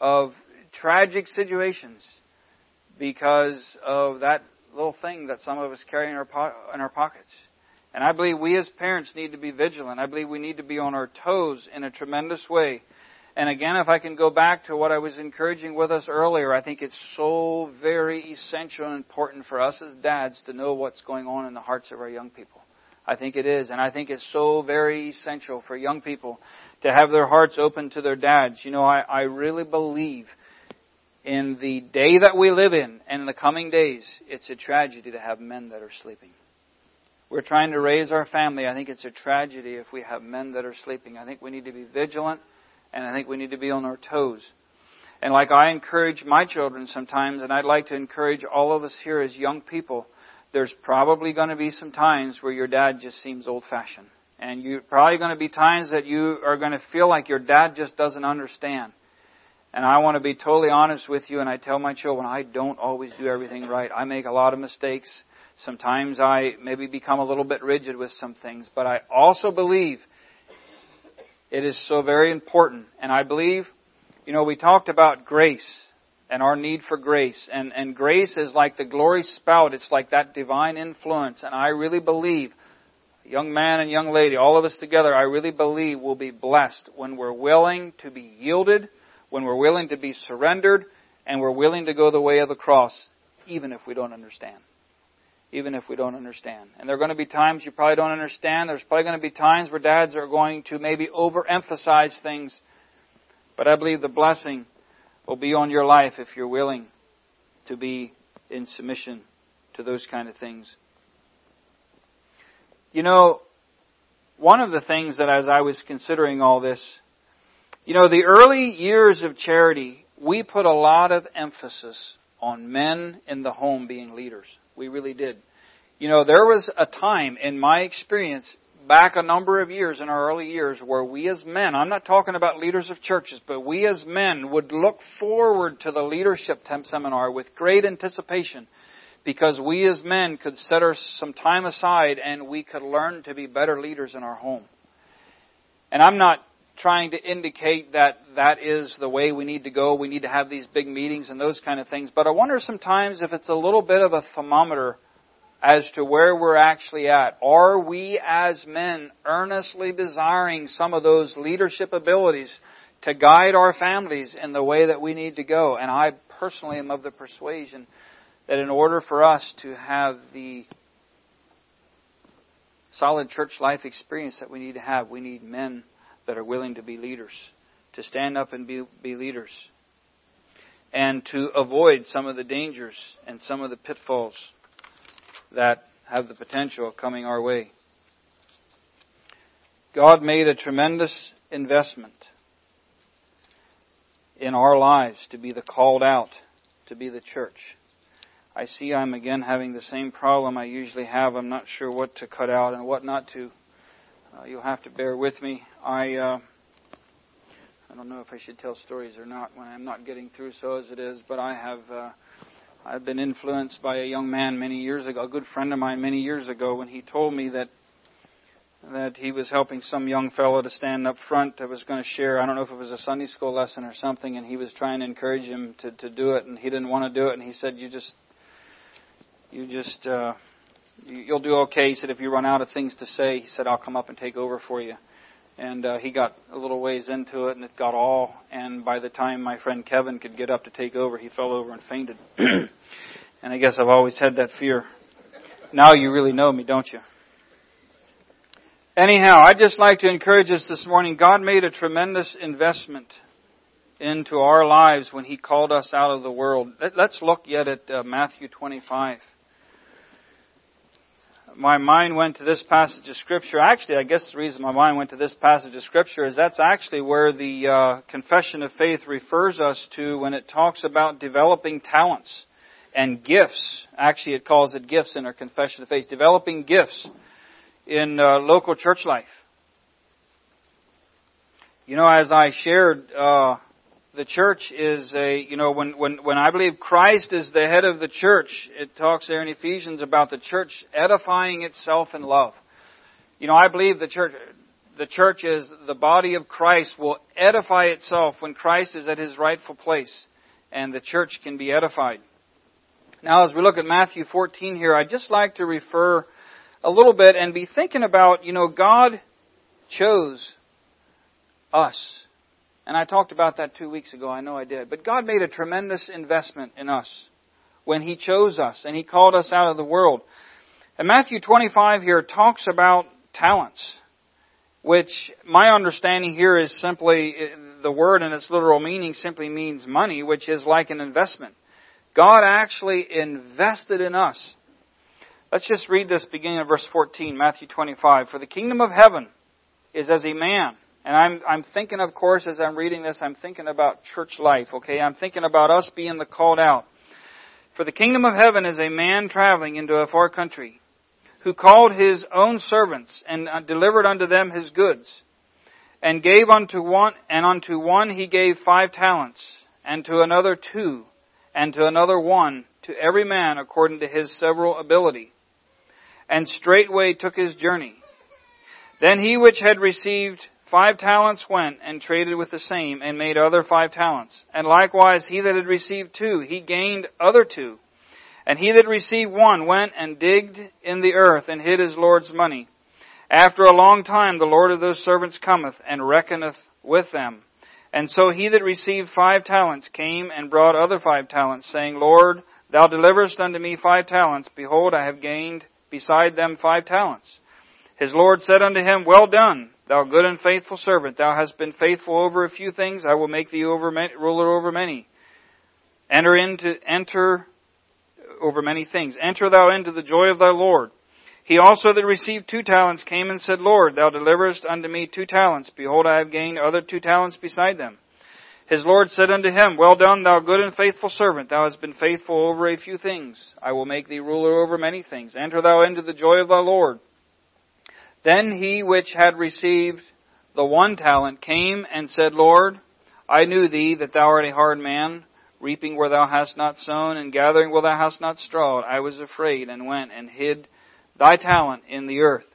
[0.00, 0.32] of
[0.70, 2.06] tragic situations
[2.98, 4.44] because of that
[4.74, 7.30] little thing that some of us carry in our, po- in our pockets.
[7.92, 9.98] And I believe we as parents need to be vigilant.
[9.98, 12.82] I believe we need to be on our toes in a tremendous way.
[13.36, 16.52] And again, if I can go back to what I was encouraging with us earlier,
[16.52, 21.00] I think it's so very essential and important for us as dads to know what's
[21.00, 22.60] going on in the hearts of our young people.
[23.06, 23.70] I think it is.
[23.70, 26.40] And I think it's so very essential for young people
[26.82, 28.64] to have their hearts open to their dads.
[28.64, 30.26] You know, I, I really believe
[31.24, 35.10] in the day that we live in and in the coming days, it's a tragedy
[35.12, 36.30] to have men that are sleeping.
[37.28, 38.66] We're trying to raise our family.
[38.66, 41.16] I think it's a tragedy if we have men that are sleeping.
[41.16, 42.40] I think we need to be vigilant
[42.92, 44.48] and I think we need to be on our toes.
[45.22, 48.96] And like I encourage my children sometimes, and I'd like to encourage all of us
[49.04, 50.06] here as young people,
[50.52, 54.08] there's probably going to be some times where your dad just seems old fashioned.
[54.38, 57.38] And you're probably going to be times that you are going to feel like your
[57.38, 58.92] dad just doesn't understand.
[59.72, 62.42] And I want to be totally honest with you, and I tell my children, I
[62.42, 63.90] don't always do everything right.
[63.94, 65.22] I make a lot of mistakes.
[65.58, 70.00] Sometimes I maybe become a little bit rigid with some things, but I also believe
[71.50, 72.86] it is so very important.
[73.00, 73.68] And I believe,
[74.26, 75.89] you know, we talked about grace
[76.30, 77.48] and our need for grace.
[77.52, 79.74] And, and grace is like the glory spout.
[79.74, 81.42] It's like that divine influence.
[81.42, 82.54] And I really believe,
[83.24, 86.90] young man and young lady, all of us together, I really believe we'll be blessed
[86.96, 88.88] when we're willing to be yielded
[89.30, 90.84] when we're willing to be surrendered
[91.24, 93.08] and we're willing to go the way of the cross,
[93.46, 94.58] even if we don't understand.
[95.52, 96.70] Even if we don't understand.
[96.78, 98.68] And there are going to be times you probably don't understand.
[98.68, 102.60] There's probably going to be times where dads are going to maybe overemphasize things.
[103.56, 104.66] But I believe the blessing
[105.30, 106.86] will be on your life if you're willing
[107.64, 108.12] to be
[108.50, 109.20] in submission
[109.74, 110.74] to those kind of things.
[112.90, 113.40] You know,
[114.38, 116.82] one of the things that as I was considering all this,
[117.84, 123.20] you know, the early years of charity, we put a lot of emphasis on men
[123.28, 124.46] in the home being leaders.
[124.74, 125.36] We really did.
[126.00, 128.56] You know, there was a time in my experience
[128.90, 132.04] back a number of years in our early years where we as men, I'm not
[132.04, 136.64] talking about leaders of churches, but we as men would look forward to the leadership
[136.64, 138.66] temp seminar with great anticipation
[139.22, 143.32] because we as men could set our, some time aside and we could learn to
[143.32, 144.64] be better leaders in our home.
[145.92, 146.40] And I'm not
[146.76, 149.94] trying to indicate that that is the way we need to go.
[149.94, 152.10] We need to have these big meetings and those kind of things.
[152.12, 154.96] But I wonder sometimes if it's a little bit of a thermometer
[155.62, 157.38] as to where we're actually at.
[157.42, 162.60] Are we as men earnestly desiring some of those leadership abilities
[163.02, 165.76] to guide our families in the way that we need to go?
[165.76, 167.86] And I personally am of the persuasion
[168.46, 170.64] that in order for us to have the
[172.90, 175.84] solid church life experience that we need to have, we need men
[176.26, 177.32] that are willing to be leaders,
[177.92, 179.50] to stand up and be, be leaders,
[180.92, 182.96] and to avoid some of the dangers
[183.26, 184.34] and some of the pitfalls
[185.52, 187.70] that have the potential coming our way.
[189.94, 192.14] God made a tremendous investment
[194.36, 196.30] in our lives to be the called out,
[196.86, 197.76] to be the church.
[198.54, 201.34] I see I'm again having the same problem I usually have.
[201.34, 203.50] I'm not sure what to cut out and what not to.
[204.36, 205.62] Uh, you'll have to bear with me.
[205.84, 206.38] I uh,
[207.90, 210.52] I don't know if I should tell stories or not when I'm not getting through
[210.52, 212.10] so as it is, but I have uh,
[212.84, 216.00] I've been influenced by a young man many years ago, a good friend of mine
[216.00, 217.68] many years ago, when he told me that
[218.92, 221.60] that he was helping some young fellow to stand up front.
[221.60, 222.40] I was going to share.
[222.40, 224.72] I don't know if it was a Sunday school lesson or something, and he was
[224.72, 227.34] trying to encourage him to to do it, and he didn't want to do it,
[227.34, 228.14] and he said, "You just
[229.50, 230.34] you just." Uh,
[231.06, 231.88] you'll do okay.
[231.88, 234.08] He said, if you run out of things to say, he said, I'll come up
[234.08, 234.94] and take over for you.
[235.60, 238.34] And uh, he got a little ways into it, and it got all.
[238.50, 241.52] And by the time my friend Kevin could get up to take over, he fell
[241.52, 242.16] over and fainted.
[242.38, 242.70] and
[243.42, 244.84] I guess I've always had that fear.
[245.70, 247.00] Now you really know me, don't you?
[248.96, 251.16] Anyhow, I'd just like to encourage us this morning.
[251.16, 253.12] God made a tremendous investment
[254.00, 256.72] into our lives when He called us out of the world.
[256.96, 259.18] Let's look yet at uh, Matthew 25
[261.56, 263.58] my mind went to this passage of Scripture.
[263.58, 266.60] Actually, I guess the reason my mind went to this passage of Scripture is that's
[266.60, 271.80] actually where the uh, Confession of Faith refers us to when it talks about developing
[271.80, 272.46] talents
[272.94, 273.86] and gifts.
[273.96, 276.08] Actually, it calls it gifts in our Confession of Faith.
[276.08, 277.08] Developing gifts
[277.86, 279.28] in uh, local church life.
[281.86, 283.56] You know, as I shared uh,
[284.14, 287.84] the church is a, you know, when, when, when I believe Christ is the head
[287.84, 292.54] of the church, it talks there in Ephesians about the church edifying itself in love.
[293.38, 294.32] You know, I believe the church,
[294.98, 299.38] the church is the body of Christ will edify itself when Christ is at his
[299.38, 300.26] rightful place
[300.72, 302.20] and the church can be edified.
[303.22, 306.24] Now, as we look at Matthew 14 here, I'd just like to refer
[306.82, 309.20] a little bit and be thinking about, you know, God
[309.88, 310.56] chose
[311.72, 312.24] us
[312.90, 314.28] and I talked about that two weeks ago.
[314.28, 314.90] I know I did.
[314.90, 317.08] But God made a tremendous investment in us
[317.84, 320.22] when He chose us and He called us out of the world.
[320.98, 323.94] And Matthew 25 here talks about talents,
[324.82, 327.48] which my understanding here is simply eh,
[327.80, 331.54] the word in its literal meaning simply means money, which is like an investment.
[332.12, 334.56] God actually invested in us.
[335.52, 338.30] Let's just read this beginning of verse 14, Matthew 25.
[338.30, 339.28] For the kingdom of heaven
[339.94, 340.74] is as a man.
[341.04, 344.68] And I'm, I'm thinking, of course, as I'm reading this, I'm thinking about church life,
[344.74, 345.00] okay?
[345.00, 346.84] I'm thinking about us being the called out.
[347.76, 350.80] For the kingdom of heaven is a man traveling into a far country,
[351.40, 355.22] who called his own servants and uh, delivered unto them his goods
[356.02, 359.44] and gave unto one, and unto one he gave five talents,
[359.84, 361.04] and to another two,
[361.54, 365.32] and to another one, to every man according to his several ability.
[366.28, 367.94] And straightway took his journey.
[369.00, 373.36] Then he which had received five talents went and traded with the same, and made
[373.36, 374.44] other five talents.
[374.54, 377.78] And likewise he that had received two, he gained other two.
[378.46, 382.32] And he that received one went and digged in the earth and hid his Lord's
[382.32, 382.68] money.
[383.30, 387.42] After a long time the Lord of those servants cometh and reckoneth with them.
[387.92, 392.42] And so he that received five talents came and brought other five talents, saying, Lord,
[392.70, 394.48] thou deliverest unto me five talents.
[394.54, 397.40] Behold, I have gained beside them five talents.
[397.96, 401.16] His Lord said unto him, Well done, thou good and faithful servant.
[401.16, 403.04] Thou hast been faithful over a few things.
[403.04, 405.08] I will make thee over many, ruler over many.
[406.08, 407.46] Enter into, enter
[408.40, 409.18] over many things.
[409.20, 410.92] Enter thou into the joy of thy Lord.
[411.42, 415.26] He also that received two talents came and said, Lord, thou deliverest unto me two
[415.26, 415.70] talents.
[415.70, 417.98] Behold, I have gained other two talents beside them.
[418.68, 421.48] His Lord said unto him, Well done, thou good and faithful servant.
[421.48, 423.56] Thou hast been faithful over a few things.
[423.60, 425.34] I will make thee ruler over many things.
[425.34, 427.00] Enter thou into the joy of thy Lord.
[428.22, 430.02] Then he which had received
[430.54, 432.78] the one talent came and said, Lord,
[433.28, 435.24] I knew thee that thou art a hard man,
[435.60, 438.84] reaping where thou hast not sown, and gathering where thou hast not strawed.
[438.84, 440.68] I was afraid, and went and hid
[441.16, 442.46] thy talent in the earth.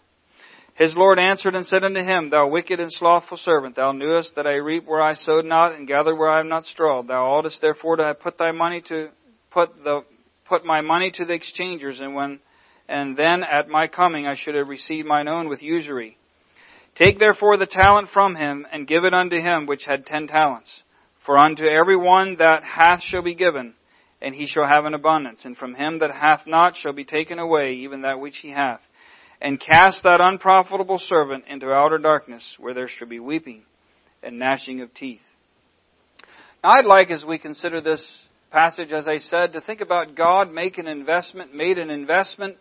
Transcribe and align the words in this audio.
His 0.76 0.96
Lord 0.96 1.20
answered 1.20 1.56
and 1.56 1.66
said 1.66 1.86
unto 1.86 2.04
him, 2.04 2.28
Thou 2.28 2.48
wicked 2.48 2.82
and 2.82 2.92
slothful 2.92 3.38
servant, 3.38 3.76
thou 3.76 3.94
knewest 3.94 4.36
that 4.36 4.46
I 4.46 4.56
reap 4.56 4.86
where 4.86 5.02
I 5.02 5.14
sowed 5.14 5.46
not, 5.46 5.74
and 5.74 5.88
gather 5.88 6.14
where 6.14 6.30
I 6.30 6.38
have 6.38 6.46
not 6.46 6.66
strawed. 6.66 7.08
Thou 7.08 7.26
oughtest 7.26 7.62
therefore 7.62 7.96
to 7.96 8.04
have 8.04 8.20
put 8.20 8.38
thy 8.38 8.52
money 8.52 8.82
to 8.90 9.10
put 9.52 9.84
the 9.84 10.04
put 10.44 10.66
my 10.66 10.82
money 10.82 11.12
to 11.12 11.26
the 11.26 11.34
exchangers, 11.34 12.02
and 12.02 12.14
when 12.14 12.40
and 12.88 13.18
then 13.18 13.44
at 13.44 13.68
my 13.68 13.88
coming 13.88 14.28
I 14.28 14.36
should 14.36 14.56
have 14.56 14.68
received 14.68 15.08
mine 15.08 15.28
own 15.28 15.50
with 15.50 15.62
usury. 15.62 16.18
Take 16.96 17.20
therefore 17.20 17.58
the 17.58 17.66
talent 17.66 18.08
from 18.10 18.36
him, 18.36 18.66
and 18.72 18.88
give 18.88 19.04
it 19.04 19.14
unto 19.14 19.38
him 19.38 19.66
which 19.66 19.86
had 19.86 20.06
ten 20.06 20.28
talents. 20.28 20.84
For 21.26 21.38
unto 21.38 21.66
every 21.66 21.98
one 21.98 22.36
that 22.38 22.64
hath 22.64 23.02
shall 23.02 23.24
be 23.24 23.36
given, 23.36 23.74
and 24.22 24.34
he 24.34 24.46
shall 24.46 24.68
have 24.68 24.86
an 24.86 24.94
abundance. 24.94 25.46
And 25.46 25.58
from 25.58 25.74
him 25.74 26.00
that 26.00 26.12
hath 26.12 26.48
not 26.48 26.76
shall 26.76 26.94
be 26.94 27.04
taken 27.04 27.40
away 27.40 27.74
even 27.74 28.04
that 28.04 28.20
which 28.20 28.38
he 28.38 28.52
hath. 28.52 28.82
And 29.42 29.60
cast 29.60 30.04
that 30.04 30.22
unprofitable 30.22 31.00
servant 31.00 31.46
into 31.48 31.72
outer 31.72 31.98
darkness, 31.98 32.56
where 32.60 32.74
there 32.74 32.88
shall 32.88 33.08
be 33.08 33.20
weeping 33.20 33.64
and 34.24 34.40
gnashing 34.40 34.82
of 34.82 34.94
teeth. 34.94 35.22
Now 36.64 36.72
I'd 36.72 36.86
like, 36.86 37.12
as 37.12 37.26
we 37.26 37.38
consider 37.38 37.82
this 37.82 38.28
passage, 38.52 38.94
as 38.94 39.08
I 39.08 39.18
said, 39.18 39.54
to 39.54 39.62
think 39.62 39.82
about 39.82 40.16
God 40.16 40.52
make 40.52 40.78
an 40.78 40.88
investment, 40.88 41.54
made 41.54 41.78
an 41.78 41.90
investment 41.90 42.58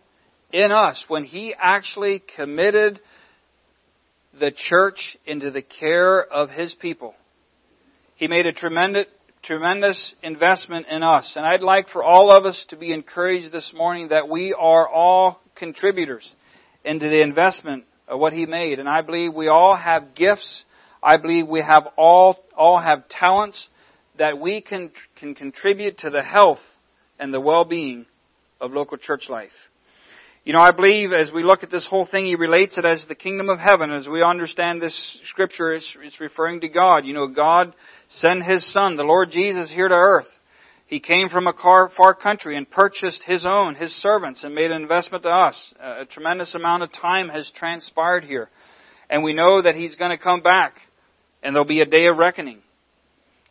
in 0.51 0.71
us 0.71 1.05
when 1.07 1.23
He 1.23 1.53
actually 1.57 2.23
committed 2.35 2.99
the 4.39 4.51
church 4.51 5.17
into 5.25 5.51
the 5.51 5.61
care 5.61 6.21
of 6.21 6.49
His 6.49 6.73
people. 6.73 7.13
He 8.15 8.27
made 8.27 8.45
a 8.45 8.53
tremendous, 8.53 9.07
tremendous 9.41 10.15
investment 10.23 10.87
in 10.89 11.03
us. 11.03 11.33
And 11.35 11.45
I'd 11.45 11.61
like 11.61 11.89
for 11.89 12.03
all 12.03 12.31
of 12.31 12.45
us 12.45 12.65
to 12.69 12.77
be 12.77 12.91
encouraged 12.91 13.51
this 13.51 13.73
morning 13.73 14.09
that 14.09 14.29
we 14.29 14.53
are 14.53 14.87
all 14.87 15.39
contributors 15.55 16.33
into 16.83 17.07
the 17.09 17.21
investment 17.21 17.85
of 18.07 18.19
what 18.19 18.33
He 18.33 18.45
made. 18.45 18.79
And 18.79 18.89
I 18.89 19.01
believe 19.01 19.33
we 19.33 19.47
all 19.47 19.75
have 19.75 20.15
gifts. 20.15 20.63
I 21.01 21.17
believe 21.17 21.47
we 21.47 21.61
have 21.61 21.87
all, 21.97 22.37
all 22.55 22.79
have 22.79 23.07
talents 23.07 23.69
that 24.17 24.39
we 24.39 24.61
can, 24.61 24.91
can 25.17 25.35
contribute 25.35 25.99
to 25.99 26.09
the 26.09 26.23
health 26.23 26.61
and 27.19 27.33
the 27.33 27.41
well-being 27.41 28.05
of 28.59 28.71
local 28.71 28.97
church 28.97 29.29
life. 29.29 29.51
You 30.45 30.53
know, 30.53 30.59
I 30.59 30.69
believe 30.69 31.11
as 31.11 31.31
we 31.31 31.41
look 31.41 31.63
at 31.63 31.71
this 31.71 31.87
whole 31.87 32.05
thing, 32.05 32.25
he 32.25 32.35
relates 32.35 32.77
it 32.77 32.85
as 32.85 33.07
the 33.07 33.15
kingdom 33.15 33.49
of 33.49 33.57
heaven. 33.57 33.91
As 33.91 34.07
we 34.07 34.21
understand 34.21 34.79
this 34.79 35.17
scripture, 35.23 35.73
it's, 35.73 35.97
it's 36.03 36.21
referring 36.21 36.61
to 36.61 36.69
God. 36.69 36.99
You 37.03 37.15
know, 37.15 37.25
God 37.25 37.73
sent 38.09 38.43
His 38.43 38.63
Son, 38.71 38.95
the 38.95 39.01
Lord 39.01 39.31
Jesus, 39.31 39.71
here 39.71 39.87
to 39.87 39.95
earth. 39.95 40.27
He 40.85 40.99
came 40.99 41.29
from 41.29 41.47
a 41.47 41.89
far 41.97 42.13
country 42.13 42.57
and 42.57 42.69
purchased 42.69 43.23
His 43.23 43.43
own, 43.43 43.73
His 43.73 43.91
servants, 43.91 44.43
and 44.43 44.53
made 44.53 44.69
an 44.69 44.83
investment 44.83 45.23
to 45.23 45.29
us. 45.29 45.73
A 45.81 46.05
tremendous 46.05 46.53
amount 46.53 46.83
of 46.83 46.91
time 46.91 47.29
has 47.29 47.49
transpired 47.49 48.23
here. 48.23 48.51
And 49.09 49.23
we 49.23 49.33
know 49.33 49.63
that 49.63 49.75
He's 49.75 49.95
going 49.95 50.11
to 50.11 50.23
come 50.23 50.43
back, 50.43 50.75
and 51.41 51.55
there'll 51.55 51.67
be 51.67 51.81
a 51.81 51.87
day 51.87 52.05
of 52.05 52.17
reckoning. 52.17 52.59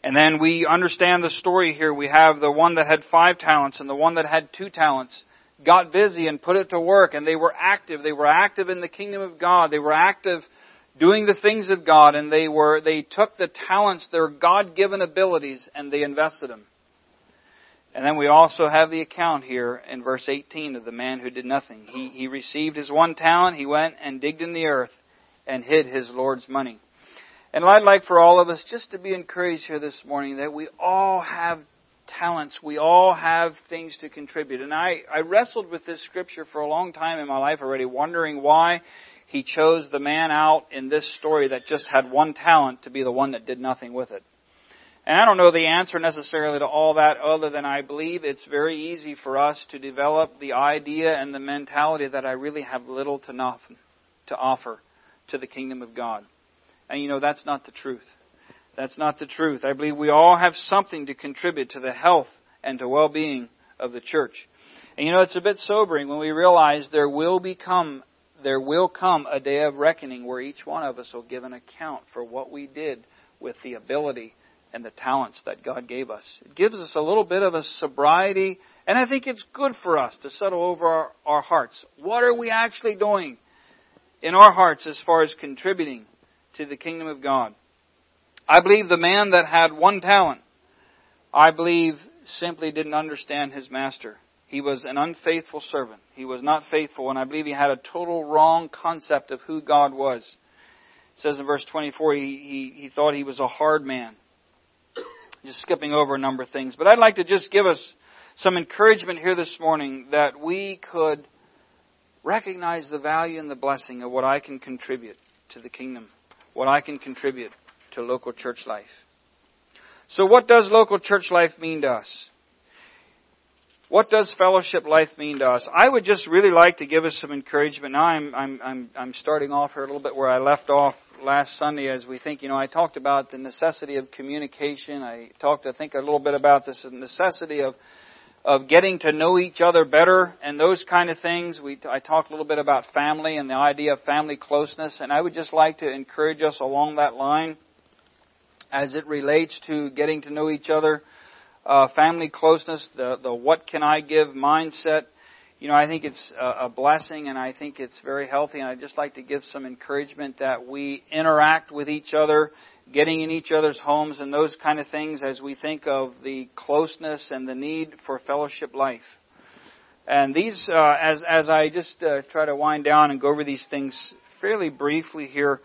And 0.04 0.16
then 0.16 0.38
we 0.38 0.64
understand 0.64 1.24
the 1.24 1.30
story 1.30 1.74
here. 1.74 1.92
We 1.92 2.06
have 2.06 2.38
the 2.38 2.52
one 2.52 2.76
that 2.76 2.86
had 2.86 3.02
five 3.02 3.38
talents 3.38 3.80
and 3.80 3.90
the 3.90 3.96
one 3.96 4.14
that 4.14 4.26
had 4.26 4.52
two 4.52 4.70
talents 4.70 5.24
got 5.64 5.92
busy 5.92 6.26
and 6.26 6.40
put 6.40 6.56
it 6.56 6.70
to 6.70 6.80
work 6.80 7.14
and 7.14 7.26
they 7.26 7.36
were 7.36 7.54
active. 7.56 8.02
They 8.02 8.12
were 8.12 8.26
active 8.26 8.68
in 8.68 8.80
the 8.80 8.88
kingdom 8.88 9.22
of 9.22 9.38
God. 9.38 9.70
They 9.70 9.78
were 9.78 9.92
active 9.92 10.42
doing 10.98 11.26
the 11.26 11.34
things 11.34 11.68
of 11.68 11.84
God 11.84 12.14
and 12.14 12.32
they 12.32 12.48
were, 12.48 12.80
they 12.80 13.02
took 13.02 13.36
the 13.36 13.48
talents, 13.48 14.08
their 14.08 14.28
God-given 14.28 15.02
abilities 15.02 15.68
and 15.74 15.92
they 15.92 16.02
invested 16.02 16.50
them. 16.50 16.66
And 17.94 18.04
then 18.04 18.16
we 18.16 18.26
also 18.26 18.66
have 18.66 18.90
the 18.90 19.00
account 19.00 19.44
here 19.44 19.80
in 19.88 20.02
verse 20.02 20.28
18 20.28 20.74
of 20.74 20.84
the 20.84 20.92
man 20.92 21.20
who 21.20 21.30
did 21.30 21.44
nothing. 21.44 21.86
He, 21.86 22.08
he 22.08 22.26
received 22.26 22.76
his 22.76 22.90
one 22.90 23.14
talent, 23.14 23.56
he 23.56 23.66
went 23.66 23.94
and 24.02 24.20
digged 24.20 24.42
in 24.42 24.52
the 24.52 24.66
earth 24.66 24.90
and 25.46 25.62
hid 25.62 25.86
his 25.86 26.10
Lord's 26.10 26.48
money. 26.48 26.80
And 27.52 27.64
I'd 27.64 27.84
like 27.84 28.02
for 28.02 28.18
all 28.18 28.40
of 28.40 28.48
us 28.48 28.64
just 28.68 28.90
to 28.90 28.98
be 28.98 29.14
encouraged 29.14 29.66
here 29.68 29.78
this 29.78 30.04
morning 30.04 30.38
that 30.38 30.52
we 30.52 30.68
all 30.76 31.20
have 31.20 31.60
talents. 32.06 32.62
We 32.62 32.78
all 32.78 33.14
have 33.14 33.54
things 33.68 33.96
to 33.98 34.08
contribute. 34.08 34.60
And 34.60 34.72
I, 34.72 35.02
I 35.12 35.20
wrestled 35.20 35.70
with 35.70 35.84
this 35.86 36.02
scripture 36.02 36.44
for 36.44 36.60
a 36.60 36.68
long 36.68 36.92
time 36.92 37.18
in 37.18 37.26
my 37.26 37.38
life 37.38 37.60
already, 37.62 37.84
wondering 37.84 38.42
why 38.42 38.82
he 39.26 39.42
chose 39.42 39.90
the 39.90 39.98
man 39.98 40.30
out 40.30 40.66
in 40.70 40.88
this 40.88 41.12
story 41.16 41.48
that 41.48 41.66
just 41.66 41.86
had 41.86 42.10
one 42.10 42.34
talent 42.34 42.82
to 42.82 42.90
be 42.90 43.02
the 43.02 43.12
one 43.12 43.32
that 43.32 43.46
did 43.46 43.58
nothing 43.58 43.92
with 43.92 44.10
it. 44.10 44.22
And 45.06 45.20
I 45.20 45.26
don't 45.26 45.36
know 45.36 45.50
the 45.50 45.66
answer 45.66 45.98
necessarily 45.98 46.58
to 46.60 46.66
all 46.66 46.94
that 46.94 47.18
other 47.18 47.50
than 47.50 47.66
I 47.66 47.82
believe 47.82 48.24
it's 48.24 48.46
very 48.46 48.92
easy 48.92 49.14
for 49.14 49.36
us 49.36 49.66
to 49.70 49.78
develop 49.78 50.40
the 50.40 50.54
idea 50.54 51.14
and 51.14 51.34
the 51.34 51.38
mentality 51.38 52.08
that 52.08 52.24
I 52.24 52.32
really 52.32 52.62
have 52.62 52.88
little 52.88 53.18
to 53.20 53.32
nothing 53.32 53.76
to 54.26 54.36
offer 54.36 54.80
to 55.28 55.38
the 55.38 55.46
kingdom 55.46 55.82
of 55.82 55.94
God. 55.94 56.24
And 56.88 57.02
you 57.02 57.08
know, 57.08 57.20
that's 57.20 57.44
not 57.44 57.66
the 57.66 57.72
truth. 57.72 58.04
That's 58.76 58.98
not 58.98 59.18
the 59.18 59.26
truth. 59.26 59.64
I 59.64 59.72
believe 59.72 59.96
we 59.96 60.10
all 60.10 60.36
have 60.36 60.56
something 60.56 61.06
to 61.06 61.14
contribute 61.14 61.70
to 61.70 61.80
the 61.80 61.92
health 61.92 62.28
and 62.62 62.78
to 62.78 62.88
well-being 62.88 63.48
of 63.78 63.92
the 63.92 64.00
church. 64.00 64.48
And 64.96 65.06
you 65.06 65.12
know, 65.12 65.22
it's 65.22 65.36
a 65.36 65.40
bit 65.40 65.58
sobering 65.58 66.08
when 66.08 66.18
we 66.18 66.30
realize 66.30 66.90
there 66.90 67.08
will 67.08 67.40
become 67.40 68.02
there 68.42 68.60
will 68.60 68.88
come 68.88 69.26
a 69.30 69.40
day 69.40 69.62
of 69.62 69.76
reckoning 69.76 70.26
where 70.26 70.40
each 70.40 70.66
one 70.66 70.82
of 70.82 70.98
us 70.98 71.12
will 71.14 71.22
give 71.22 71.44
an 71.44 71.54
account 71.54 72.02
for 72.12 72.22
what 72.22 72.52
we 72.52 72.66
did 72.66 73.06
with 73.40 73.56
the 73.62 73.74
ability 73.74 74.34
and 74.74 74.84
the 74.84 74.90
talents 74.90 75.40
that 75.46 75.62
God 75.62 75.88
gave 75.88 76.10
us. 76.10 76.42
It 76.44 76.54
gives 76.54 76.74
us 76.74 76.94
a 76.94 77.00
little 77.00 77.24
bit 77.24 77.42
of 77.42 77.54
a 77.54 77.62
sobriety, 77.62 78.58
and 78.86 78.98
I 78.98 79.06
think 79.08 79.26
it's 79.26 79.44
good 79.54 79.74
for 79.82 79.96
us 79.96 80.18
to 80.18 80.30
settle 80.30 80.62
over 80.62 80.86
our, 80.86 81.12
our 81.24 81.42
hearts. 81.42 81.86
What 81.96 82.22
are 82.22 82.34
we 82.34 82.50
actually 82.50 82.96
doing 82.96 83.38
in 84.20 84.34
our 84.34 84.52
hearts 84.52 84.86
as 84.86 85.00
far 85.00 85.22
as 85.22 85.34
contributing 85.34 86.04
to 86.54 86.66
the 86.66 86.76
kingdom 86.76 87.08
of 87.08 87.22
God? 87.22 87.54
I 88.48 88.60
believe 88.60 88.88
the 88.88 88.96
man 88.96 89.30
that 89.30 89.46
had 89.46 89.72
one 89.72 90.00
talent, 90.00 90.42
I 91.32 91.50
believe 91.50 91.98
simply 92.24 92.72
didn't 92.72 92.94
understand 92.94 93.52
his 93.52 93.70
master. 93.70 94.18
He 94.46 94.60
was 94.60 94.84
an 94.84 94.98
unfaithful 94.98 95.60
servant. 95.60 96.00
He 96.14 96.24
was 96.24 96.42
not 96.42 96.64
faithful, 96.70 97.10
and 97.10 97.18
I 97.18 97.24
believe 97.24 97.46
he 97.46 97.52
had 97.52 97.70
a 97.70 97.76
total 97.76 98.22
wrong 98.22 98.68
concept 98.68 99.30
of 99.30 99.40
who 99.42 99.62
God 99.62 99.94
was. 99.94 100.22
It 101.14 101.20
says 101.20 101.38
in 101.38 101.46
verse 101.46 101.64
24, 101.64 102.14
he, 102.14 102.20
he, 102.20 102.82
he 102.82 102.88
thought 102.88 103.14
he 103.14 103.24
was 103.24 103.40
a 103.40 103.46
hard 103.46 103.84
man. 103.84 104.14
Just 105.44 105.60
skipping 105.60 105.92
over 105.92 106.14
a 106.14 106.18
number 106.18 106.42
of 106.42 106.50
things. 106.50 106.76
But 106.76 106.86
I'd 106.86 106.98
like 106.98 107.16
to 107.16 107.24
just 107.24 107.50
give 107.50 107.66
us 107.66 107.94
some 108.36 108.56
encouragement 108.56 109.18
here 109.18 109.34
this 109.34 109.58
morning 109.58 110.08
that 110.10 110.38
we 110.38 110.76
could 110.76 111.26
recognize 112.22 112.88
the 112.88 112.98
value 112.98 113.38
and 113.38 113.50
the 113.50 113.56
blessing 113.56 114.02
of 114.02 114.10
what 114.10 114.24
I 114.24 114.40
can 114.40 114.58
contribute 114.58 115.16
to 115.50 115.60
the 115.60 115.68
kingdom, 115.68 116.08
what 116.52 116.68
I 116.68 116.80
can 116.80 116.98
contribute 116.98 117.52
to 117.94 118.02
local 118.02 118.32
church 118.32 118.66
life. 118.66 118.86
So 120.08 120.26
what 120.26 120.46
does 120.46 120.70
local 120.70 120.98
church 120.98 121.30
life 121.30 121.58
mean 121.58 121.82
to 121.82 121.88
us? 121.88 122.30
What 123.88 124.10
does 124.10 124.32
fellowship 124.32 124.86
life 124.86 125.10
mean 125.18 125.38
to 125.38 125.46
us? 125.46 125.68
I 125.72 125.88
would 125.88 126.04
just 126.04 126.26
really 126.26 126.50
like 126.50 126.78
to 126.78 126.86
give 126.86 127.04
us 127.04 127.16
some 127.16 127.30
encouragement. 127.30 127.92
Now 127.92 128.04
I'm, 128.04 128.34
I'm, 128.34 128.60
I'm, 128.64 128.90
I'm 128.96 129.12
starting 129.12 129.52
off 129.52 129.74
here 129.74 129.84
a 129.84 129.86
little 129.86 130.02
bit 130.02 130.16
where 130.16 130.28
I 130.28 130.38
left 130.38 130.70
off 130.70 130.94
last 131.22 131.58
Sunday 131.58 131.88
as 131.88 132.06
we 132.06 132.18
think, 132.18 132.42
you 132.42 132.48
know, 132.48 132.56
I 132.56 132.66
talked 132.66 132.96
about 132.96 133.30
the 133.30 133.38
necessity 133.38 133.96
of 133.96 134.10
communication. 134.10 135.02
I 135.02 135.30
talked, 135.38 135.66
I 135.66 135.72
think, 135.72 135.94
a 135.94 135.98
little 135.98 136.18
bit 136.18 136.34
about 136.34 136.64
this 136.64 136.86
necessity 136.90 137.60
of, 137.60 137.74
of 138.44 138.68
getting 138.68 138.98
to 139.00 139.12
know 139.12 139.38
each 139.38 139.60
other 139.60 139.84
better 139.84 140.32
and 140.42 140.58
those 140.58 140.82
kind 140.82 141.10
of 141.10 141.18
things. 141.18 141.60
We, 141.60 141.78
I 141.88 141.98
talked 141.98 142.28
a 142.28 142.32
little 142.32 142.46
bit 142.46 142.58
about 142.58 142.86
family 142.94 143.36
and 143.36 143.50
the 143.50 143.54
idea 143.54 143.92
of 143.92 144.00
family 144.00 144.36
closeness, 144.36 145.00
and 145.02 145.12
I 145.12 145.20
would 145.20 145.34
just 145.34 145.52
like 145.52 145.78
to 145.78 145.90
encourage 145.90 146.42
us 146.42 146.60
along 146.60 146.96
that 146.96 147.14
line 147.14 147.58
as 148.74 148.96
it 148.96 149.06
relates 149.06 149.60
to 149.60 149.88
getting 149.90 150.22
to 150.22 150.30
know 150.30 150.50
each 150.50 150.68
other, 150.68 151.04
uh, 151.64 151.86
family 151.94 152.28
closeness, 152.28 152.90
the, 152.96 153.16
the 153.22 153.32
what 153.32 153.68
can 153.68 153.84
I 153.84 154.00
give 154.00 154.28
mindset. 154.28 155.04
You 155.60 155.68
know, 155.68 155.74
I 155.74 155.86
think 155.86 156.02
it's 156.02 156.32
a, 156.38 156.64
a 156.64 156.68
blessing 156.68 157.28
and 157.28 157.38
I 157.38 157.52
think 157.52 157.78
it's 157.78 158.00
very 158.00 158.26
healthy 158.26 158.58
and 158.58 158.68
I'd 158.68 158.80
just 158.80 158.98
like 158.98 159.14
to 159.14 159.22
give 159.22 159.44
some 159.44 159.64
encouragement 159.64 160.38
that 160.38 160.66
we 160.66 161.04
interact 161.12 161.70
with 161.70 161.88
each 161.88 162.14
other, 162.14 162.50
getting 162.92 163.20
in 163.20 163.30
each 163.30 163.52
other's 163.52 163.78
homes 163.78 164.18
and 164.18 164.34
those 164.34 164.56
kind 164.60 164.80
of 164.80 164.88
things 164.88 165.22
as 165.22 165.40
we 165.40 165.54
think 165.54 165.86
of 165.86 166.12
the 166.24 166.48
closeness 166.56 167.30
and 167.30 167.48
the 167.48 167.54
need 167.54 167.94
for 168.04 168.18
fellowship 168.18 168.74
life. 168.74 169.02
And 170.08 170.34
these, 170.34 170.68
uh, 170.68 170.96
as, 171.00 171.22
as 171.22 171.48
I 171.48 171.68
just 171.68 172.02
uh, 172.02 172.22
try 172.22 172.44
to 172.44 172.56
wind 172.56 172.82
down 172.82 173.12
and 173.12 173.20
go 173.20 173.28
over 173.28 173.44
these 173.44 173.64
things 173.70 174.12
fairly 174.40 174.68
briefly 174.68 175.26
here, 175.26 175.60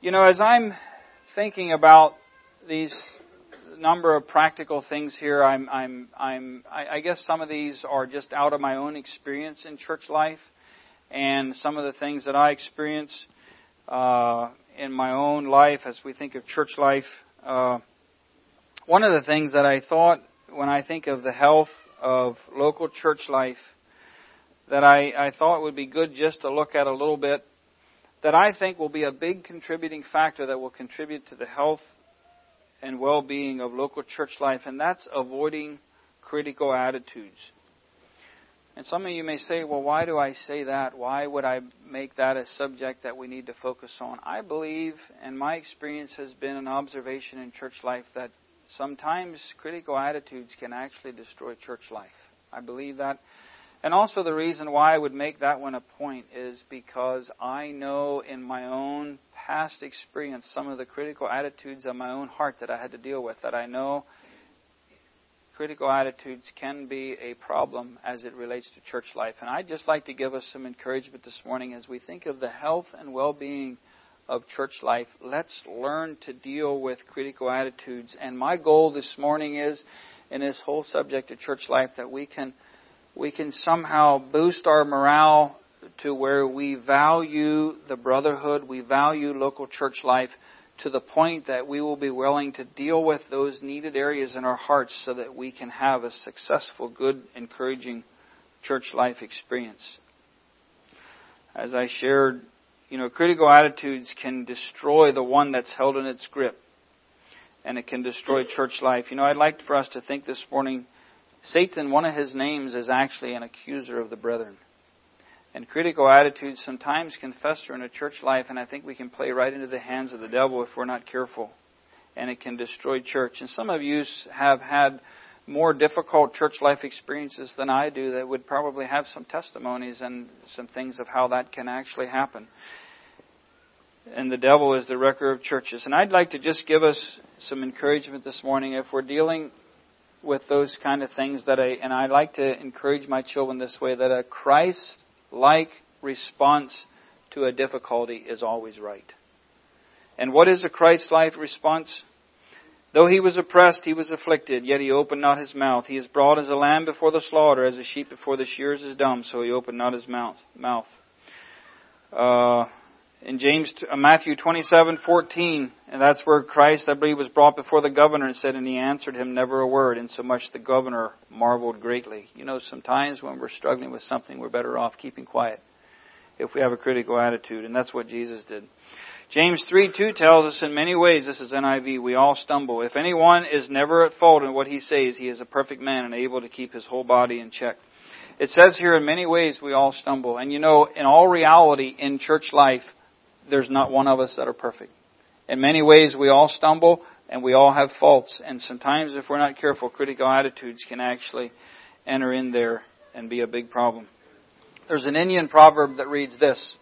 you 0.00 0.10
know, 0.10 0.24
as 0.24 0.40
I'm 0.40 0.72
thinking 1.34 1.72
about 1.72 2.14
these 2.68 2.94
number 3.76 4.14
of 4.14 4.28
practical 4.28 4.82
things 4.82 5.16
here, 5.18 5.42
I'm, 5.42 5.68
I'm, 5.68 6.08
I'm, 6.16 6.64
I, 6.70 6.86
I 6.86 7.00
guess 7.00 7.24
some 7.26 7.40
of 7.40 7.48
these 7.48 7.84
are 7.88 8.06
just 8.06 8.32
out 8.32 8.52
of 8.52 8.60
my 8.60 8.76
own 8.76 8.94
experience 8.94 9.64
in 9.64 9.76
church 9.76 10.08
life, 10.08 10.38
and 11.10 11.56
some 11.56 11.76
of 11.76 11.84
the 11.84 11.92
things 11.92 12.26
that 12.26 12.36
I 12.36 12.50
experience 12.50 13.26
uh, 13.88 14.50
in 14.78 14.92
my 14.92 15.10
own 15.10 15.46
life 15.46 15.80
as 15.86 16.00
we 16.04 16.12
think 16.12 16.36
of 16.36 16.46
church 16.46 16.78
life. 16.78 17.04
Uh, 17.44 17.78
one 18.86 19.02
of 19.02 19.12
the 19.12 19.22
things 19.22 19.54
that 19.54 19.66
I 19.66 19.80
thought 19.80 20.20
when 20.52 20.68
I 20.68 20.82
think 20.82 21.08
of 21.08 21.22
the 21.22 21.32
health 21.32 21.70
of 22.00 22.36
local 22.54 22.88
church 22.88 23.28
life 23.28 23.56
that 24.70 24.84
I, 24.84 25.26
I 25.26 25.30
thought 25.30 25.62
would 25.62 25.74
be 25.74 25.86
good 25.86 26.14
just 26.14 26.42
to 26.42 26.52
look 26.52 26.74
at 26.74 26.86
a 26.86 26.92
little 26.92 27.16
bit 27.16 27.44
that 28.24 28.34
I 28.34 28.54
think 28.54 28.78
will 28.78 28.88
be 28.88 29.02
a 29.02 29.12
big 29.12 29.44
contributing 29.44 30.02
factor 30.10 30.46
that 30.46 30.58
will 30.58 30.70
contribute 30.70 31.26
to 31.26 31.34
the 31.34 31.44
health 31.44 31.82
and 32.80 32.98
well 32.98 33.20
being 33.20 33.60
of 33.60 33.72
local 33.72 34.02
church 34.02 34.38
life, 34.40 34.62
and 34.64 34.80
that's 34.80 35.06
avoiding 35.14 35.78
critical 36.22 36.72
attitudes. 36.72 37.36
And 38.76 38.86
some 38.86 39.04
of 39.04 39.12
you 39.12 39.24
may 39.24 39.36
say, 39.36 39.62
well, 39.62 39.82
why 39.82 40.06
do 40.06 40.18
I 40.18 40.32
say 40.32 40.64
that? 40.64 40.96
Why 40.96 41.26
would 41.26 41.44
I 41.44 41.60
make 41.86 42.16
that 42.16 42.38
a 42.38 42.46
subject 42.46 43.02
that 43.02 43.16
we 43.16 43.26
need 43.26 43.46
to 43.46 43.54
focus 43.54 43.94
on? 44.00 44.18
I 44.24 44.40
believe, 44.40 44.94
and 45.22 45.38
my 45.38 45.56
experience 45.56 46.14
has 46.16 46.32
been 46.32 46.56
an 46.56 46.66
observation 46.66 47.40
in 47.40 47.52
church 47.52 47.84
life, 47.84 48.06
that 48.14 48.30
sometimes 48.68 49.52
critical 49.58 49.98
attitudes 49.98 50.56
can 50.58 50.72
actually 50.72 51.12
destroy 51.12 51.54
church 51.56 51.90
life. 51.90 52.08
I 52.50 52.62
believe 52.62 52.96
that 52.96 53.18
and 53.84 53.92
also, 53.92 54.22
the 54.22 54.32
reason 54.32 54.72
why 54.72 54.94
I 54.94 54.98
would 54.98 55.12
make 55.12 55.40
that 55.40 55.60
one 55.60 55.74
a 55.74 55.82
point 55.82 56.24
is 56.34 56.64
because 56.70 57.30
I 57.38 57.70
know 57.70 58.20
in 58.20 58.42
my 58.42 58.64
own 58.64 59.18
past 59.34 59.82
experience 59.82 60.46
some 60.54 60.68
of 60.68 60.78
the 60.78 60.86
critical 60.86 61.28
attitudes 61.28 61.84
of 61.84 61.94
my 61.94 62.10
own 62.10 62.28
heart 62.28 62.56
that 62.60 62.70
I 62.70 62.78
had 62.78 62.92
to 62.92 62.98
deal 62.98 63.22
with, 63.22 63.36
that 63.42 63.54
I 63.54 63.66
know 63.66 64.06
critical 65.54 65.90
attitudes 65.90 66.50
can 66.56 66.86
be 66.86 67.14
a 67.20 67.34
problem 67.34 67.98
as 68.02 68.24
it 68.24 68.32
relates 68.32 68.70
to 68.70 68.80
church 68.80 69.14
life. 69.14 69.34
And 69.42 69.50
I'd 69.50 69.68
just 69.68 69.86
like 69.86 70.06
to 70.06 70.14
give 70.14 70.32
us 70.32 70.46
some 70.50 70.64
encouragement 70.64 71.22
this 71.22 71.42
morning 71.44 71.74
as 71.74 71.86
we 71.86 71.98
think 71.98 72.24
of 72.24 72.40
the 72.40 72.48
health 72.48 72.86
and 72.98 73.12
well 73.12 73.34
being 73.34 73.76
of 74.30 74.48
church 74.48 74.82
life. 74.82 75.08
Let's 75.22 75.62
learn 75.70 76.16
to 76.22 76.32
deal 76.32 76.80
with 76.80 77.06
critical 77.06 77.50
attitudes. 77.50 78.16
And 78.18 78.38
my 78.38 78.56
goal 78.56 78.94
this 78.94 79.16
morning 79.18 79.56
is, 79.56 79.84
in 80.30 80.40
this 80.40 80.58
whole 80.64 80.84
subject 80.84 81.30
of 81.30 81.38
church 81.38 81.68
life, 81.68 81.90
that 81.98 82.10
we 82.10 82.24
can 82.24 82.54
we 83.14 83.30
can 83.30 83.52
somehow 83.52 84.18
boost 84.18 84.66
our 84.66 84.84
morale 84.84 85.58
to 85.98 86.14
where 86.14 86.46
we 86.46 86.74
value 86.74 87.74
the 87.88 87.96
brotherhood, 87.96 88.64
we 88.64 88.80
value 88.80 89.32
local 89.32 89.66
church 89.66 90.02
life 90.02 90.30
to 90.78 90.90
the 90.90 91.00
point 91.00 91.46
that 91.46 91.68
we 91.68 91.80
will 91.80 91.96
be 91.96 92.10
willing 92.10 92.52
to 92.52 92.64
deal 92.64 93.04
with 93.04 93.22
those 93.30 93.62
needed 93.62 93.94
areas 93.94 94.34
in 94.34 94.44
our 94.44 94.56
hearts 94.56 95.00
so 95.04 95.14
that 95.14 95.34
we 95.34 95.52
can 95.52 95.70
have 95.70 96.02
a 96.02 96.10
successful, 96.10 96.88
good, 96.88 97.22
encouraging 97.36 98.02
church 98.62 98.92
life 98.92 99.22
experience. 99.22 99.98
As 101.54 101.74
I 101.74 101.86
shared, 101.86 102.40
you 102.88 102.98
know, 102.98 103.08
critical 103.08 103.48
attitudes 103.48 104.12
can 104.20 104.44
destroy 104.44 105.12
the 105.12 105.22
one 105.22 105.52
that's 105.52 105.72
held 105.72 105.96
in 105.96 106.06
its 106.06 106.26
grip. 106.26 106.58
And 107.64 107.78
it 107.78 107.86
can 107.86 108.02
destroy 108.02 108.44
church 108.44 108.82
life. 108.82 109.06
You 109.10 109.16
know, 109.16 109.24
I'd 109.24 109.36
like 109.36 109.62
for 109.62 109.76
us 109.76 109.88
to 109.90 110.00
think 110.00 110.26
this 110.26 110.44
morning 110.50 110.86
Satan, 111.44 111.90
one 111.90 112.06
of 112.06 112.14
his 112.14 112.34
names 112.34 112.74
is 112.74 112.88
actually 112.88 113.34
an 113.34 113.42
accuser 113.42 114.00
of 114.00 114.08
the 114.08 114.16
brethren. 114.16 114.56
And 115.52 115.68
critical 115.68 116.08
attitudes 116.08 116.64
sometimes 116.64 117.16
can 117.16 117.34
fester 117.34 117.74
in 117.74 117.82
a 117.82 117.88
church 117.88 118.22
life, 118.22 118.46
and 118.48 118.58
I 118.58 118.64
think 118.64 118.84
we 118.84 118.94
can 118.94 119.10
play 119.10 119.30
right 119.30 119.52
into 119.52 119.66
the 119.66 119.78
hands 119.78 120.14
of 120.14 120.20
the 120.20 120.28
devil 120.28 120.62
if 120.62 120.70
we're 120.74 120.86
not 120.86 121.06
careful. 121.06 121.50
And 122.16 122.30
it 122.30 122.40
can 122.40 122.56
destroy 122.56 123.00
church. 123.00 123.40
And 123.40 123.50
some 123.50 123.68
of 123.68 123.82
you 123.82 124.04
have 124.32 124.60
had 124.60 125.00
more 125.46 125.74
difficult 125.74 126.32
church 126.32 126.62
life 126.62 126.82
experiences 126.82 127.54
than 127.58 127.68
I 127.68 127.90
do 127.90 128.12
that 128.12 128.26
would 128.26 128.46
probably 128.46 128.86
have 128.86 129.06
some 129.06 129.26
testimonies 129.26 130.00
and 130.00 130.30
some 130.46 130.66
things 130.66 130.98
of 130.98 131.08
how 131.08 131.28
that 131.28 131.52
can 131.52 131.68
actually 131.68 132.06
happen. 132.06 132.48
And 134.14 134.32
the 134.32 134.38
devil 134.38 134.74
is 134.74 134.86
the 134.86 134.96
wrecker 134.96 135.30
of 135.30 135.42
churches. 135.42 135.84
And 135.84 135.94
I'd 135.94 136.12
like 136.12 136.30
to 136.30 136.38
just 136.38 136.66
give 136.66 136.82
us 136.82 137.20
some 137.38 137.62
encouragement 137.62 138.24
this 138.24 138.42
morning 138.42 138.72
if 138.72 138.86
we're 138.92 139.02
dealing 139.02 139.50
with 140.24 140.42
those 140.48 140.78
kind 140.82 141.02
of 141.02 141.10
things 141.12 141.44
that 141.46 141.60
I, 141.60 141.76
and 141.82 141.92
I 141.92 142.06
like 142.06 142.34
to 142.34 142.60
encourage 142.60 143.06
my 143.08 143.22
children 143.22 143.58
this 143.58 143.80
way, 143.80 143.94
that 143.94 144.10
a 144.10 144.22
Christ-like 144.22 145.70
response 146.02 146.86
to 147.30 147.44
a 147.44 147.52
difficulty 147.52 148.16
is 148.16 148.42
always 148.42 148.78
right. 148.78 149.12
And 150.16 150.32
what 150.32 150.48
is 150.48 150.64
a 150.64 150.68
Christ-like 150.68 151.36
response? 151.36 152.02
Though 152.92 153.08
he 153.08 153.18
was 153.18 153.36
oppressed, 153.36 153.84
he 153.84 153.92
was 153.92 154.12
afflicted, 154.12 154.64
yet 154.64 154.80
he 154.80 154.92
opened 154.92 155.20
not 155.20 155.38
his 155.38 155.54
mouth. 155.54 155.86
He 155.86 155.96
is 155.96 156.06
brought 156.06 156.38
as 156.38 156.48
a 156.48 156.54
lamb 156.54 156.84
before 156.84 157.10
the 157.10 157.20
slaughter, 157.20 157.64
as 157.64 157.76
a 157.76 157.82
sheep 157.82 158.08
before 158.08 158.36
the 158.36 158.44
shears 158.44 158.84
is 158.84 158.96
dumb, 158.96 159.24
so 159.24 159.42
he 159.42 159.50
opened 159.50 159.78
not 159.78 159.92
his 159.92 160.06
mouth. 160.06 160.36
mouth. 160.56 160.86
Uh, 162.12 162.66
in 163.24 163.38
James, 163.38 163.72
uh, 163.90 163.96
Matthew 163.96 164.36
27:14, 164.36 165.72
and 165.88 166.00
that's 166.00 166.26
where 166.26 166.42
Christ, 166.42 166.88
I 166.90 166.94
believe, 166.94 167.16
was 167.16 167.28
brought 167.28 167.56
before 167.56 167.80
the 167.80 167.88
governor 167.88 168.26
and 168.26 168.36
said, 168.36 168.54
and 168.54 168.66
he 168.66 168.76
answered 168.76 169.16
him 169.16 169.32
never 169.32 169.60
a 169.60 169.66
word, 169.66 169.96
insomuch 169.96 170.52
the 170.52 170.58
governor 170.58 171.12
marveled 171.30 171.80
greatly. 171.80 172.28
You 172.34 172.44
know, 172.44 172.58
sometimes 172.58 173.22
when 173.22 173.38
we're 173.38 173.48
struggling 173.48 173.90
with 173.90 174.02
something, 174.02 174.38
we're 174.38 174.50
better 174.50 174.76
off 174.76 174.98
keeping 174.98 175.24
quiet 175.24 175.60
if 176.38 176.54
we 176.54 176.60
have 176.60 176.72
a 176.72 176.76
critical 176.76 177.18
attitude, 177.18 177.64
and 177.64 177.74
that's 177.74 177.94
what 177.94 178.08
Jesus 178.08 178.44
did. 178.44 178.64
James 179.30 179.64
3:2 179.64 180.12
tells 180.12 180.44
us 180.44 180.62
in 180.62 180.74
many 180.74 180.94
ways, 180.94 181.24
this 181.24 181.40
is 181.40 181.52
NIV, 181.52 182.02
we 182.02 182.14
all 182.14 182.34
stumble. 182.34 182.82
If 182.82 182.94
anyone 182.94 183.46
is 183.46 183.70
never 183.70 184.04
at 184.04 184.12
fault 184.12 184.42
in 184.42 184.52
what 184.52 184.66
he 184.66 184.80
says, 184.80 185.16
he 185.16 185.28
is 185.28 185.40
a 185.40 185.46
perfect 185.46 185.80
man 185.80 186.04
and 186.04 186.14
able 186.14 186.42
to 186.42 186.48
keep 186.50 186.74
his 186.74 186.84
whole 186.84 187.04
body 187.04 187.40
in 187.40 187.50
check. 187.50 187.78
It 188.38 188.50
says 188.50 188.76
here 188.76 188.96
in 188.96 189.04
many 189.04 189.24
ways 189.24 189.62
we 189.62 189.72
all 189.72 189.92
stumble. 189.92 190.36
And 190.36 190.52
you 190.52 190.58
know, 190.58 190.84
in 190.84 191.06
all 191.06 191.26
reality, 191.26 191.94
in 191.96 192.18
church 192.18 192.52
life, 192.52 192.84
there's 193.48 193.70
not 193.70 193.90
one 193.90 194.08
of 194.08 194.20
us 194.20 194.36
that 194.36 194.48
are 194.48 194.54
perfect. 194.54 194.92
In 195.48 195.60
many 195.60 195.82
ways, 195.82 196.16
we 196.18 196.28
all 196.28 196.48
stumble 196.48 197.02
and 197.28 197.42
we 197.42 197.52
all 197.52 197.72
have 197.72 197.90
faults. 197.98 198.40
And 198.44 198.60
sometimes, 198.60 199.14
if 199.14 199.28
we're 199.28 199.38
not 199.38 199.58
careful, 199.58 199.90
critical 199.90 200.26
attitudes 200.26 200.84
can 200.88 201.00
actually 201.00 201.52
enter 202.06 202.32
in 202.32 202.52
there 202.52 202.82
and 203.14 203.30
be 203.30 203.40
a 203.40 203.46
big 203.46 203.70
problem. 203.70 204.08
There's 204.88 205.06
an 205.06 205.16
Indian 205.16 205.48
proverb 205.48 205.96
that 205.96 206.08
reads 206.08 206.38
this 206.38 206.76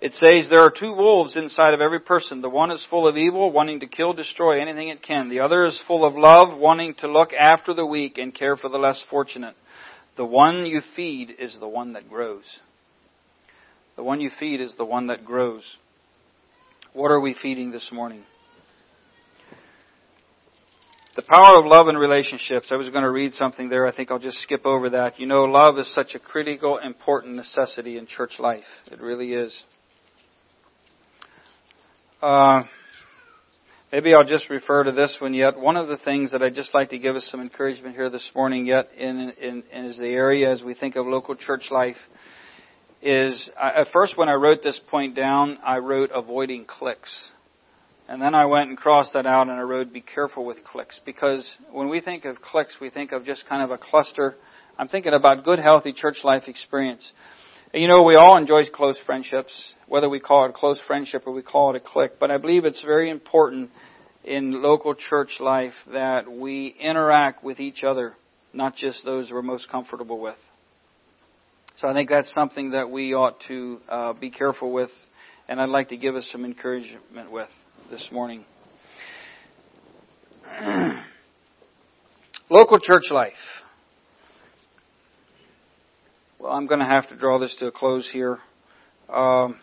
It 0.00 0.12
says 0.12 0.48
there 0.48 0.62
are 0.64 0.70
two 0.70 0.92
wolves 0.92 1.36
inside 1.36 1.74
of 1.74 1.80
every 1.80 2.00
person. 2.00 2.40
The 2.40 2.48
one 2.48 2.70
is 2.70 2.86
full 2.88 3.08
of 3.08 3.16
evil, 3.16 3.50
wanting 3.50 3.80
to 3.80 3.86
kill, 3.86 4.12
destroy 4.12 4.60
anything 4.60 4.88
it 4.88 5.02
can. 5.02 5.28
The 5.28 5.40
other 5.40 5.64
is 5.64 5.80
full 5.86 6.04
of 6.04 6.14
love, 6.14 6.56
wanting 6.56 6.94
to 6.96 7.08
look 7.10 7.32
after 7.32 7.74
the 7.74 7.86
weak 7.86 8.18
and 8.18 8.34
care 8.34 8.56
for 8.56 8.68
the 8.68 8.78
less 8.78 9.04
fortunate. 9.10 9.56
The 10.16 10.24
one 10.24 10.66
you 10.66 10.82
feed 10.96 11.34
is 11.38 11.58
the 11.58 11.68
one 11.68 11.92
that 11.94 12.08
grows. 12.08 12.60
The 13.98 14.04
one 14.04 14.20
you 14.20 14.30
feed 14.30 14.60
is 14.60 14.76
the 14.76 14.84
one 14.84 15.08
that 15.08 15.24
grows. 15.24 15.76
What 16.92 17.10
are 17.10 17.18
we 17.18 17.34
feeding 17.34 17.72
this 17.72 17.90
morning? 17.90 18.22
The 21.16 21.22
power 21.22 21.58
of 21.58 21.66
love 21.66 21.88
in 21.88 21.96
relationships. 21.96 22.70
I 22.70 22.76
was 22.76 22.90
going 22.90 23.02
to 23.02 23.10
read 23.10 23.34
something 23.34 23.68
there. 23.68 23.88
I 23.88 23.92
think 23.92 24.12
I'll 24.12 24.20
just 24.20 24.38
skip 24.38 24.64
over 24.64 24.90
that. 24.90 25.18
You 25.18 25.26
know, 25.26 25.42
love 25.46 25.80
is 25.80 25.92
such 25.92 26.14
a 26.14 26.20
critical, 26.20 26.78
important 26.78 27.34
necessity 27.34 27.98
in 27.98 28.06
church 28.06 28.38
life. 28.38 28.62
It 28.88 29.00
really 29.00 29.32
is. 29.32 29.64
Uh, 32.22 32.62
maybe 33.90 34.14
I'll 34.14 34.22
just 34.22 34.48
refer 34.48 34.84
to 34.84 34.92
this 34.92 35.18
one 35.20 35.34
yet. 35.34 35.58
One 35.58 35.76
of 35.76 35.88
the 35.88 35.96
things 35.96 36.30
that 36.30 36.40
I'd 36.40 36.54
just 36.54 36.72
like 36.72 36.90
to 36.90 36.98
give 37.00 37.16
us 37.16 37.26
some 37.26 37.40
encouragement 37.40 37.96
here 37.96 38.10
this 38.10 38.30
morning 38.32 38.64
yet 38.64 38.90
in, 38.96 39.32
in, 39.40 39.64
in 39.72 39.86
is 39.86 39.98
the 39.98 40.06
area 40.06 40.52
as 40.52 40.62
we 40.62 40.74
think 40.74 40.94
of 40.94 41.04
local 41.04 41.34
church 41.34 41.72
life 41.72 41.96
is, 43.02 43.48
I, 43.60 43.80
at 43.80 43.88
first 43.88 44.16
when 44.16 44.28
I 44.28 44.34
wrote 44.34 44.62
this 44.62 44.80
point 44.90 45.14
down, 45.14 45.58
I 45.64 45.78
wrote 45.78 46.10
avoiding 46.12 46.64
cliques. 46.64 47.30
And 48.08 48.22
then 48.22 48.34
I 48.34 48.46
went 48.46 48.70
and 48.70 48.78
crossed 48.78 49.12
that 49.12 49.26
out 49.26 49.48
and 49.48 49.58
I 49.58 49.62
wrote 49.62 49.92
be 49.92 50.00
careful 50.00 50.44
with 50.44 50.64
cliques 50.64 50.98
because 51.04 51.54
when 51.70 51.90
we 51.90 52.00
think 52.00 52.24
of 52.24 52.40
clicks, 52.40 52.80
we 52.80 52.88
think 52.88 53.12
of 53.12 53.24
just 53.24 53.46
kind 53.46 53.62
of 53.62 53.70
a 53.70 53.76
cluster. 53.76 54.34
I'm 54.78 54.88
thinking 54.88 55.12
about 55.12 55.44
good, 55.44 55.58
healthy 55.58 55.92
church 55.92 56.24
life 56.24 56.48
experience. 56.48 57.12
You 57.74 57.86
know, 57.86 58.02
we 58.02 58.14
all 58.14 58.38
enjoy 58.38 58.64
close 58.72 58.98
friendships, 58.98 59.74
whether 59.86 60.08
we 60.08 60.20
call 60.20 60.46
it 60.46 60.50
a 60.50 60.52
close 60.54 60.80
friendship 60.80 61.24
or 61.26 61.34
we 61.34 61.42
call 61.42 61.74
it 61.74 61.76
a 61.76 61.80
clique. 61.80 62.12
But 62.18 62.30
I 62.30 62.38
believe 62.38 62.64
it's 62.64 62.80
very 62.80 63.10
important 63.10 63.70
in 64.24 64.62
local 64.62 64.94
church 64.94 65.38
life 65.38 65.74
that 65.92 66.30
we 66.30 66.68
interact 66.80 67.44
with 67.44 67.60
each 67.60 67.84
other, 67.84 68.14
not 68.54 68.74
just 68.74 69.04
those 69.04 69.30
we're 69.30 69.42
most 69.42 69.68
comfortable 69.68 70.18
with. 70.18 70.36
So 71.80 71.86
I 71.86 71.92
think 71.92 72.10
that's 72.10 72.34
something 72.34 72.72
that 72.72 72.90
we 72.90 73.14
ought 73.14 73.38
to 73.46 73.78
uh, 73.88 74.12
be 74.12 74.32
careful 74.32 74.72
with, 74.72 74.90
and 75.46 75.60
I'd 75.60 75.68
like 75.68 75.90
to 75.90 75.96
give 75.96 76.16
us 76.16 76.28
some 76.32 76.44
encouragement 76.44 77.30
with 77.30 77.48
this 77.88 78.08
morning. 78.10 78.44
Local 82.50 82.80
church 82.80 83.12
life. 83.12 83.32
Well, 86.40 86.50
I'm 86.50 86.66
going 86.66 86.80
to 86.80 86.86
have 86.86 87.10
to 87.10 87.16
draw 87.16 87.38
this 87.38 87.54
to 87.60 87.68
a 87.68 87.70
close 87.70 88.10
here. 88.10 88.38
Um, 89.08 89.60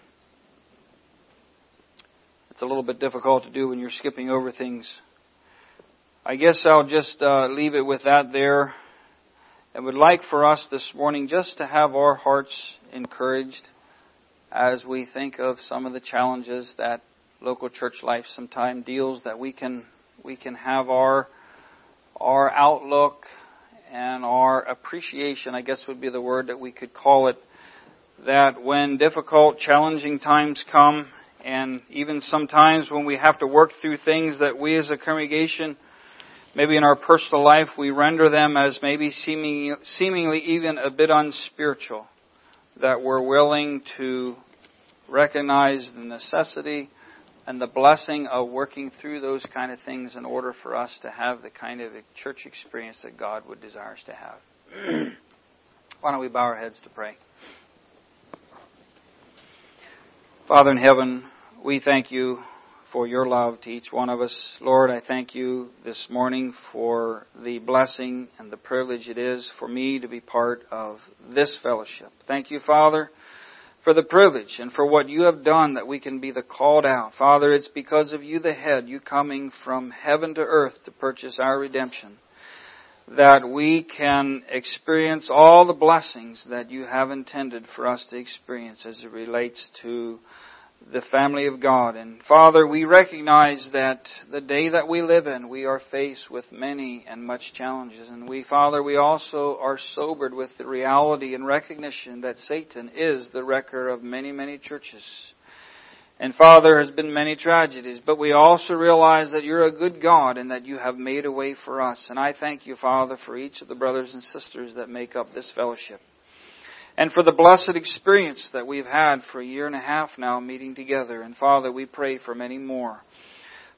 it's 2.51 2.61
a 2.61 2.65
little 2.65 2.83
bit 2.83 3.01
difficult 3.01 3.43
to 3.43 3.49
do 3.49 3.67
when 3.67 3.79
you're 3.79 3.89
skipping 3.89 4.29
over 4.29 4.53
things. 4.53 4.89
I 6.25 6.37
guess 6.37 6.65
I'll 6.65 6.87
just 6.87 7.21
uh, 7.21 7.47
leave 7.47 7.75
it 7.75 7.85
with 7.85 8.03
that 8.03 8.31
there 8.31 8.73
and 9.75 9.83
would 9.83 9.93
like 9.93 10.23
for 10.23 10.45
us 10.45 10.65
this 10.71 10.93
morning 10.95 11.27
just 11.27 11.57
to 11.57 11.67
have 11.67 11.95
our 11.95 12.15
hearts 12.15 12.77
encouraged 12.93 13.67
as 14.49 14.85
we 14.85 15.05
think 15.05 15.37
of 15.37 15.59
some 15.59 15.85
of 15.85 15.91
the 15.91 15.99
challenges 15.99 16.73
that 16.77 17.01
local 17.41 17.69
church 17.69 18.01
life 18.01 18.23
sometimes 18.25 18.85
deals 18.85 19.23
that 19.23 19.37
we 19.37 19.51
can 19.51 19.85
we 20.23 20.37
can 20.37 20.55
have 20.55 20.89
our 20.89 21.27
our 22.15 22.49
outlook 22.51 23.25
and 23.91 24.23
our 24.23 24.61
appreciation 24.61 25.53
I 25.53 25.61
guess 25.61 25.85
would 25.89 25.99
be 25.99 26.09
the 26.09 26.21
word 26.21 26.47
that 26.47 26.57
we 26.57 26.71
could 26.71 26.93
call 26.93 27.27
it 27.27 27.35
that 28.25 28.63
when 28.63 28.95
difficult 28.95 29.59
challenging 29.59 30.19
times 30.19 30.63
come 30.71 31.09
and 31.43 31.81
even 31.89 32.21
sometimes 32.21 32.89
when 32.89 33.05
we 33.05 33.17
have 33.17 33.39
to 33.39 33.45
work 33.45 33.71
through 33.81 33.97
things 33.97 34.39
that 34.39 34.57
we 34.57 34.77
as 34.77 34.89
a 34.89 34.95
congregation 34.95 35.75
maybe 36.55 36.77
in 36.77 36.83
our 36.83 36.95
personal 36.95 37.43
life 37.43 37.69
we 37.77 37.91
render 37.91 38.29
them 38.29 38.57
as 38.57 38.79
maybe 38.81 39.11
seeming, 39.11 39.75
seemingly 39.83 40.39
even 40.39 40.77
a 40.77 40.89
bit 40.89 41.09
unspiritual 41.09 42.07
that 42.81 43.01
we're 43.01 43.21
willing 43.21 43.81
to 43.97 44.35
recognize 45.07 45.91
the 45.91 46.03
necessity 46.03 46.89
and 47.47 47.61
the 47.61 47.67
blessing 47.67 48.27
of 48.27 48.49
working 48.49 48.89
through 48.89 49.21
those 49.21 49.45
kind 49.53 49.71
of 49.71 49.79
things 49.81 50.15
in 50.15 50.25
order 50.25 50.51
for 50.51 50.75
us 50.75 50.97
to 51.01 51.11
have 51.11 51.41
the 51.41 51.49
kind 51.49 51.81
of 51.81 51.91
church 52.15 52.45
experience 52.45 53.01
that 53.03 53.17
God 53.17 53.47
would 53.47 53.61
desire 53.61 53.93
us 53.93 54.03
to 54.05 54.13
have. 54.13 54.37
Why 56.01 56.11
don't 56.11 56.19
we 56.19 56.27
bow 56.27 56.39
our 56.39 56.57
heads 56.57 56.79
to 56.81 56.89
pray? 56.89 57.17
Father 60.47 60.71
in 60.71 60.77
heaven, 60.77 61.23
we 61.63 61.79
thank 61.79 62.11
you 62.11 62.39
for 62.91 63.07
your 63.07 63.25
love 63.25 63.61
to 63.61 63.69
each 63.69 63.91
one 63.91 64.09
of 64.09 64.21
us. 64.21 64.57
Lord, 64.61 64.89
I 64.89 64.99
thank 64.99 65.35
you 65.35 65.69
this 65.83 66.07
morning 66.09 66.53
for 66.71 67.25
the 67.43 67.59
blessing 67.59 68.27
and 68.39 68.51
the 68.51 68.57
privilege 68.57 69.09
it 69.09 69.17
is 69.17 69.51
for 69.59 69.67
me 69.67 69.99
to 69.99 70.07
be 70.07 70.21
part 70.21 70.63
of 70.71 70.99
this 71.29 71.57
fellowship. 71.61 72.09
Thank 72.27 72.51
you, 72.51 72.59
Father 72.59 73.09
for 73.85 73.93
the 73.93 74.03
privilege 74.03 74.57
and 74.57 74.73
for 74.73 74.83
what 74.83 75.07
you 75.07 75.21
have 75.21 75.43
done 75.43 75.75
that 75.75 75.87
we 75.87 75.99
can 75.99 76.19
be 76.19 76.31
the 76.31 76.41
called 76.41 76.87
out. 76.87 77.13
Father, 77.13 77.53
it's 77.53 77.67
because 77.67 78.13
of 78.13 78.23
you, 78.23 78.39
the 78.39 78.51
head, 78.51 78.89
you 78.89 78.99
coming 78.99 79.51
from 79.63 79.91
heaven 79.91 80.33
to 80.33 80.41
earth 80.41 80.83
to 80.85 80.91
purchase 80.91 81.37
our 81.39 81.59
redemption, 81.59 82.17
that 83.09 83.47
we 83.47 83.83
can 83.83 84.41
experience 84.49 85.29
all 85.31 85.67
the 85.67 85.73
blessings 85.73 86.47
that 86.49 86.71
you 86.71 86.83
have 86.83 87.11
intended 87.11 87.67
for 87.67 87.85
us 87.85 88.07
to 88.07 88.17
experience 88.17 88.87
as 88.87 89.03
it 89.03 89.11
relates 89.11 89.69
to 89.83 90.19
the 90.91 91.01
family 91.01 91.47
of 91.47 91.59
God. 91.59 91.95
And 91.95 92.21
Father, 92.23 92.67
we 92.67 92.85
recognize 92.85 93.71
that 93.73 94.07
the 94.31 94.41
day 94.41 94.69
that 94.69 94.87
we 94.87 95.01
live 95.01 95.27
in, 95.27 95.49
we 95.49 95.65
are 95.65 95.81
faced 95.91 96.29
with 96.29 96.51
many 96.51 97.05
and 97.07 97.25
much 97.25 97.53
challenges. 97.53 98.09
And 98.09 98.29
we, 98.29 98.43
Father, 98.43 98.83
we 98.83 98.95
also 98.95 99.57
are 99.59 99.77
sobered 99.77 100.33
with 100.33 100.51
the 100.57 100.67
reality 100.67 101.33
and 101.33 101.45
recognition 101.45 102.21
that 102.21 102.37
Satan 102.37 102.91
is 102.95 103.29
the 103.29 103.43
wrecker 103.43 103.89
of 103.89 104.03
many, 104.03 104.31
many 104.31 104.57
churches. 104.57 105.33
And 106.19 106.33
Father, 106.33 106.69
there 106.69 106.79
has 106.79 106.91
been 106.91 107.13
many 107.13 107.35
tragedies, 107.35 107.99
but 108.05 108.17
we 108.17 108.31
also 108.31 108.75
realize 108.75 109.31
that 109.31 109.43
you're 109.43 109.65
a 109.65 109.71
good 109.71 110.01
God 110.01 110.37
and 110.37 110.51
that 110.51 110.65
you 110.65 110.77
have 110.77 110.97
made 110.97 111.25
a 111.25 111.31
way 111.31 111.55
for 111.55 111.81
us. 111.81 112.07
And 112.09 112.17
I 112.17 112.31
thank 112.31 112.67
you, 112.67 112.75
Father, 112.75 113.17
for 113.17 113.35
each 113.35 113.61
of 113.61 113.67
the 113.67 113.75
brothers 113.75 114.13
and 114.13 114.23
sisters 114.23 114.75
that 114.75 114.87
make 114.87 115.15
up 115.15 115.33
this 115.33 115.51
fellowship 115.51 115.99
and 116.97 117.11
for 117.11 117.23
the 117.23 117.31
blessed 117.31 117.75
experience 117.75 118.49
that 118.53 118.67
we've 118.67 118.85
had 118.85 119.23
for 119.23 119.41
a 119.41 119.45
year 119.45 119.67
and 119.67 119.75
a 119.75 119.79
half 119.79 120.17
now 120.17 120.39
meeting 120.39 120.75
together. 120.75 121.21
And 121.21 121.35
Father, 121.35 121.71
we 121.71 121.85
pray 121.85 122.17
for 122.17 122.33
many 122.33 122.57
more. 122.57 123.01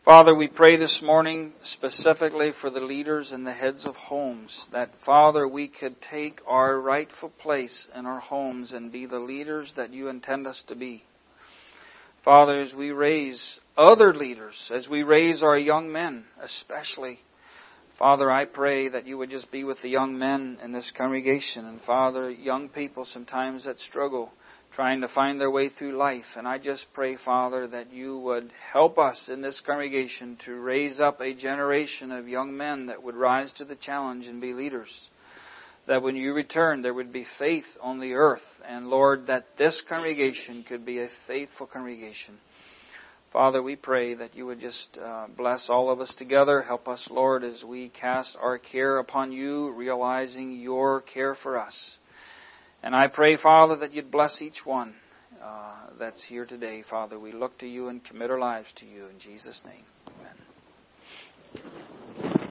Father, 0.05 0.33
we 0.33 0.47
pray 0.47 0.77
this 0.77 1.01
morning 1.03 1.51
specifically 1.63 2.51
for 2.61 2.69
the 2.69 2.79
leaders 2.79 3.33
and 3.33 3.45
the 3.45 3.51
heads 3.51 3.85
of 3.85 3.95
homes, 3.95 4.67
that 4.71 4.91
Father, 5.05 5.45
we 5.47 5.67
could 5.67 6.01
take 6.01 6.39
our 6.47 6.79
rightful 6.79 7.29
place 7.29 7.89
in 7.93 8.05
our 8.05 8.21
homes 8.21 8.71
and 8.71 8.91
be 8.91 9.05
the 9.05 9.19
leaders 9.19 9.73
that 9.75 9.91
you 9.91 10.07
intend 10.07 10.47
us 10.47 10.63
to 10.67 10.75
be. 10.75 11.03
Father, 12.23 12.61
as 12.61 12.73
we 12.73 12.91
raise 12.91 13.59
other 13.75 14.13
leaders, 14.13 14.71
as 14.73 14.87
we 14.87 15.03
raise 15.03 15.43
our 15.43 15.57
young 15.57 15.91
men, 15.91 16.23
especially, 16.41 17.19
Father, 17.97 18.29
I 18.29 18.45
pray 18.45 18.89
that 18.89 19.07
you 19.07 19.17
would 19.17 19.31
just 19.31 19.51
be 19.51 19.63
with 19.63 19.81
the 19.81 19.89
young 19.89 20.19
men 20.19 20.59
in 20.63 20.71
this 20.71 20.91
congregation. 20.95 21.65
And 21.65 21.81
Father, 21.81 22.29
young 22.29 22.69
people 22.69 23.05
sometimes 23.05 23.65
that 23.65 23.79
struggle 23.79 24.31
trying 24.71 25.01
to 25.01 25.07
find 25.07 25.41
their 25.41 25.49
way 25.49 25.69
through 25.69 25.97
life. 25.97 26.35
And 26.35 26.47
I 26.47 26.59
just 26.59 26.85
pray, 26.93 27.17
Father, 27.17 27.67
that 27.69 27.91
you 27.91 28.19
would 28.19 28.51
help 28.71 28.99
us 28.99 29.29
in 29.29 29.41
this 29.41 29.61
congregation 29.61 30.37
to 30.45 30.53
raise 30.53 30.99
up 30.99 31.21
a 31.21 31.33
generation 31.33 32.11
of 32.11 32.27
young 32.27 32.55
men 32.55 32.85
that 32.85 33.01
would 33.01 33.15
rise 33.15 33.51
to 33.53 33.65
the 33.65 33.75
challenge 33.75 34.27
and 34.27 34.39
be 34.39 34.53
leaders. 34.53 35.09
That 35.87 36.03
when 36.03 36.15
you 36.15 36.33
return, 36.33 36.83
there 36.83 36.93
would 36.93 37.11
be 37.11 37.25
faith 37.39 37.65
on 37.81 37.99
the 37.99 38.13
earth. 38.13 38.43
And 38.67 38.89
Lord, 38.89 39.27
that 39.27 39.57
this 39.57 39.81
congregation 39.89 40.65
could 40.67 40.85
be 40.85 40.99
a 40.99 41.09
faithful 41.25 41.65
congregation. 41.65 42.37
Father, 43.33 43.61
we 43.61 43.75
pray 43.75 44.13
that 44.13 44.35
you 44.35 44.45
would 44.45 44.59
just 44.59 44.97
uh, 44.97 45.27
bless 45.35 45.69
all 45.69 45.89
of 45.89 45.99
us 45.99 46.15
together. 46.15 46.61
Help 46.61 46.87
us, 46.87 47.07
Lord, 47.09 47.43
as 47.43 47.63
we 47.63 47.89
cast 47.89 48.37
our 48.41 48.57
care 48.57 48.99
upon 48.99 49.31
you, 49.31 49.71
realizing 49.73 50.51
your 50.51 51.01
care 51.01 51.35
for 51.35 51.57
us. 51.57 51.97
And 52.81 52.95
I 52.95 53.07
pray, 53.07 53.35
Father, 53.35 53.75
that 53.77 53.93
you'd 53.93 54.11
bless 54.11 54.41
each 54.41 54.65
one 54.65 54.95
uh, 55.43 55.87
that's 55.99 56.23
here 56.23 56.45
today. 56.45 56.83
Father, 56.89 57.19
we 57.19 57.33
look 57.33 57.57
to 57.59 57.67
you 57.67 57.89
and 57.89 58.03
commit 58.03 58.31
our 58.31 58.39
lives 58.39 58.71
to 58.77 58.85
you. 58.85 59.07
In 59.07 59.19
Jesus' 59.19 59.61
name, 59.65 59.83
amen. 60.07 61.83